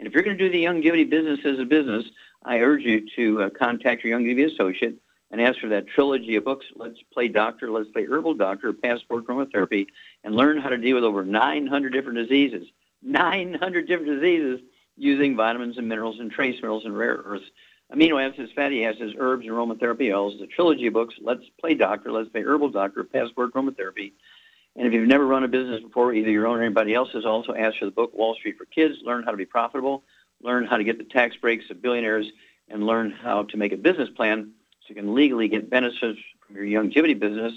And 0.00 0.08
if 0.08 0.12
you're 0.12 0.24
going 0.24 0.36
to 0.36 0.48
do 0.48 0.50
the 0.50 0.64
Youngevity 0.64 1.08
business 1.08 1.38
as 1.44 1.60
a 1.60 1.64
business, 1.64 2.06
I 2.44 2.58
urge 2.58 2.82
you 2.82 3.08
to 3.14 3.42
uh, 3.44 3.50
contact 3.50 4.02
your 4.02 4.18
Youngevity 4.18 4.52
associate 4.52 4.98
and 5.30 5.40
ask 5.40 5.60
for 5.60 5.68
that 5.68 5.86
trilogy 5.86 6.36
of 6.36 6.44
books, 6.44 6.66
Let's 6.74 6.98
Play 7.12 7.28
Doctor, 7.28 7.70
Let's 7.70 7.90
Play 7.90 8.06
Herbal 8.06 8.34
Doctor, 8.34 8.72
Passport 8.72 9.26
Chromotherapy, 9.26 9.86
and 10.24 10.34
learn 10.34 10.58
how 10.58 10.68
to 10.68 10.76
deal 10.76 10.96
with 10.96 11.04
over 11.04 11.24
900 11.24 11.92
different 11.92 12.18
diseases. 12.18 12.66
900 13.02 13.86
different 13.86 14.20
diseases 14.20 14.60
using 14.96 15.36
vitamins 15.36 15.78
and 15.78 15.88
minerals 15.88 16.18
and 16.18 16.30
trace 16.30 16.56
minerals 16.56 16.84
and 16.84 16.96
rare 16.96 17.22
earths, 17.24 17.44
amino 17.94 18.22
acids, 18.22 18.52
fatty 18.54 18.84
acids, 18.84 19.14
herbs, 19.18 19.46
and 19.46 19.54
aromatherapy 19.54 20.14
oils. 20.14 20.38
The 20.38 20.46
trilogy 20.46 20.86
of 20.88 20.94
books, 20.94 21.14
Let's 21.20 21.44
Play 21.60 21.74
Doctor, 21.74 22.12
Let's 22.12 22.28
Play 22.28 22.42
Herbal 22.42 22.70
Doctor, 22.70 23.04
Passport 23.04 23.54
Chromotherapy. 23.54 24.12
And 24.76 24.86
if 24.86 24.92
you've 24.92 25.08
never 25.08 25.26
run 25.26 25.44
a 25.44 25.48
business 25.48 25.82
before, 25.82 26.12
either 26.12 26.30
your 26.30 26.46
own 26.46 26.58
or 26.58 26.62
anybody 26.62 26.94
else's, 26.94 27.24
also 27.24 27.54
ask 27.54 27.78
for 27.78 27.86
the 27.86 27.90
book 27.90 28.14
Wall 28.14 28.34
Street 28.34 28.56
for 28.56 28.66
Kids. 28.66 28.96
Learn 29.02 29.24
how 29.24 29.30
to 29.30 29.36
be 29.36 29.46
profitable, 29.46 30.04
learn 30.42 30.64
how 30.64 30.76
to 30.76 30.84
get 30.84 30.98
the 30.98 31.04
tax 31.04 31.36
breaks 31.36 31.70
of 31.70 31.82
billionaires, 31.82 32.26
and 32.68 32.86
learn 32.86 33.10
how 33.10 33.44
to 33.44 33.56
make 33.56 33.72
a 33.72 33.76
business 33.76 34.08
plan 34.10 34.52
you 34.90 34.96
can 34.96 35.14
legally 35.14 35.48
get 35.48 35.70
benefits 35.70 36.18
from 36.46 36.56
your 36.56 36.64
Youngevity 36.64 37.18
business 37.18 37.54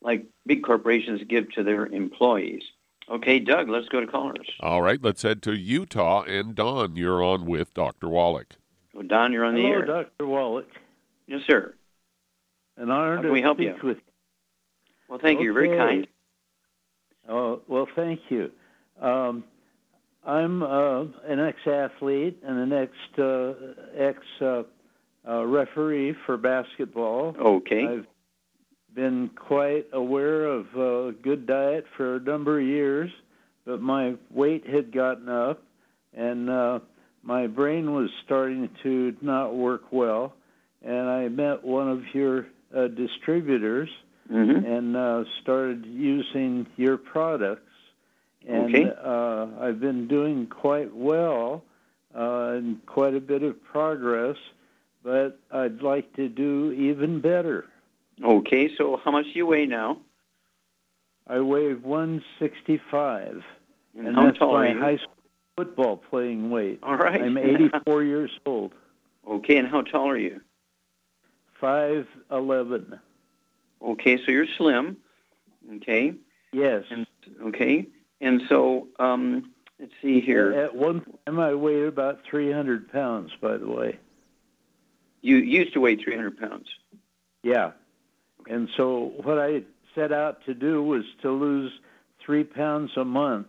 like 0.00 0.26
big 0.46 0.64
corporations 0.64 1.20
give 1.28 1.50
to 1.52 1.62
their 1.62 1.86
employees. 1.86 2.62
Okay, 3.08 3.38
Doug, 3.38 3.68
let's 3.68 3.88
go 3.88 4.00
to 4.00 4.06
callers. 4.06 4.48
All 4.60 4.82
right, 4.82 4.98
let's 5.02 5.22
head 5.22 5.42
to 5.42 5.52
Utah. 5.52 6.22
And 6.22 6.54
Don, 6.54 6.96
you're 6.96 7.22
on 7.22 7.46
with 7.46 7.74
Dr. 7.74 8.08
Wallach. 8.08 8.54
Well, 8.94 9.06
Don, 9.06 9.32
you're 9.32 9.44
on 9.44 9.54
the 9.54 9.64
air. 9.64 9.84
Hello. 9.84 10.04
Dr. 10.04 10.26
Wallach. 10.26 10.68
Yes, 11.26 11.42
sir. 11.46 11.74
An 12.76 12.90
honor 12.90 13.16
How 13.16 13.22
to 13.22 13.28
can 13.28 13.32
we 13.32 13.42
help 13.42 13.58
speak 13.58 13.76
you? 13.82 13.88
with 13.88 13.98
Well, 15.08 15.18
thank 15.18 15.40
you. 15.40 15.46
You're 15.46 15.54
very 15.54 15.76
kind. 15.76 16.06
Oh, 17.28 17.60
well, 17.68 17.86
thank 17.94 18.20
you. 18.28 18.50
Um, 19.00 19.44
I'm 20.24 20.62
uh, 20.62 21.02
an 21.26 21.40
ex-athlete 21.40 22.42
and 22.46 22.58
an 22.58 22.72
ex 22.72 22.92
uh, 23.18 23.52
ex 23.96 24.18
uh, 24.40 24.62
uh, 25.28 25.44
referee 25.44 26.14
for 26.26 26.36
basketball. 26.36 27.34
Okay. 27.38 27.86
I've 27.86 28.06
been 28.94 29.30
quite 29.36 29.86
aware 29.92 30.46
of 30.46 30.66
uh, 30.76 31.16
good 31.22 31.46
diet 31.46 31.84
for 31.96 32.16
a 32.16 32.20
number 32.20 32.60
of 32.60 32.66
years, 32.66 33.10
but 33.64 33.80
my 33.80 34.14
weight 34.30 34.66
had 34.66 34.92
gotten 34.92 35.28
up, 35.28 35.62
and 36.14 36.50
uh, 36.50 36.80
my 37.22 37.46
brain 37.46 37.92
was 37.92 38.10
starting 38.24 38.68
to 38.82 39.16
not 39.22 39.54
work 39.54 39.92
well. 39.92 40.34
And 40.84 41.08
I 41.08 41.28
met 41.28 41.62
one 41.62 41.88
of 41.88 42.02
your 42.12 42.46
uh, 42.76 42.88
distributors 42.88 43.88
Mm-hmm. 44.30 44.64
and 44.64 44.96
uh, 44.96 45.24
started 45.42 45.84
using 45.84 46.66
your 46.76 46.96
products. 46.96 47.72
And 48.48 48.74
Okay. 48.74 48.90
uh, 49.04 49.46
I've 49.60 49.80
been 49.80 50.08
doing 50.08 50.46
quite 50.46 50.94
well 50.94 51.64
uh, 52.16 52.54
and 52.56 52.84
quite 52.86 53.14
a 53.14 53.20
bit 53.20 53.42
of 53.42 53.62
progress, 53.64 54.36
but 55.02 55.38
I'd 55.50 55.82
like 55.82 56.14
to 56.16 56.28
do 56.28 56.72
even 56.72 57.20
better. 57.20 57.66
Okay, 58.22 58.70
so 58.76 59.00
how 59.04 59.10
much 59.10 59.24
do 59.24 59.30
you 59.32 59.46
weigh 59.46 59.66
now? 59.66 59.98
I 61.26 61.40
weigh 61.40 61.74
165, 61.74 63.42
And, 63.96 64.06
and 64.06 64.16
how 64.16 64.24
that's 64.26 64.38
tall 64.38 64.52
my 64.54 64.68
are 64.70 64.74
you? 64.74 64.80
high 64.80 64.96
school 64.96 65.08
football 65.56 65.96
playing 65.96 66.50
weight. 66.50 66.78
All 66.82 66.96
right. 66.96 67.20
I'm 67.22 67.36
84 67.38 68.02
years 68.04 68.30
old, 68.46 68.72
Okay, 69.28 69.56
and 69.58 69.68
how 69.68 69.82
tall 69.82 70.08
are 70.08 70.16
you? 70.18 70.40
5'11. 71.60 72.98
Okay, 73.82 74.16
so 74.24 74.30
you're 74.32 74.46
slim. 74.58 74.96
Okay, 75.76 76.14
Yes. 76.52 76.84
and 76.90 77.06
okay, 77.44 77.86
and 78.20 78.42
so 78.48 78.88
um, 78.98 79.52
let's 79.78 79.92
see 80.02 80.20
here. 80.20 80.52
At 80.52 80.74
one 80.74 81.04
time, 81.24 81.38
I 81.38 81.54
weighed 81.54 81.84
about 81.84 82.20
300 82.28 82.90
pounds, 82.92 83.30
by 83.40 83.56
the 83.56 83.68
way. 83.68 83.98
You 85.22 85.36
used 85.36 85.72
to 85.74 85.80
weigh 85.80 85.96
300 85.96 86.38
pounds. 86.38 86.68
Yeah. 87.42 87.72
And 88.48 88.68
so 88.76 89.12
what 89.22 89.38
I 89.38 89.62
set 89.94 90.12
out 90.12 90.44
to 90.46 90.54
do 90.54 90.82
was 90.82 91.04
to 91.22 91.30
lose 91.30 91.72
three 92.24 92.44
pounds 92.44 92.90
a 92.96 93.04
month 93.04 93.46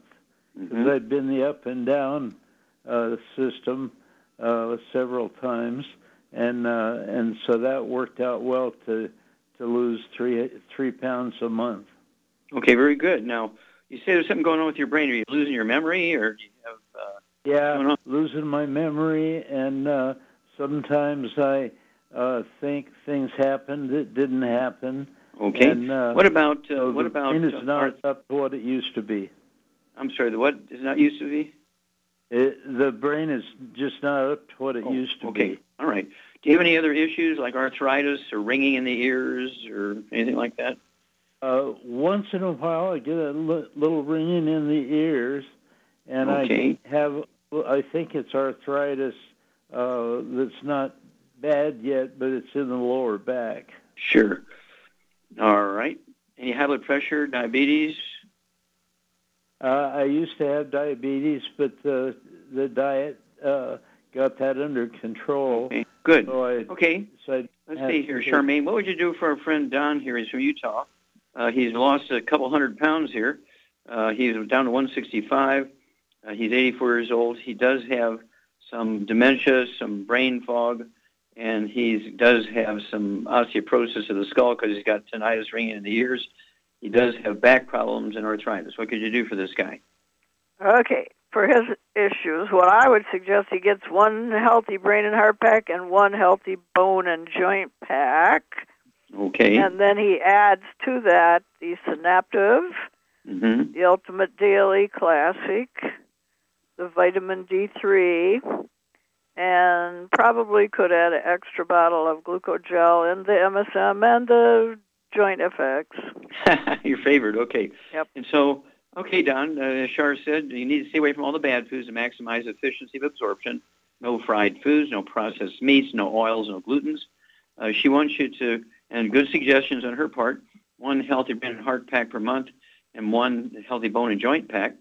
because 0.58 0.78
Mhm. 0.86 0.92
I'd 0.94 1.10
been 1.10 1.28
the 1.28 1.44
up 1.44 1.66
and 1.66 1.86
down 1.86 2.36
uh, 2.88 3.16
system 3.36 3.92
uh, 4.40 4.78
several 4.92 5.30
times, 5.30 5.86
and 6.32 6.68
uh, 6.68 6.98
and 7.08 7.38
so 7.46 7.58
that 7.60 7.86
worked 7.86 8.20
out 8.20 8.42
well 8.42 8.72
to 8.86 9.10
to 9.58 9.66
lose 9.66 10.02
three 10.16 10.50
three 10.76 10.92
pounds 10.92 11.36
a 11.42 11.50
month. 11.50 11.88
Okay, 12.52 12.76
very 12.76 12.96
good. 12.96 13.26
Now, 13.26 13.52
you 13.90 13.98
say 14.00 14.04
there's 14.14 14.28
something 14.28 14.44
going 14.44 14.60
on 14.60 14.66
with 14.68 14.78
your 14.78 14.88
brain. 14.88 15.10
Are 15.10 15.14
you 15.14 15.24
losing 15.30 15.54
your 15.54 15.64
memory, 15.66 16.14
or 16.16 16.34
do 16.34 16.44
you 16.44 16.50
have? 16.66 16.78
Uh, 16.94 17.20
Yeah, 17.46 17.96
losing 18.06 18.46
my 18.48 18.66
memory, 18.66 19.44
and 19.46 19.88
uh, 19.88 20.14
sometimes 20.58 21.30
I 21.38 21.72
uh, 22.16 22.44
think 22.62 22.88
things 23.06 23.32
happened 23.38 23.90
that 23.92 24.14
didn't 24.14 24.42
happen. 24.44 25.08
okay. 25.42 25.72
And, 25.72 25.92
uh, 25.92 26.14
what 26.14 26.26
about 26.26 26.70
uh, 26.72 26.92
what 26.92 27.06
about? 27.06 27.32
brain 27.32 27.44
is 27.44 27.54
uh, 27.54 27.62
not 27.62 27.82
arth- 27.82 28.06
up 28.06 28.28
to 28.28 28.36
what 28.36 28.54
it 28.54 28.62
used 28.62 28.94
to 28.96 29.02
be. 29.02 29.30
I'm 29.98 30.12
sorry. 30.16 30.32
The 30.32 30.40
what 30.40 30.56
is 30.70 30.82
not 30.82 30.98
used 30.98 31.20
to 31.20 31.30
be? 31.30 31.54
It, 32.32 32.78
the 32.78 32.92
brain 32.92 33.30
is 33.30 33.44
just 33.74 34.02
not 34.02 34.32
up 34.32 34.48
to 34.50 34.56
what 34.58 34.76
it 34.76 34.84
Oh, 34.88 34.92
used 34.92 35.22
to 35.22 35.28
okay. 35.28 35.40
be. 35.40 35.52
Okay. 35.54 35.62
All 35.80 35.86
right. 35.86 36.08
Do 36.42 36.50
you 36.50 36.54
have 36.58 36.62
any 36.62 36.78
other 36.78 36.92
issues 36.92 37.38
like 37.38 37.56
arthritis 37.56 38.20
or 38.32 38.40
ringing 38.40 38.74
in 38.74 38.84
the 38.86 39.02
ears 39.04 39.52
or 39.70 39.98
anything 40.12 40.36
like 40.36 40.58
that? 40.58 40.78
Uh, 41.42 41.74
once 41.86 42.28
in 42.32 42.42
a 42.42 42.52
while, 42.52 42.92
I 42.94 43.00
get 43.00 43.18
a 43.18 43.32
li- 43.32 43.68
little 43.76 44.04
ringing 44.04 44.48
in 44.48 44.68
the 44.68 44.94
ears, 44.96 45.46
and 46.08 46.30
Okay. 46.30 46.80
I 46.86 46.90
have. 46.90 47.24
I 47.52 47.84
think 47.92 48.16
it's 48.16 48.34
arthritis 48.34 49.14
uh, 49.74 50.22
that's 50.24 50.64
not 50.64 50.96
bad 51.40 51.80
yet, 51.82 52.18
but 52.20 52.30
it's 52.30 52.54
in 52.54 52.70
the 52.70 52.76
lower 52.76 53.18
back. 53.18 53.72
Sure. 53.96 54.42
All 55.40 55.66
right. 55.66 56.00
Any 56.38 56.52
high 56.52 56.68
blood 56.68 56.84
pressure, 56.84 57.28
diabetes? 57.28 57.96
Uh, 59.64 59.92
I 59.96 60.04
used 60.04 60.38
to 60.40 60.46
have 60.46 60.72
diabetes, 60.72 61.42
but 61.58 61.72
the 61.84 62.16
the 62.54 62.68
diet 62.68 63.20
uh, 63.44 63.78
got 64.14 64.38
that 64.40 64.58
under 64.62 64.88
control. 64.88 65.66
Okay. 65.66 65.86
Good. 66.04 66.26
So 66.26 66.44
I, 66.46 66.52
Okay. 66.70 67.06
so 67.26 67.34
I 67.34 67.50
Let's 67.68 67.80
see 67.90 68.02
here, 68.04 68.22
Charmaine. 68.22 68.66
What 68.66 68.74
would 68.76 68.86
you 68.88 68.96
do 68.96 69.14
for 69.14 69.30
our 69.30 69.38
friend 69.38 69.72
Don 69.72 70.02
here? 70.02 70.18
He's 70.18 70.28
from 70.28 70.42
Utah. 70.42 70.84
Uh, 71.34 71.50
he's 71.52 71.72
lost 71.72 72.12
a 72.12 72.22
couple 72.22 72.50
hundred 72.50 72.78
pounds 72.78 73.12
here. 73.12 73.40
Uh, 73.88 74.10
he's 74.12 74.34
down 74.48 74.66
to 74.66 74.72
165. 74.72 75.70
Uh, 76.28 76.32
he's 76.34 76.52
84 76.52 76.98
years 76.98 77.12
old. 77.12 77.38
He 77.38 77.54
does 77.54 77.82
have 77.90 78.20
some 78.74 79.06
dementia, 79.06 79.66
some 79.78 80.06
brain 80.06 80.42
fog, 80.42 80.86
and 81.38 81.70
he 81.70 82.12
does 82.12 82.46
have 82.54 82.80
some 82.90 83.26
osteoporosis 83.26 84.10
of 84.10 84.18
the 84.18 84.26
skull 84.30 84.56
because 84.56 84.76
he's 84.76 84.84
got 84.84 85.04
tinnitus 85.06 85.54
ringing 85.54 85.78
in 85.78 85.84
the 85.84 85.96
ears. 85.96 86.28
He 86.82 86.90
does 86.90 87.14
have 87.24 87.40
back 87.40 87.68
problems 87.68 88.16
and 88.16 88.26
arthritis. 88.26 88.78
What 88.78 88.90
could 88.90 89.00
you 89.00 89.12
do 89.12 89.26
for 89.26 89.36
this 89.36 89.52
guy? 89.56 89.80
Okay, 90.62 91.08
for 91.32 91.48
his 91.48 91.64
issues, 91.96 92.50
what 92.52 92.68
I 92.68 92.90
would 92.90 93.06
suggest 93.12 93.48
he 93.52 93.60
gets 93.60 93.82
one 93.90 94.32
healthy 94.32 94.78
brain 94.78 95.06
and 95.06 95.16
heart 95.16 95.40
pack 95.40 95.70
and 95.70 95.90
one 95.90 96.14
healthy 96.14 96.58
bone 96.76 97.08
and 97.08 97.28
joint 97.28 97.72
pack. 97.84 98.44
Okay. 99.18 99.58
And 99.58 99.80
then 99.80 99.98
he 99.98 100.20
adds 100.24 100.64
to 100.86 101.02
that 101.06 101.44
the 101.62 101.76
Synaptive, 101.88 102.72
hmm 103.28 103.72
the 103.74 103.86
Ultimate 103.86 104.36
Daily 104.38 104.90
Classic, 104.90 105.70
the 106.78 106.88
Vitamin 106.88 107.46
D3, 107.46 108.40
and 109.36 110.12
probably 110.12 110.68
could 110.68 110.92
add 110.92 111.14
an 111.14 111.22
extra 111.24 111.66
bottle 111.66 112.08
of 112.08 112.24
glucogel 112.24 113.12
and 113.12 113.26
the 113.26 113.32
MSM 113.32 114.04
and 114.04 114.28
the 114.28 114.80
Joint 115.14 115.42
FX. 115.42 115.86
Your 116.84 116.98
favorite, 117.00 117.36
okay. 117.36 117.72
Yep. 117.94 118.08
And 118.16 118.26
so, 118.32 118.64
okay, 118.98 119.22
Don, 119.22 119.60
uh, 119.60 119.62
as 119.62 119.90
Shar 119.92 120.16
said, 120.24 120.52
you 120.52 120.66
need 120.66 120.84
to 120.84 120.90
stay 120.90 121.00
away 121.00 121.14
from 121.14 121.24
all 121.24 121.32
the 121.32 121.40
bad 121.40 121.68
foods 121.68 121.88
to 121.88 121.94
maximize 121.94 122.48
efficiency 122.48 122.98
of 122.98 123.04
absorption. 123.04 123.62
No 124.02 124.20
fried 124.20 124.62
foods, 124.64 124.92
no 124.92 125.02
processed 125.02 125.62
meats, 125.62 125.94
no 125.94 126.16
oils, 126.16 126.50
no 126.50 126.62
glutens. 126.62 127.00
Uh, 127.58 127.72
she 127.72 127.90
wants 127.90 128.18
you 128.20 128.30
to, 128.40 128.64
and 128.90 129.12
good 129.12 129.30
suggestions 129.30 129.86
on 129.86 129.94
her 129.94 130.10
part, 130.10 130.42
one 130.78 131.02
healthy 131.02 131.34
brain 131.34 131.56
and 131.56 131.64
heart 131.64 131.88
pack 131.88 132.10
per 132.10 132.20
month 132.20 132.48
and 132.96 133.12
one 133.12 133.64
healthy 133.68 133.90
bone 133.90 134.12
and 134.12 134.20
joint 134.20 134.50
pack. 134.50 134.76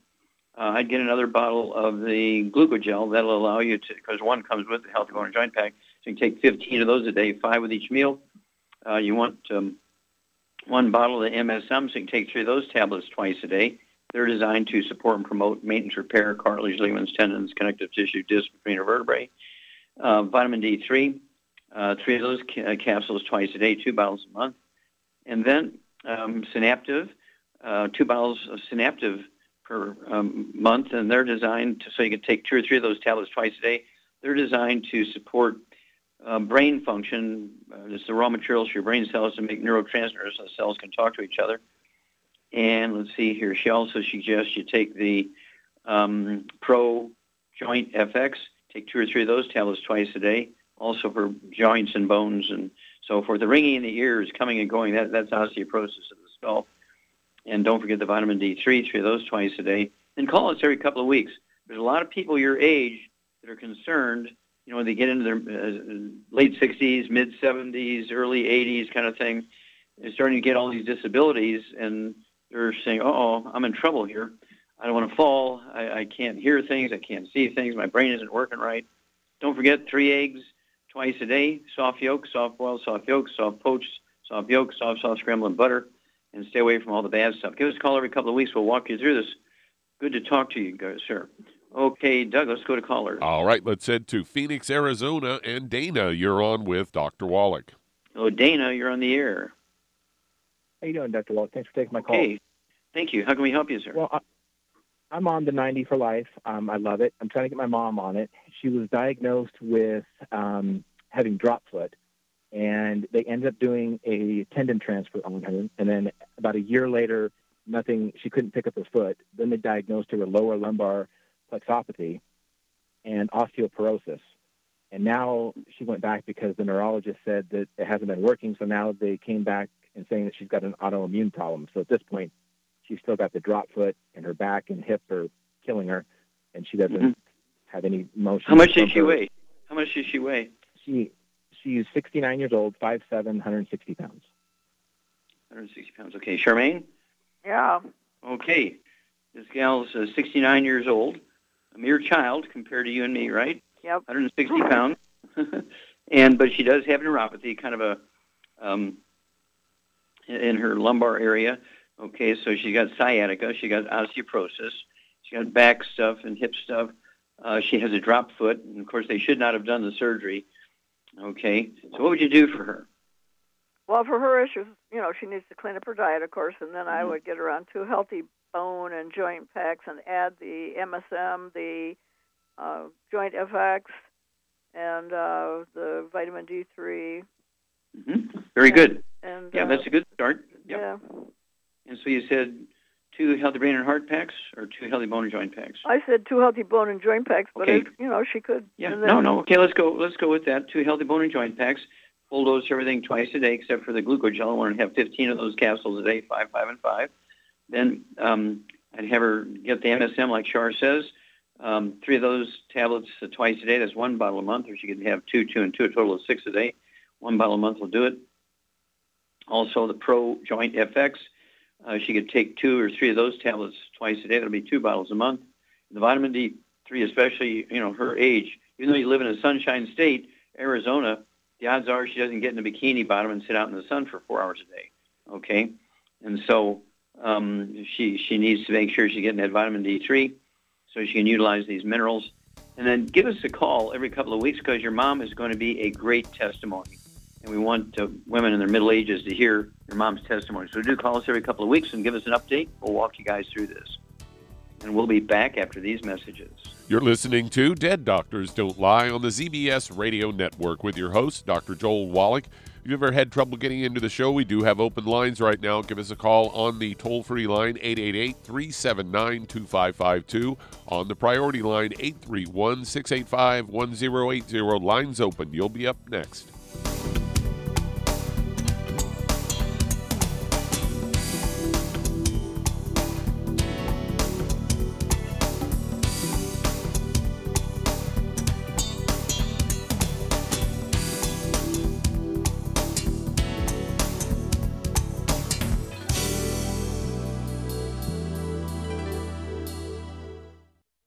Uh, 0.56 0.72
I'd 0.76 0.88
get 0.88 1.00
another 1.00 1.26
bottle 1.26 1.74
of 1.74 2.00
the 2.00 2.50
glucogel. 2.50 3.12
That'll 3.12 3.36
allow 3.36 3.60
you 3.60 3.78
to, 3.78 3.94
because 3.94 4.20
one 4.20 4.42
comes 4.42 4.66
with 4.68 4.82
the 4.82 4.90
healthy 4.90 5.12
bone 5.12 5.26
and 5.26 5.34
joint 5.34 5.54
pack, 5.54 5.72
so 6.02 6.10
you 6.10 6.16
can 6.16 6.32
take 6.32 6.42
15 6.42 6.82
of 6.82 6.86
those 6.86 7.06
a 7.06 7.12
day, 7.12 7.32
five 7.32 7.62
with 7.62 7.72
each 7.72 7.90
meal. 7.90 8.18
Uh, 8.86 8.96
you 8.96 9.14
want 9.14 9.38
um, 9.50 9.76
one 10.66 10.90
bottle 10.90 11.24
of 11.24 11.32
MSM, 11.32 11.90
so 11.90 11.98
you 11.98 12.04
can 12.04 12.06
take 12.06 12.30
three 12.30 12.42
of 12.42 12.46
those 12.46 12.68
tablets 12.68 13.08
twice 13.08 13.36
a 13.42 13.46
day. 13.46 13.78
They're 14.12 14.26
designed 14.26 14.68
to 14.68 14.82
support 14.82 15.16
and 15.16 15.24
promote 15.24 15.64
maintenance, 15.64 15.96
repair, 15.96 16.34
cartilage, 16.34 16.78
ligaments, 16.78 17.12
tendons, 17.18 17.52
connective 17.54 17.92
tissue, 17.92 18.22
disc 18.22 18.50
between 18.52 18.74
your 18.76 18.84
vertebrae. 18.84 19.30
Uh, 19.98 20.24
vitamin 20.24 20.60
D3, 20.60 21.18
uh, 21.74 21.94
three 22.04 22.16
of 22.16 22.22
those 22.22 22.40
ca- 22.54 22.76
capsules 22.76 23.22
twice 23.24 23.50
a 23.54 23.58
day, 23.58 23.74
two 23.74 23.92
bottles 23.92 24.26
a 24.28 24.38
month. 24.38 24.56
And 25.24 25.44
then 25.44 25.78
um, 26.04 26.44
Synaptive, 26.52 27.08
uh, 27.64 27.88
two 27.88 28.04
bottles 28.04 28.48
of 28.50 28.58
Synaptive 28.70 29.24
per 29.72 29.96
um, 30.10 30.50
month, 30.52 30.92
and 30.92 31.10
they're 31.10 31.24
designed 31.24 31.80
to, 31.80 31.90
so 31.90 32.02
you 32.02 32.10
can 32.10 32.20
take 32.20 32.44
two 32.44 32.56
or 32.56 32.62
three 32.62 32.76
of 32.76 32.82
those 32.82 33.00
tablets 33.00 33.30
twice 33.30 33.54
a 33.58 33.62
day. 33.62 33.84
They're 34.20 34.34
designed 34.34 34.86
to 34.90 35.06
support 35.06 35.56
uh, 36.24 36.40
brain 36.40 36.84
function. 36.84 37.52
Uh, 37.72 37.86
it's 37.86 38.06
the 38.06 38.12
raw 38.12 38.28
materials 38.28 38.68
for 38.68 38.74
your 38.74 38.82
brain 38.82 39.08
cells 39.10 39.34
to 39.36 39.42
make 39.42 39.64
neurotransmitters 39.64 40.36
so 40.36 40.44
the 40.44 40.50
cells 40.54 40.76
can 40.76 40.90
talk 40.90 41.14
to 41.14 41.22
each 41.22 41.38
other. 41.42 41.60
And 42.52 42.98
let's 42.98 43.16
see 43.16 43.32
here. 43.32 43.54
She 43.54 43.70
also 43.70 44.02
suggests 44.02 44.54
you 44.56 44.64
take 44.64 44.94
the 44.94 45.30
um, 45.86 46.46
Pro 46.60 47.10
Joint 47.58 47.94
FX. 47.94 48.34
Take 48.74 48.88
two 48.88 48.98
or 48.98 49.06
three 49.06 49.22
of 49.22 49.28
those 49.28 49.48
tablets 49.48 49.80
twice 49.80 50.08
a 50.14 50.18
day. 50.18 50.50
Also 50.76 51.10
for 51.10 51.32
joints 51.50 51.94
and 51.94 52.08
bones 52.08 52.50
and 52.50 52.70
so 53.08 53.22
forth. 53.22 53.40
The 53.40 53.48
ringing 53.48 53.76
in 53.76 53.82
the 53.82 53.96
ears, 53.96 54.30
coming 54.36 54.60
and 54.60 54.68
going, 54.68 54.94
that, 54.94 55.12
that's 55.12 55.30
osteoporosis 55.30 56.10
of 56.12 56.18
the 56.22 56.28
skull. 56.36 56.66
And 57.46 57.64
don't 57.64 57.80
forget 57.80 57.98
the 57.98 58.06
vitamin 58.06 58.38
D3, 58.38 58.64
three 58.90 59.00
of 59.00 59.04
those 59.04 59.26
twice 59.26 59.52
a 59.58 59.62
day. 59.62 59.90
And 60.16 60.28
call 60.28 60.50
us 60.50 60.58
every 60.62 60.76
couple 60.76 61.00
of 61.00 61.08
weeks. 61.08 61.32
There's 61.66 61.80
a 61.80 61.82
lot 61.82 62.02
of 62.02 62.10
people 62.10 62.38
your 62.38 62.58
age 62.58 62.98
that 63.42 63.50
are 63.50 63.56
concerned, 63.56 64.28
you 64.66 64.70
know, 64.70 64.76
when 64.76 64.86
they 64.86 64.94
get 64.94 65.08
into 65.08 65.24
their 65.24 65.36
uh, 65.36 66.08
late 66.30 66.60
60s, 66.60 67.10
mid 67.10 67.32
70s, 67.40 68.12
early 68.12 68.44
80s 68.44 68.92
kind 68.92 69.06
of 69.06 69.16
thing, 69.16 69.46
they're 69.98 70.12
starting 70.12 70.36
to 70.36 70.42
get 70.42 70.56
all 70.56 70.70
these 70.70 70.84
disabilities 70.84 71.62
and 71.78 72.14
they're 72.50 72.74
saying, 72.84 73.00
oh, 73.02 73.50
I'm 73.52 73.64
in 73.64 73.72
trouble 73.72 74.04
here. 74.04 74.32
I 74.78 74.86
don't 74.86 74.94
want 74.94 75.10
to 75.10 75.16
fall. 75.16 75.62
I, 75.72 76.00
I 76.00 76.04
can't 76.04 76.38
hear 76.38 76.60
things. 76.62 76.92
I 76.92 76.98
can't 76.98 77.28
see 77.32 77.48
things. 77.54 77.76
My 77.76 77.86
brain 77.86 78.12
isn't 78.12 78.32
working 78.32 78.58
right. 78.58 78.84
Don't 79.40 79.56
forget 79.56 79.88
three 79.88 80.12
eggs 80.12 80.40
twice 80.90 81.14
a 81.20 81.26
day, 81.26 81.62
soft 81.74 82.00
yolk, 82.02 82.26
soft 82.32 82.58
boiled, 82.58 82.82
soft 82.84 83.08
yolk, 83.08 83.26
soft 83.36 83.60
poached, 83.60 84.00
soft 84.28 84.50
yolk, 84.50 84.72
soft, 84.78 85.00
soft 85.00 85.20
scrambled 85.20 85.56
butter, 85.56 85.88
and 86.32 86.46
stay 86.46 86.60
away 86.60 86.78
from 86.78 86.92
all 86.92 87.02
the 87.02 87.08
bad 87.08 87.34
stuff. 87.34 87.56
Give 87.56 87.68
us 87.68 87.74
a 87.76 87.78
call 87.78 87.96
every 87.96 88.08
couple 88.08 88.30
of 88.30 88.34
weeks. 88.34 88.52
We'll 88.54 88.64
walk 88.64 88.88
you 88.88 88.98
through 88.98 89.22
this. 89.22 89.30
Good 90.00 90.12
to 90.12 90.20
talk 90.20 90.50
to 90.50 90.60
you, 90.60 90.76
guys, 90.76 90.98
sir. 91.06 91.28
Okay, 91.74 92.24
Doug, 92.24 92.48
let's 92.48 92.64
go 92.64 92.76
to 92.76 92.82
callers. 92.82 93.20
All 93.22 93.44
right, 93.44 93.64
let's 93.64 93.86
head 93.86 94.06
to 94.08 94.24
Phoenix, 94.24 94.68
Arizona. 94.68 95.40
And 95.44 95.70
Dana, 95.70 96.10
you're 96.10 96.42
on 96.42 96.64
with 96.64 96.92
Dr. 96.92 97.26
Wallach. 97.26 97.72
Oh, 98.14 98.28
Dana, 98.28 98.72
you're 98.72 98.90
on 98.90 99.00
the 99.00 99.14
air. 99.14 99.52
How 100.80 100.88
you 100.88 100.94
doing, 100.94 101.12
Dr. 101.12 101.32
Wallach? 101.32 101.52
Thanks 101.52 101.68
for 101.70 101.74
taking 101.76 101.92
my 101.92 102.02
call. 102.02 102.16
Hey, 102.16 102.40
thank 102.92 103.12
you. 103.12 103.24
How 103.24 103.32
can 103.32 103.42
we 103.42 103.50
help 103.50 103.70
you, 103.70 103.80
sir? 103.80 103.92
Well, 103.94 104.08
I, 104.12 104.18
I'm 105.10 105.26
on 105.28 105.44
the 105.44 105.52
90 105.52 105.84
for 105.84 105.96
life. 105.96 106.26
Um, 106.44 106.68
I 106.68 106.76
love 106.76 107.00
it. 107.00 107.14
I'm 107.20 107.28
trying 107.28 107.44
to 107.46 107.48
get 107.48 107.58
my 107.58 107.66
mom 107.66 107.98
on 107.98 108.16
it. 108.16 108.30
She 108.60 108.68
was 108.68 108.88
diagnosed 108.90 109.54
with 109.60 110.04
um, 110.30 110.84
having 111.08 111.36
drop 111.36 111.62
foot, 111.70 111.94
and 112.52 113.08
they 113.12 113.22
ended 113.22 113.48
up 113.48 113.58
doing 113.58 113.98
a 114.04 114.44
tendon 114.54 114.78
transfer 114.78 115.20
on 115.24 115.42
her. 115.42 115.68
And 115.78 115.88
then 115.88 116.12
about 116.36 116.54
a 116.54 116.60
year 116.60 116.88
later, 116.88 117.32
nothing. 117.66 118.12
She 118.22 118.30
couldn't 118.30 118.52
pick 118.52 118.66
up 118.66 118.76
her 118.76 118.84
foot. 118.92 119.16
Then 119.36 119.50
they 119.50 119.56
diagnosed 119.56 120.10
her 120.10 120.18
with 120.18 120.28
lower 120.28 120.56
lumbar 120.56 121.08
plexopathy 121.50 122.20
and 123.04 123.30
osteoporosis. 123.30 124.20
And 124.90 125.04
now 125.04 125.54
she 125.76 125.84
went 125.84 126.02
back 126.02 126.26
because 126.26 126.54
the 126.56 126.64
neurologist 126.64 127.18
said 127.24 127.48
that 127.50 127.68
it 127.78 127.86
hasn't 127.86 128.08
been 128.08 128.20
working. 128.20 128.56
So 128.58 128.66
now 128.66 128.92
they 128.92 129.16
came 129.16 129.42
back 129.42 129.70
and 129.94 130.04
saying 130.10 130.26
that 130.26 130.34
she's 130.36 130.48
got 130.48 130.62
an 130.62 130.74
autoimmune 130.82 131.32
problem. 131.32 131.68
So 131.72 131.80
at 131.80 131.88
this 131.88 132.02
point, 132.02 132.32
she's 132.82 132.98
still 133.00 133.16
got 133.16 133.32
the 133.32 133.40
drop 133.40 133.70
foot, 133.74 133.96
and 134.14 134.24
her 134.24 134.34
back 134.34 134.68
and 134.68 134.84
hip 134.84 135.00
are 135.10 135.28
killing 135.64 135.88
her, 135.88 136.04
and 136.54 136.66
she 136.66 136.76
doesn't 136.76 137.00
Mhm. 137.00 137.14
have 137.66 137.84
any 137.84 138.08
motion. 138.14 138.46
How 138.48 138.54
much 138.54 138.74
does 138.74 138.90
she 138.90 138.98
her- 138.98 139.06
weigh? 139.06 139.28
How 139.66 139.74
much 139.74 139.94
does 139.94 140.06
she 140.06 140.18
weigh? 140.18 140.50
She 140.84 141.12
she's 141.62 141.86
69 141.94 142.40
years 142.40 142.52
old, 142.52 142.74
5'7", 142.80 143.00
160 143.10 143.94
pounds. 143.94 144.22
160 145.48 145.92
pounds. 145.96 146.14
Okay, 146.16 146.38
Charmaine? 146.38 146.84
Yeah. 147.44 147.80
Okay. 148.26 148.76
This 149.34 149.46
gal's 149.52 149.94
uh, 149.94 150.06
69 150.14 150.64
years 150.64 150.86
old, 150.86 151.18
a 151.74 151.78
mere 151.78 151.98
child 151.98 152.48
compared 152.50 152.86
to 152.86 152.92
you 152.92 153.04
and 153.04 153.14
me, 153.14 153.30
right? 153.30 153.62
Yep. 153.82 154.02
160 154.06 154.60
pounds. 154.68 154.96
and 156.10 156.38
but 156.38 156.52
she 156.52 156.62
does 156.62 156.84
have 156.86 157.00
neuropathy, 157.00 157.56
kind 157.60 157.74
of 157.74 157.80
a 157.80 157.98
um, 158.60 158.98
in- 160.28 160.36
in 160.36 160.56
her 160.56 160.76
lumbar 160.76 161.18
area. 161.18 161.58
Okay, 162.00 162.34
so 162.42 162.56
she's 162.56 162.74
got 162.74 162.88
sciatica, 162.96 163.54
she 163.54 163.68
got 163.68 163.84
osteoporosis, 163.84 164.72
she 165.22 165.36
got 165.36 165.52
back 165.52 165.84
stuff 165.84 166.18
and 166.24 166.36
hip 166.36 166.54
stuff. 166.54 166.90
Uh, 167.42 167.60
she 167.60 167.80
has 167.80 167.92
a 167.92 167.98
drop 167.98 168.30
foot, 168.38 168.62
and 168.64 168.80
of 168.80 168.86
course 168.86 169.06
they 169.08 169.18
should 169.18 169.38
not 169.38 169.54
have 169.54 169.64
done 169.64 169.82
the 169.82 169.92
surgery. 169.92 170.44
Okay, 171.20 171.70
so 171.94 172.02
what 172.02 172.10
would 172.10 172.20
you 172.20 172.28
do 172.30 172.48
for 172.48 172.64
her? 172.64 172.86
Well, 173.86 174.04
for 174.04 174.18
her 174.18 174.42
issues, 174.44 174.66
you 174.92 174.98
know, 174.98 175.12
she 175.18 175.26
needs 175.26 175.44
to 175.48 175.54
clean 175.54 175.76
up 175.76 175.84
her 175.86 175.94
diet, 175.94 176.22
of 176.22 176.30
course, 176.30 176.54
and 176.60 176.74
then 176.74 176.86
Mm-hmm. 176.86 176.94
I 176.94 177.04
would 177.04 177.24
get 177.24 177.36
her 177.36 177.50
on 177.50 177.66
two 177.72 177.84
healthy 177.84 178.22
bone 178.52 178.92
and 178.92 179.12
joint 179.14 179.48
packs 179.52 179.84
and 179.86 180.00
add 180.06 180.34
the 180.40 180.74
MSM, 180.78 181.52
the 181.52 181.94
uh, 182.58 182.84
Joint 183.10 183.34
FX, 183.34 183.82
and 184.74 185.12
uh, 185.12 185.64
the 185.74 186.08
vitamin 186.12 186.46
D3. 186.46 187.22
hmm 188.06 188.20
Very 188.54 188.70
good. 188.70 189.02
And 189.22 189.52
Yeah, 189.52 189.64
uh, 189.64 189.68
that's 189.68 189.86
a 189.86 189.90
good 189.90 190.04
start. 190.14 190.44
Yep. 190.66 190.78
yeah. 190.80 190.96
And 191.86 191.98
so 192.02 192.10
you 192.10 192.22
said 192.28 192.54
two 193.16 193.36
healthy 193.36 193.58
brain 193.58 193.74
and 193.74 193.84
heart 193.84 194.08
packs, 194.08 194.34
or 194.56 194.66
two 194.66 194.88
healthy 194.88 195.06
bone 195.06 195.24
and 195.24 195.32
joint 195.32 195.54
packs? 195.54 195.78
I 195.86 196.00
said 196.06 196.26
two 196.26 196.38
healthy 196.38 196.62
bone 196.62 196.88
and 196.88 197.00
joint 197.02 197.26
packs, 197.28 197.50
but 197.54 197.68
Okay. 197.68 197.88
you 197.98 198.08
know, 198.08 198.24
she 198.30 198.40
could. 198.40 198.66
Yeah. 198.76 198.90
then- 198.90 199.00
No, 199.06 199.20
no. 199.20 199.40
Okay, 199.40 199.58
let's 199.58 199.72
go. 199.72 199.92
Let's 199.92 200.16
go 200.16 200.28
with 200.28 200.44
that. 200.46 200.68
Two 200.70 200.82
healthy 200.84 201.04
bone 201.04 201.22
and 201.22 201.32
joint 201.32 201.56
packs. 201.58 201.80
Full 202.30 202.44
dose 202.46 202.64
everything 202.70 203.02
twice 203.02 203.28
a 203.34 203.38
day, 203.38 203.52
except 203.54 203.84
for 203.84 203.92
the 203.92 204.02
glucogel. 204.02 204.48
I 204.48 204.52
want 204.52 204.76
to 204.76 204.82
have 204.82 204.94
15 204.94 205.28
of 205.30 205.36
those 205.36 205.54
capsules 205.54 206.00
a 206.00 206.02
day, 206.02 206.22
five, 206.22 206.50
five, 206.50 206.68
and 206.68 206.80
five. 206.80 207.10
Then 207.68 208.04
um, 208.18 208.62
I'd 208.96 209.04
have 209.10 209.20
her 209.20 209.42
get 209.44 209.82
the 209.82 209.88
MSM, 209.90 210.30
like 210.30 210.46
Char 210.46 210.72
says. 210.72 211.04
Um, 211.60 211.94
three 212.02 212.16
of 212.16 212.22
those 212.22 212.62
tablets 212.72 213.08
uh, 213.20 213.26
twice 213.28 213.58
a 213.62 213.66
day. 213.66 213.78
That's 213.78 213.94
one 213.94 214.16
bottle 214.16 214.38
a 214.38 214.42
month, 214.42 214.66
or 214.68 214.76
she 214.76 214.86
could 214.88 215.02
have 215.06 215.24
two, 215.26 215.44
two, 215.44 215.62
and 215.62 215.72
two, 215.74 215.84
a 215.84 215.88
total 215.88 216.14
of 216.14 216.22
six 216.26 216.42
a 216.46 216.50
day. 216.50 216.74
One 217.20 217.36
bottle 217.36 217.54
a 217.54 217.58
month 217.58 217.78
will 217.78 217.86
do 217.88 218.04
it. 218.06 218.16
Also, 219.48 219.86
the 219.86 219.94
Pro 219.94 220.38
Joint 220.46 220.74
FX. 220.74 221.14
Uh, 221.86 221.98
she 221.98 222.12
could 222.12 222.28
take 222.28 222.56
two 222.56 222.80
or 222.80 222.90
three 222.90 223.10
of 223.10 223.16
those 223.16 223.38
tablets 223.38 223.76
twice 223.96 224.18
a 224.24 224.28
day. 224.28 224.38
That'll 224.38 224.50
be 224.50 224.60
two 224.60 224.80
bottles 224.80 225.10
a 225.10 225.14
month. 225.14 225.40
The 225.90 226.00
vitamin 226.00 226.32
D3, 226.32 227.04
especially, 227.04 227.66
you 227.70 227.80
know, 227.80 227.92
her 227.92 228.16
age, 228.16 228.58
even 228.78 228.92
though 228.92 228.98
you 228.98 229.08
live 229.08 229.20
in 229.20 229.26
a 229.26 229.40
sunshine 229.40 229.88
state, 229.92 230.30
Arizona, 230.58 231.24
the 231.60 231.68
odds 231.68 231.88
are 231.88 232.06
she 232.06 232.18
doesn't 232.18 232.40
get 232.40 232.52
in 232.52 232.58
a 232.58 232.62
bikini 232.62 233.06
bottom 233.06 233.30
and 233.30 233.42
sit 233.46 233.56
out 233.56 233.68
in 233.68 233.74
the 233.74 233.84
sun 233.88 234.06
for 234.06 234.20
four 234.26 234.42
hours 234.42 234.60
a 234.62 234.74
day. 234.74 234.90
Okay? 235.30 235.72
And 236.24 236.40
so 236.46 236.82
um, 237.20 237.84
she, 237.96 238.18
she 238.18 238.38
needs 238.38 238.66
to 238.66 238.72
make 238.72 238.90
sure 238.90 239.08
she's 239.08 239.22
getting 239.22 239.40
that 239.40 239.50
vitamin 239.50 239.84
D3 239.84 240.32
so 240.92 241.04
she 241.04 241.12
can 241.12 241.26
utilize 241.26 241.66
these 241.66 241.84
minerals. 241.84 242.30
And 242.76 242.86
then 242.86 243.06
give 243.06 243.26
us 243.26 243.36
a 243.44 243.48
call 243.48 243.92
every 243.92 244.08
couple 244.08 244.32
of 244.32 244.40
weeks 244.40 244.58
because 244.58 244.80
your 244.80 244.92
mom 244.92 245.20
is 245.20 245.34
going 245.34 245.50
to 245.50 245.58
be 245.58 245.82
a 245.82 245.90
great 245.90 246.32
testimony. 246.32 246.98
And 247.42 247.50
we 247.50 247.58
want 247.58 247.98
uh, 247.98 248.08
women 248.26 248.52
in 248.52 248.58
their 248.58 248.68
middle 248.68 248.90
ages 248.90 249.24
to 249.24 249.34
hear 249.34 249.70
your 249.88 249.96
mom's 249.96 250.22
testimony. 250.22 250.68
So 250.72 250.80
do 250.80 250.96
call 250.96 251.16
us 251.16 251.24
every 251.28 251.42
couple 251.42 251.64
of 251.64 251.68
weeks 251.68 251.92
and 251.92 252.04
give 252.04 252.14
us 252.14 252.26
an 252.26 252.32
update. 252.32 252.68
We'll 252.80 252.94
walk 252.94 253.18
you 253.18 253.24
guys 253.24 253.46
through 253.52 253.68
this. 253.68 253.98
And 254.82 254.94
we'll 254.94 255.06
be 255.06 255.20
back 255.20 255.58
after 255.58 255.80
these 255.80 256.04
messages. 256.04 256.50
You're 256.88 257.00
listening 257.00 257.48
to 257.50 257.74
Dead 257.74 258.04
Doctors 258.04 258.52
Don't 258.52 258.78
Lie 258.78 259.08
on 259.08 259.22
the 259.22 259.28
ZBS 259.28 259.96
Radio 259.96 260.30
Network 260.30 260.82
with 260.82 260.96
your 260.96 261.12
host, 261.12 261.46
Dr. 261.46 261.74
Joel 261.74 262.10
Wallach. 262.10 262.44
If 262.84 262.90
you've 262.90 263.00
ever 263.00 263.12
had 263.12 263.30
trouble 263.30 263.56
getting 263.56 263.80
into 263.80 264.00
the 264.00 264.08
show, 264.08 264.32
we 264.32 264.44
do 264.44 264.64
have 264.64 264.80
open 264.80 265.04
lines 265.04 265.40
right 265.40 265.60
now. 265.60 265.82
Give 265.82 265.98
us 265.98 266.10
a 266.10 266.16
call 266.16 266.48
on 266.48 266.80
the 266.80 266.94
toll 266.94 267.22
free 267.22 267.46
line 267.46 267.78
888 267.80 268.36
379 268.42 269.46
2552. 269.46 270.58
On 270.88 271.06
the 271.06 271.14
priority 271.14 271.62
line 271.62 271.92
831 272.00 272.84
685 272.84 273.68
1080. 273.68 274.84
Lines 274.84 275.20
open. 275.20 275.54
You'll 275.54 275.68
be 275.68 275.86
up 275.86 275.96
next. 276.08 276.50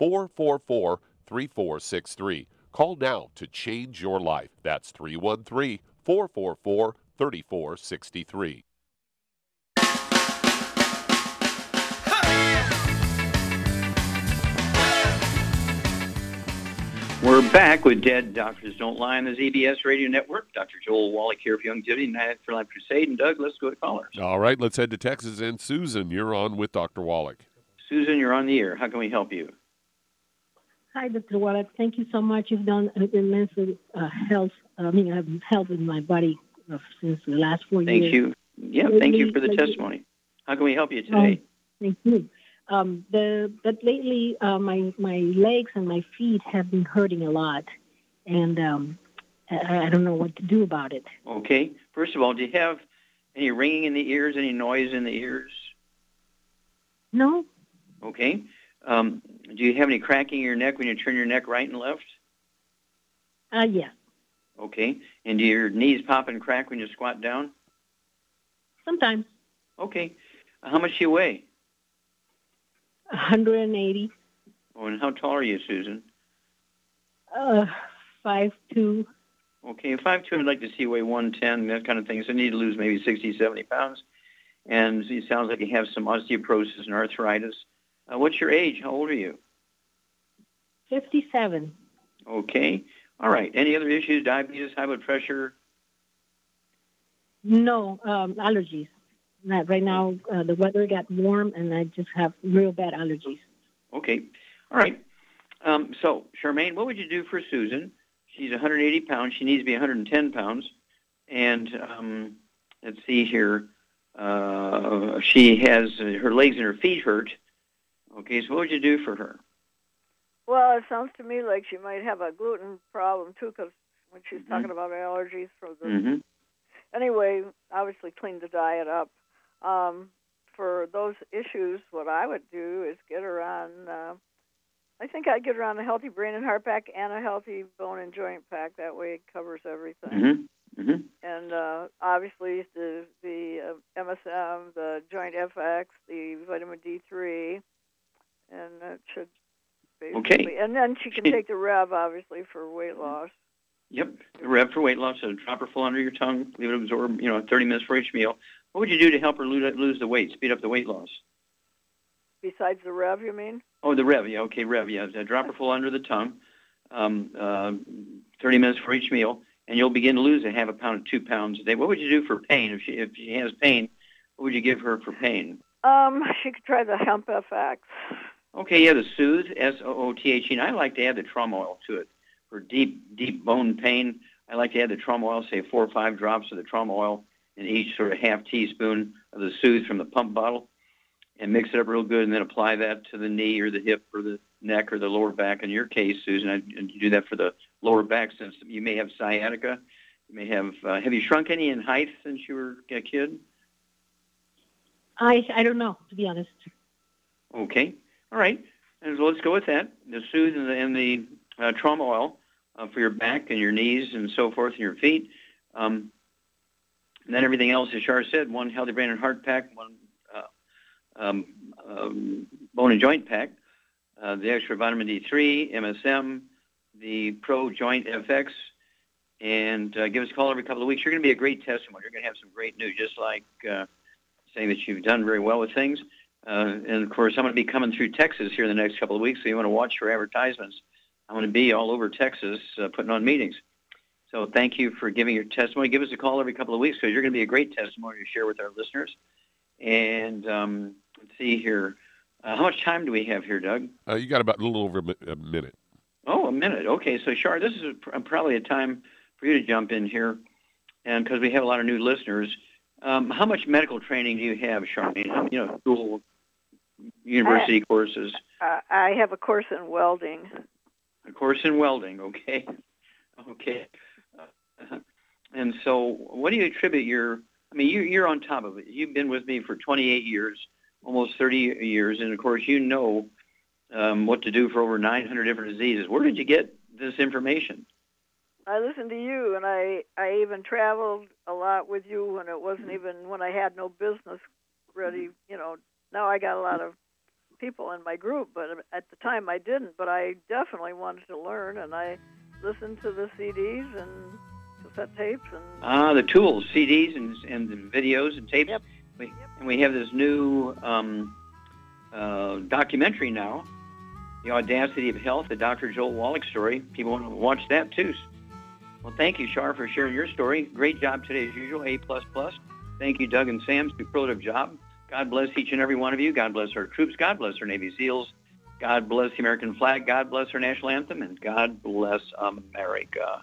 444 0.00 0.98
3463. 1.26 2.48
Call 2.72 2.96
now 2.96 3.28
to 3.34 3.46
change 3.46 4.00
your 4.00 4.18
life. 4.18 4.48
That's 4.62 4.92
313 4.92 5.78
444 6.02 6.96
3463. 7.18 8.64
We're 17.22 17.52
back 17.52 17.84
with 17.84 18.00
Dead 18.00 18.32
Doctors 18.32 18.74
Don't 18.78 18.98
Lie 18.98 19.18
on 19.18 19.24
the 19.24 19.32
ZBS 19.32 19.84
Radio 19.84 20.08
Network. 20.08 20.50
Dr. 20.54 20.78
Joel 20.82 21.12
Wallach 21.12 21.36
here 21.44 21.58
for 21.58 21.64
Youngevity 21.64 22.06
United 22.06 22.38
for 22.46 22.54
Life 22.54 22.68
Crusade. 22.68 23.10
And 23.10 23.18
Doug, 23.18 23.38
let's 23.38 23.58
go 23.58 23.68
to 23.68 23.76
callers. 23.76 24.14
All 24.18 24.40
right, 24.40 24.58
let's 24.58 24.78
head 24.78 24.90
to 24.92 24.96
Texas. 24.96 25.40
And 25.40 25.60
Susan, 25.60 26.10
you're 26.10 26.34
on 26.34 26.56
with 26.56 26.72
Dr. 26.72 27.02
Wallach. 27.02 27.44
Susan, 27.86 28.16
you're 28.16 28.32
on 28.32 28.46
the 28.46 28.58
air. 28.58 28.76
How 28.76 28.88
can 28.88 28.98
we 28.98 29.10
help 29.10 29.30
you? 29.30 29.52
Hi, 30.94 31.08
Dr. 31.08 31.38
Wallach. 31.38 31.68
Thank 31.76 31.98
you 31.98 32.06
so 32.10 32.20
much. 32.20 32.50
You've 32.50 32.66
done 32.66 32.90
an 32.96 33.08
immense 33.12 33.52
uh, 33.94 34.08
health. 34.28 34.50
I 34.76 34.90
mean, 34.90 35.12
I've 35.12 35.28
helped 35.48 35.70
in 35.70 35.86
my 35.86 36.00
body 36.00 36.38
uh, 36.72 36.78
since 37.00 37.20
the 37.26 37.34
last 37.34 37.64
four 37.70 37.84
Thank 37.84 38.02
years. 38.02 38.12
Thank 38.12 38.14
you. 38.14 38.34
Yeah, 38.72 38.98
thank 38.98 39.14
you 39.14 39.32
for 39.32 39.40
the 39.40 39.56
testimony. 39.56 40.04
How 40.46 40.56
can 40.56 40.64
we 40.64 40.74
help 40.74 40.92
you 40.92 41.02
today? 41.02 41.42
Thank 41.80 41.96
you. 42.02 42.28
Um, 42.68 43.04
the 43.10 43.52
but 43.64 43.82
lately, 43.82 44.36
uh, 44.40 44.58
my 44.58 44.92
my 44.98 45.18
legs 45.18 45.70
and 45.74 45.88
my 45.88 46.04
feet 46.16 46.40
have 46.44 46.70
been 46.70 46.84
hurting 46.84 47.26
a 47.26 47.30
lot, 47.30 47.64
and 48.26 48.58
um, 48.60 48.98
I, 49.50 49.86
I 49.86 49.88
don't 49.88 50.04
know 50.04 50.14
what 50.14 50.36
to 50.36 50.42
do 50.42 50.62
about 50.62 50.92
it. 50.92 51.04
Okay. 51.26 51.72
First 51.92 52.14
of 52.14 52.22
all, 52.22 52.34
do 52.34 52.44
you 52.44 52.52
have 52.52 52.78
any 53.34 53.50
ringing 53.50 53.84
in 53.84 53.94
the 53.94 54.10
ears, 54.10 54.36
any 54.36 54.52
noise 54.52 54.92
in 54.92 55.04
the 55.04 55.10
ears? 55.10 55.50
No, 57.12 57.44
Okay. 58.02 58.42
Um, 58.86 59.22
do 59.54 59.62
you 59.64 59.74
have 59.74 59.88
any 59.88 59.98
cracking 59.98 60.38
in 60.38 60.44
your 60.44 60.56
neck 60.56 60.78
when 60.78 60.88
you 60.88 60.94
turn 60.94 61.16
your 61.16 61.26
neck 61.26 61.46
right 61.48 61.68
and 61.68 61.78
left? 61.78 62.04
uh, 63.52 63.66
yeah, 63.68 63.88
Okay. 64.58 64.98
And 65.24 65.38
do 65.38 65.44
your 65.44 65.70
knees 65.70 66.02
pop 66.06 66.28
and 66.28 66.40
crack 66.40 66.70
when 66.70 66.78
you 66.78 66.86
squat 66.88 67.20
down? 67.20 67.50
sometimes 68.84 69.24
Okay. 69.78 70.14
How 70.62 70.78
much 70.78 70.90
do 70.98 71.04
you 71.04 71.10
weigh? 71.10 71.44
180, 73.10 74.10
Oh, 74.76 74.86
and 74.86 75.00
how 75.00 75.10
tall 75.10 75.32
are 75.34 75.42
you, 75.42 75.58
Susan? 75.66 76.02
uh, 77.36 77.66
five 78.22 78.52
two. 78.72 79.06
Okay, 79.66 79.96
five 79.96 80.24
two. 80.24 80.36
I'd 80.36 80.46
like 80.46 80.60
to 80.60 80.68
see 80.68 80.74
you 80.80 80.90
weigh 80.90 81.02
one 81.02 81.32
ten, 81.32 81.66
that 81.68 81.84
kind 81.84 81.98
of 81.98 82.06
thing. 82.06 82.22
So 82.22 82.28
you 82.28 82.34
need 82.34 82.50
to 82.50 82.56
lose 82.56 82.76
maybe 82.78 83.02
60, 83.02 83.36
70 83.36 83.62
pounds. 83.64 84.02
And 84.66 85.04
it 85.10 85.24
sounds 85.28 85.48
like 85.50 85.60
you 85.60 85.74
have 85.74 85.86
some 85.92 86.04
osteoporosis 86.06 86.84
and 86.86 86.94
arthritis. 86.94 87.54
Uh, 88.12 88.18
what's 88.18 88.40
your 88.40 88.50
age? 88.50 88.80
How 88.82 88.90
old 88.90 89.10
are 89.10 89.14
you? 89.14 89.38
57. 90.90 91.72
Okay. 92.28 92.84
All 93.20 93.30
right. 93.30 93.50
Any 93.54 93.76
other 93.76 93.88
issues? 93.88 94.24
Diabetes, 94.24 94.72
high 94.76 94.86
blood 94.86 95.02
pressure? 95.02 95.54
No 97.44 98.00
um, 98.04 98.34
allergies. 98.34 98.88
Not 99.44 99.68
right 99.68 99.82
now. 99.82 100.14
Uh, 100.30 100.42
the 100.42 100.54
weather 100.54 100.86
got 100.86 101.10
warm, 101.10 101.52
and 101.56 101.72
I 101.72 101.84
just 101.84 102.08
have 102.14 102.32
real 102.42 102.72
bad 102.72 102.92
allergies. 102.92 103.38
Okay. 103.94 104.22
All 104.70 104.78
right. 104.78 105.00
Um, 105.64 105.94
so, 106.02 106.24
Charmaine, 106.42 106.74
what 106.74 106.86
would 106.86 106.98
you 106.98 107.08
do 107.08 107.24
for 107.24 107.40
Susan? 107.50 107.92
She's 108.36 108.50
180 108.50 109.00
pounds. 109.02 109.34
She 109.38 109.44
needs 109.44 109.60
to 109.60 109.64
be 109.64 109.72
110 109.72 110.32
pounds. 110.32 110.68
And 111.28 111.68
um, 111.80 112.36
let's 112.82 112.98
see 113.06 113.24
here. 113.24 113.68
Uh, 114.18 115.20
she 115.20 115.56
has 115.58 115.90
uh, 116.00 116.04
her 116.20 116.34
legs 116.34 116.56
and 116.56 116.64
her 116.64 116.74
feet 116.74 117.04
hurt. 117.04 117.30
Okay, 118.18 118.42
so 118.42 118.54
what 118.54 118.60
would 118.60 118.70
you 118.70 118.80
do 118.80 119.04
for 119.04 119.16
her? 119.16 119.38
Well, 120.46 120.76
it 120.78 120.84
sounds 120.88 121.10
to 121.16 121.22
me 121.22 121.42
like 121.42 121.64
she 121.70 121.78
might 121.78 122.02
have 122.02 122.20
a 122.20 122.32
gluten 122.32 122.80
problem 122.92 123.34
too, 123.38 123.52
because 123.56 123.72
when 124.10 124.22
she's 124.28 124.40
Mm-hmm. 124.40 124.50
talking 124.52 124.70
about 124.70 124.90
allergies 124.90 125.48
from 125.58 125.76
the. 125.80 125.88
hmm 125.88 126.14
Anyway, 126.94 127.42
obviously 127.72 128.10
clean 128.10 128.40
the 128.40 128.48
diet 128.48 128.88
up. 128.88 129.10
Um, 129.62 130.10
for 130.56 130.88
those 130.92 131.14
issues, 131.32 131.80
what 131.92 132.08
I 132.08 132.26
would 132.26 132.42
do 132.50 132.84
is 132.90 132.96
get 133.08 133.22
her 133.22 133.40
on. 133.40 133.88
Uh, 133.88 134.14
I 135.00 135.06
think 135.06 135.28
I'd 135.28 135.44
get 135.44 135.56
her 135.56 135.62
on 135.62 135.78
a 135.78 135.84
healthy 135.84 136.08
brain 136.08 136.34
and 136.34 136.44
heart 136.44 136.64
pack 136.64 136.86
and 136.96 137.12
a 137.12 137.20
healthy 137.20 137.64
bone 137.78 138.00
and 138.00 138.12
joint 138.12 138.42
pack. 138.50 138.76
That 138.76 138.96
way, 138.96 139.14
it 139.14 139.22
covers 139.32 139.60
everything. 139.64 140.46
hmm 140.76 140.82
hmm 140.82 141.00
And 141.22 141.52
uh, 141.52 141.88
obviously, 142.02 142.66
the 142.74 143.06
the 143.22 143.74
uh, 143.96 144.02
MSM, 144.02 144.74
the 144.74 145.02
Joint 145.10 145.34
FX, 145.34 145.86
the 146.08 146.38
vitamin 146.48 146.80
D3, 146.84 147.62
and 148.50 148.80
that 148.80 149.00
should 149.14 149.28
basically. 150.00 150.56
And 150.58 150.74
then 150.74 150.96
she 151.02 151.10
can 151.10 151.24
take 151.24 151.48
the 151.48 151.56
Rev, 151.56 151.92
obviously, 151.92 152.42
for 152.52 152.70
weight 152.70 152.96
loss. 152.96 153.30
Yep. 153.90 154.14
Rev 154.42 154.70
for 154.70 154.80
weight 154.80 154.98
loss. 154.98 155.16
So 155.20 155.32
drop 155.32 155.60
her 155.60 155.66
full 155.66 155.82
under 155.84 156.00
your 156.00 156.12
tongue. 156.12 156.52
Leave 156.58 156.70
it 156.70 156.74
absorb. 156.74 157.20
You 157.20 157.28
know, 157.28 157.44
30 157.48 157.64
minutes 157.64 157.84
for 157.86 157.96
each 157.96 158.12
meal. 158.14 158.36
What 158.72 158.80
would 158.80 158.90
you 158.90 158.98
do 158.98 159.10
to 159.10 159.18
help 159.18 159.38
her 159.38 159.46
lose, 159.46 159.74
lose 159.76 159.98
the 159.98 160.06
weight, 160.06 160.32
speed 160.32 160.52
up 160.52 160.60
the 160.60 160.68
weight 160.68 160.86
loss? 160.86 161.08
Besides 162.42 162.80
the 162.84 162.92
Rev, 162.92 163.20
you 163.20 163.32
mean? 163.32 163.60
Oh, 163.82 163.94
the 163.94 164.04
Rev. 164.04 164.28
Yeah. 164.28 164.40
Okay, 164.40 164.64
Rev. 164.64 164.88
Yeah. 164.88 165.06
Uh, 165.14 165.22
Drop 165.24 165.46
her 165.46 165.52
full 165.52 165.70
under 165.70 165.90
the 165.90 165.98
tongue. 165.98 166.34
Um, 166.90 167.30
uh, 167.38 167.72
30 168.42 168.58
minutes 168.58 168.80
for 168.84 168.92
each 168.92 169.12
meal, 169.12 169.42
and 169.68 169.78
you'll 169.78 169.90
begin 169.90 170.16
to 170.16 170.22
lose 170.22 170.44
a 170.44 170.50
half 170.50 170.68
a 170.68 170.72
pound 170.72 171.04
to 171.04 171.10
two 171.10 171.24
pounds 171.24 171.60
a 171.60 171.64
day. 171.64 171.76
What 171.76 171.88
would 171.88 172.00
you 172.00 172.08
do 172.08 172.26
for 172.26 172.40
pain 172.40 172.72
if 172.72 172.80
she 172.82 172.92
if 172.92 173.10
she 173.14 173.34
has 173.34 173.52
pain? 173.60 173.88
What 174.36 174.44
would 174.44 174.54
you 174.54 174.60
give 174.60 174.80
her 174.80 175.00
for 175.00 175.12
pain? 175.12 175.58
Um, 175.84 176.22
she 176.42 176.50
could 176.50 176.64
try 176.64 176.84
the 176.84 176.96
Hemp 176.96 177.26
FX. 177.26 177.76
Okay, 178.54 178.84
yeah, 178.84 178.94
the 178.94 179.04
Soothe, 179.16 179.46
S-O-O-T-H-E. 179.56 180.52
And 180.52 180.62
I 180.62 180.72
like 180.72 180.96
to 180.96 181.04
add 181.04 181.16
the 181.16 181.22
Trum 181.22 181.54
oil 181.54 181.78
to 181.86 181.98
it 181.98 182.08
for 182.48 182.60
deep, 182.60 183.16
deep 183.16 183.44
bone 183.44 183.76
pain. 183.76 184.20
I 184.48 184.56
like 184.56 184.72
to 184.72 184.80
add 184.80 184.90
the 184.90 184.96
Trum 184.96 185.22
oil, 185.22 185.44
say 185.48 185.62
four 185.62 185.84
or 185.84 185.90
five 185.90 186.18
drops 186.18 186.50
of 186.50 186.58
the 186.58 186.64
Trum 186.64 186.90
oil 186.90 187.24
in 187.56 187.66
each 187.66 187.96
sort 187.96 188.12
of 188.12 188.18
half 188.18 188.44
teaspoon 188.44 189.14
of 189.32 189.40
the 189.40 189.52
Soothe 189.60 189.86
from 189.86 189.98
the 189.98 190.04
pump 190.04 190.34
bottle 190.34 190.68
and 191.38 191.52
mix 191.52 191.70
it 191.72 191.80
up 191.80 191.86
real 191.86 192.02
good 192.02 192.24
and 192.24 192.32
then 192.32 192.42
apply 192.42 192.76
that 192.76 193.04
to 193.10 193.18
the 193.18 193.28
knee 193.28 193.60
or 193.60 193.70
the 193.70 193.80
hip 193.80 194.04
or 194.12 194.22
the 194.22 194.38
neck 194.60 194.92
or 194.92 194.98
the 194.98 195.08
lower 195.08 195.32
back. 195.32 195.62
In 195.62 195.70
your 195.70 195.86
case, 195.86 196.16
Susan, 196.24 196.50
I, 196.50 196.62
you 196.66 197.00
do 197.00 197.10
that 197.10 197.28
for 197.28 197.36
the 197.36 197.54
lower 197.82 198.02
back 198.02 198.30
since 198.38 198.54
you 198.66 198.82
may 198.82 198.96
have 198.96 199.10
sciatica. 199.16 199.78
You 200.28 200.34
may 200.34 200.46
have, 200.48 200.74
uh, 200.84 201.00
have 201.00 201.12
you 201.12 201.20
shrunk 201.20 201.50
any 201.50 201.70
in 201.70 201.80
height 201.80 202.08
since 202.24 202.40
you 202.48 202.54
were 202.54 202.76
a 202.90 203.00
kid? 203.00 203.38
I 205.18 205.46
I 205.54 205.62
don't 205.62 205.78
know 205.78 205.96
to 206.08 206.14
be 206.14 206.26
honest. 206.26 206.50
Okay, 207.54 207.94
all 208.32 208.38
right. 208.38 208.62
And 209.02 209.16
so 209.16 209.24
let's 209.24 209.40
go 209.40 209.52
with 209.52 209.66
that. 209.66 209.92
The 210.08 210.20
Soothe 210.30 210.56
and 210.56 210.68
the, 210.68 210.74
and 210.74 210.96
the 210.96 211.26
uh, 211.58 211.72
Trum 211.72 212.00
oil 212.00 212.38
uh, 212.76 212.86
for 212.88 213.00
your 213.00 213.10
back 213.10 213.50
and 213.50 213.58
your 213.58 213.72
knees 213.72 214.14
and 214.14 214.30
so 214.30 214.50
forth 214.50 214.72
and 214.72 214.80
your 214.80 214.94
feet. 214.96 215.30
Um, 215.74 216.10
and 217.26 217.34
then 217.34 217.44
everything 217.44 217.70
else, 217.70 217.90
as 217.94 218.02
Shar 218.02 218.24
said, 218.24 218.50
one 218.50 218.70
healthy 218.70 218.92
brain 218.92 219.10
and 219.10 219.18
heart 219.18 219.44
pack, 219.44 219.70
one 219.74 219.94
uh, 220.34 220.42
um, 221.16 221.46
um, 221.88 222.46
bone 222.74 222.92
and 222.92 223.00
joint 223.00 223.26
pack, 223.26 223.50
uh, 224.20 224.36
the 224.36 224.50
extra 224.50 224.76
vitamin 224.76 225.06
D3, 225.06 225.74
MSM, 225.74 226.42
the 226.98 227.32
Pro 227.32 227.70
Joint 227.70 228.06
FX, 228.06 228.48
and 229.40 229.96
uh, 229.96 230.08
give 230.08 230.22
us 230.22 230.30
a 230.30 230.34
call 230.34 230.50
every 230.50 230.62
couple 230.62 230.82
of 230.82 230.88
weeks. 230.88 231.04
You're 231.04 231.12
going 231.12 231.22
to 231.22 231.26
be 231.26 231.30
a 231.30 231.36
great 231.36 231.64
testimony. 231.64 232.02
You're 232.02 232.10
going 232.10 232.22
to 232.22 232.28
have 232.28 232.36
some 232.40 232.50
great 232.54 232.76
news, 232.76 232.94
just 232.98 233.18
like 233.18 233.44
uh, 233.70 233.86
saying 234.54 234.68
that 234.68 234.86
you've 234.86 235.02
done 235.02 235.24
very 235.24 235.40
well 235.40 235.60
with 235.60 235.72
things. 235.72 236.00
Uh, 236.46 236.78
and 236.86 237.02
of 237.02 237.10
course, 237.10 237.34
I'm 237.36 237.44
going 237.44 237.54
to 237.54 237.62
be 237.62 237.64
coming 237.64 237.92
through 237.92 238.12
Texas 238.12 238.52
here 238.52 238.64
in 238.64 238.74
the 238.74 238.82
next 238.82 238.98
couple 238.98 239.16
of 239.16 239.22
weeks, 239.22 239.40
so 239.42 239.48
you 239.48 239.56
want 239.56 239.66
to 239.66 239.70
watch 239.70 239.98
for 239.98 240.10
advertisements. 240.10 240.80
I'm 241.28 241.36
going 241.36 241.46
to 241.46 241.52
be 241.52 241.72
all 241.72 241.90
over 241.90 242.08
Texas 242.08 242.58
uh, 242.78 242.88
putting 242.88 243.10
on 243.10 243.24
meetings. 243.24 243.54
So 244.30 244.46
thank 244.46 244.78
you 244.78 244.92
for 244.92 245.10
giving 245.10 245.34
your 245.34 245.44
testimony. 245.44 245.88
Give 245.88 246.02
us 246.02 246.12
a 246.12 246.16
call 246.16 246.40
every 246.40 246.54
couple 246.54 246.74
of 246.74 246.80
weeks 246.80 246.98
because 246.98 247.12
you're 247.12 247.22
going 247.22 247.32
to 247.32 247.36
be 247.36 247.42
a 247.42 247.46
great 247.46 247.72
testimony 247.72 248.18
to 248.20 248.26
share 248.26 248.46
with 248.46 248.60
our 248.60 248.70
listeners. 248.76 249.14
And 249.80 250.46
um, 250.48 250.94
let's 251.18 251.36
see 251.36 251.60
here. 251.60 251.96
Uh, 252.42 252.56
how 252.56 252.62
much 252.62 252.82
time 252.82 253.04
do 253.04 253.12
we 253.12 253.24
have 253.24 253.44
here, 253.44 253.60
Doug? 253.60 253.88
Uh, 254.08 254.14
you 254.14 254.26
got 254.26 254.40
about 254.40 254.60
a 254.60 254.64
little 254.64 254.82
over 254.82 255.00
a 255.26 255.36
minute. 255.36 255.74
Oh, 256.26 256.46
a 256.46 256.52
minute. 256.52 256.86
Okay, 256.86 257.22
so 257.24 257.34
Shar, 257.34 257.60
this 257.60 257.72
is 257.72 257.82
a, 258.12 258.20
probably 258.20 258.56
a 258.56 258.60
time 258.60 259.02
for 259.36 259.46
you 259.46 259.54
to 259.54 259.62
jump 259.62 259.90
in 259.90 260.06
here, 260.06 260.38
and 261.04 261.24
because 261.24 261.40
we 261.40 261.50
have 261.52 261.62
a 261.62 261.66
lot 261.66 261.80
of 261.80 261.86
new 261.86 261.98
listeners. 261.98 262.56
Um, 263.02 263.30
how 263.30 263.46
much 263.46 263.66
medical 263.66 264.00
training 264.00 264.36
do 264.36 264.42
you 264.42 264.56
have, 264.56 264.84
Charmaine? 264.84 265.50
You 265.50 265.66
know, 265.66 265.78
school, 265.80 266.20
university 267.24 267.78
I, 267.78 267.84
courses. 267.86 268.32
Uh, 268.60 268.80
I 268.90 269.10
have 269.10 269.32
a 269.32 269.36
course 269.36 269.64
in 269.70 269.88
welding. 269.88 270.48
A 271.26 271.32
course 271.32 271.60
in 271.64 271.78
welding. 271.78 272.20
Okay. 272.20 272.66
Okay. 273.48 273.86
Uh, 274.38 274.98
and 275.54 275.74
so, 275.82 276.14
what 276.30 276.50
do 276.50 276.56
you 276.56 276.66
attribute 276.66 277.06
your? 277.06 277.40
I 277.72 277.74
mean, 277.74 277.88
you, 277.88 278.02
you're 278.02 278.28
on 278.28 278.40
top 278.40 278.64
of 278.64 278.76
it. 278.76 278.86
You've 278.86 279.14
been 279.14 279.30
with 279.30 279.46
me 279.46 279.60
for 279.60 279.76
28 279.76 280.24
years, 280.24 280.58
almost 281.02 281.38
30 281.38 281.56
years, 281.56 282.20
and 282.20 282.34
of 282.34 282.38
course, 282.38 282.62
you 282.66 282.80
know 282.80 283.30
um, 283.94 284.26
what 284.26 284.42
to 284.42 284.50
do 284.50 284.68
for 284.68 284.82
over 284.82 284.98
900 284.98 285.44
different 285.44 285.72
diseases. 285.72 286.06
Where 286.06 286.22
did 286.22 286.36
you 286.36 286.44
get 286.44 286.74
this 286.98 287.14
information? 287.14 287.86
I 288.66 288.78
listened 288.78 289.10
to 289.10 289.16
you, 289.16 289.56
and 289.56 289.64
I 289.66 290.04
I 290.16 290.40
even 290.42 290.62
traveled 290.62 291.26
a 291.46 291.52
lot 291.52 291.88
with 291.88 292.04
you 292.08 292.24
when 292.24 292.48
it 292.48 292.60
wasn't 292.60 292.92
even 292.92 293.28
when 293.28 293.42
I 293.42 293.50
had 293.50 293.76
no 293.76 293.88
business 293.88 294.40
ready. 294.94 295.30
You 295.48 295.56
know, 295.56 295.76
now 296.12 296.26
I 296.26 296.38
got 296.38 296.56
a 296.56 296.60
lot 296.60 296.80
of 296.80 296.94
people 297.58 297.92
in 297.92 298.02
my 298.04 298.16
group, 298.16 298.50
but 298.54 298.66
at 298.92 299.04
the 299.10 299.16
time 299.22 299.48
I 299.48 299.58
didn't. 299.58 299.96
But 299.96 300.08
I 300.08 300.34
definitely 300.48 300.92
wanted 300.92 301.26
to 301.28 301.38
learn, 301.38 301.78
and 301.78 301.94
I 301.94 302.18
listened 302.62 302.98
to 303.02 303.12
the 303.12 303.30
CDs 303.38 304.00
and 304.00 304.38
cassette 304.84 305.16
tapes 305.16 305.46
and 305.52 305.62
ah 305.82 306.12
the 306.12 306.22
tools, 306.22 306.64
CDs 306.74 307.16
and 307.16 307.36
and 307.44 307.92
videos 307.92 308.36
and 308.36 308.48
tapes. 308.48 308.70
Yep. 308.70 308.82
We, 309.18 309.26
yep. 309.26 309.34
And 309.58 309.66
we 309.66 309.80
have 309.80 309.92
this 309.92 310.08
new 310.12 310.74
um, 310.82 311.34
uh, 312.12 312.56
documentary 312.68 313.30
now, 313.30 313.64
The 314.44 314.50
Audacity 314.50 315.10
of 315.10 315.16
Health, 315.16 315.48
the 315.48 315.56
Dr. 315.56 315.92
Joel 315.92 316.12
Wallach 316.12 316.44
story. 316.44 316.80
People 316.80 317.12
want 317.12 317.24
to 317.24 317.30
watch 317.30 317.60
that 317.68 317.92
too. 317.92 318.14
Well, 319.02 319.14
thank 319.16 319.38
you, 319.38 319.48
Shar, 319.48 319.74
for 319.74 319.88
sharing 319.88 320.14
your 320.14 320.28
story. 320.28 320.62
Great 320.62 321.00
job 321.00 321.24
today, 321.24 321.48
as 321.48 321.54
usual. 321.54 321.84
A 321.84 321.98
plus 321.98 322.22
plus. 322.32 322.52
Thank 322.98 323.18
you, 323.18 323.26
Doug 323.26 323.48
and 323.48 323.62
Sam. 323.62 323.90
Superlative 323.96 324.40
job. 324.40 324.76
God 325.10 325.30
bless 325.30 325.48
each 325.56 325.72
and 325.72 325.80
every 325.80 325.96
one 325.96 326.12
of 326.12 326.20
you. 326.20 326.32
God 326.32 326.52
bless 326.52 326.68
our 326.76 326.86
troops. 326.86 327.16
God 327.16 327.38
bless 327.38 327.54
our 327.60 327.66
Navy 327.66 327.92
SEALs. 327.96 328.32
God 328.78 329.08
bless 329.08 329.30
the 329.32 329.38
American 329.38 329.74
flag. 329.74 330.06
God 330.06 330.30
bless 330.30 330.48
our 330.54 330.60
national 330.60 330.90
anthem, 330.90 331.22
and 331.22 331.40
God 331.40 331.82
bless 331.82 332.20
America. 332.38 333.42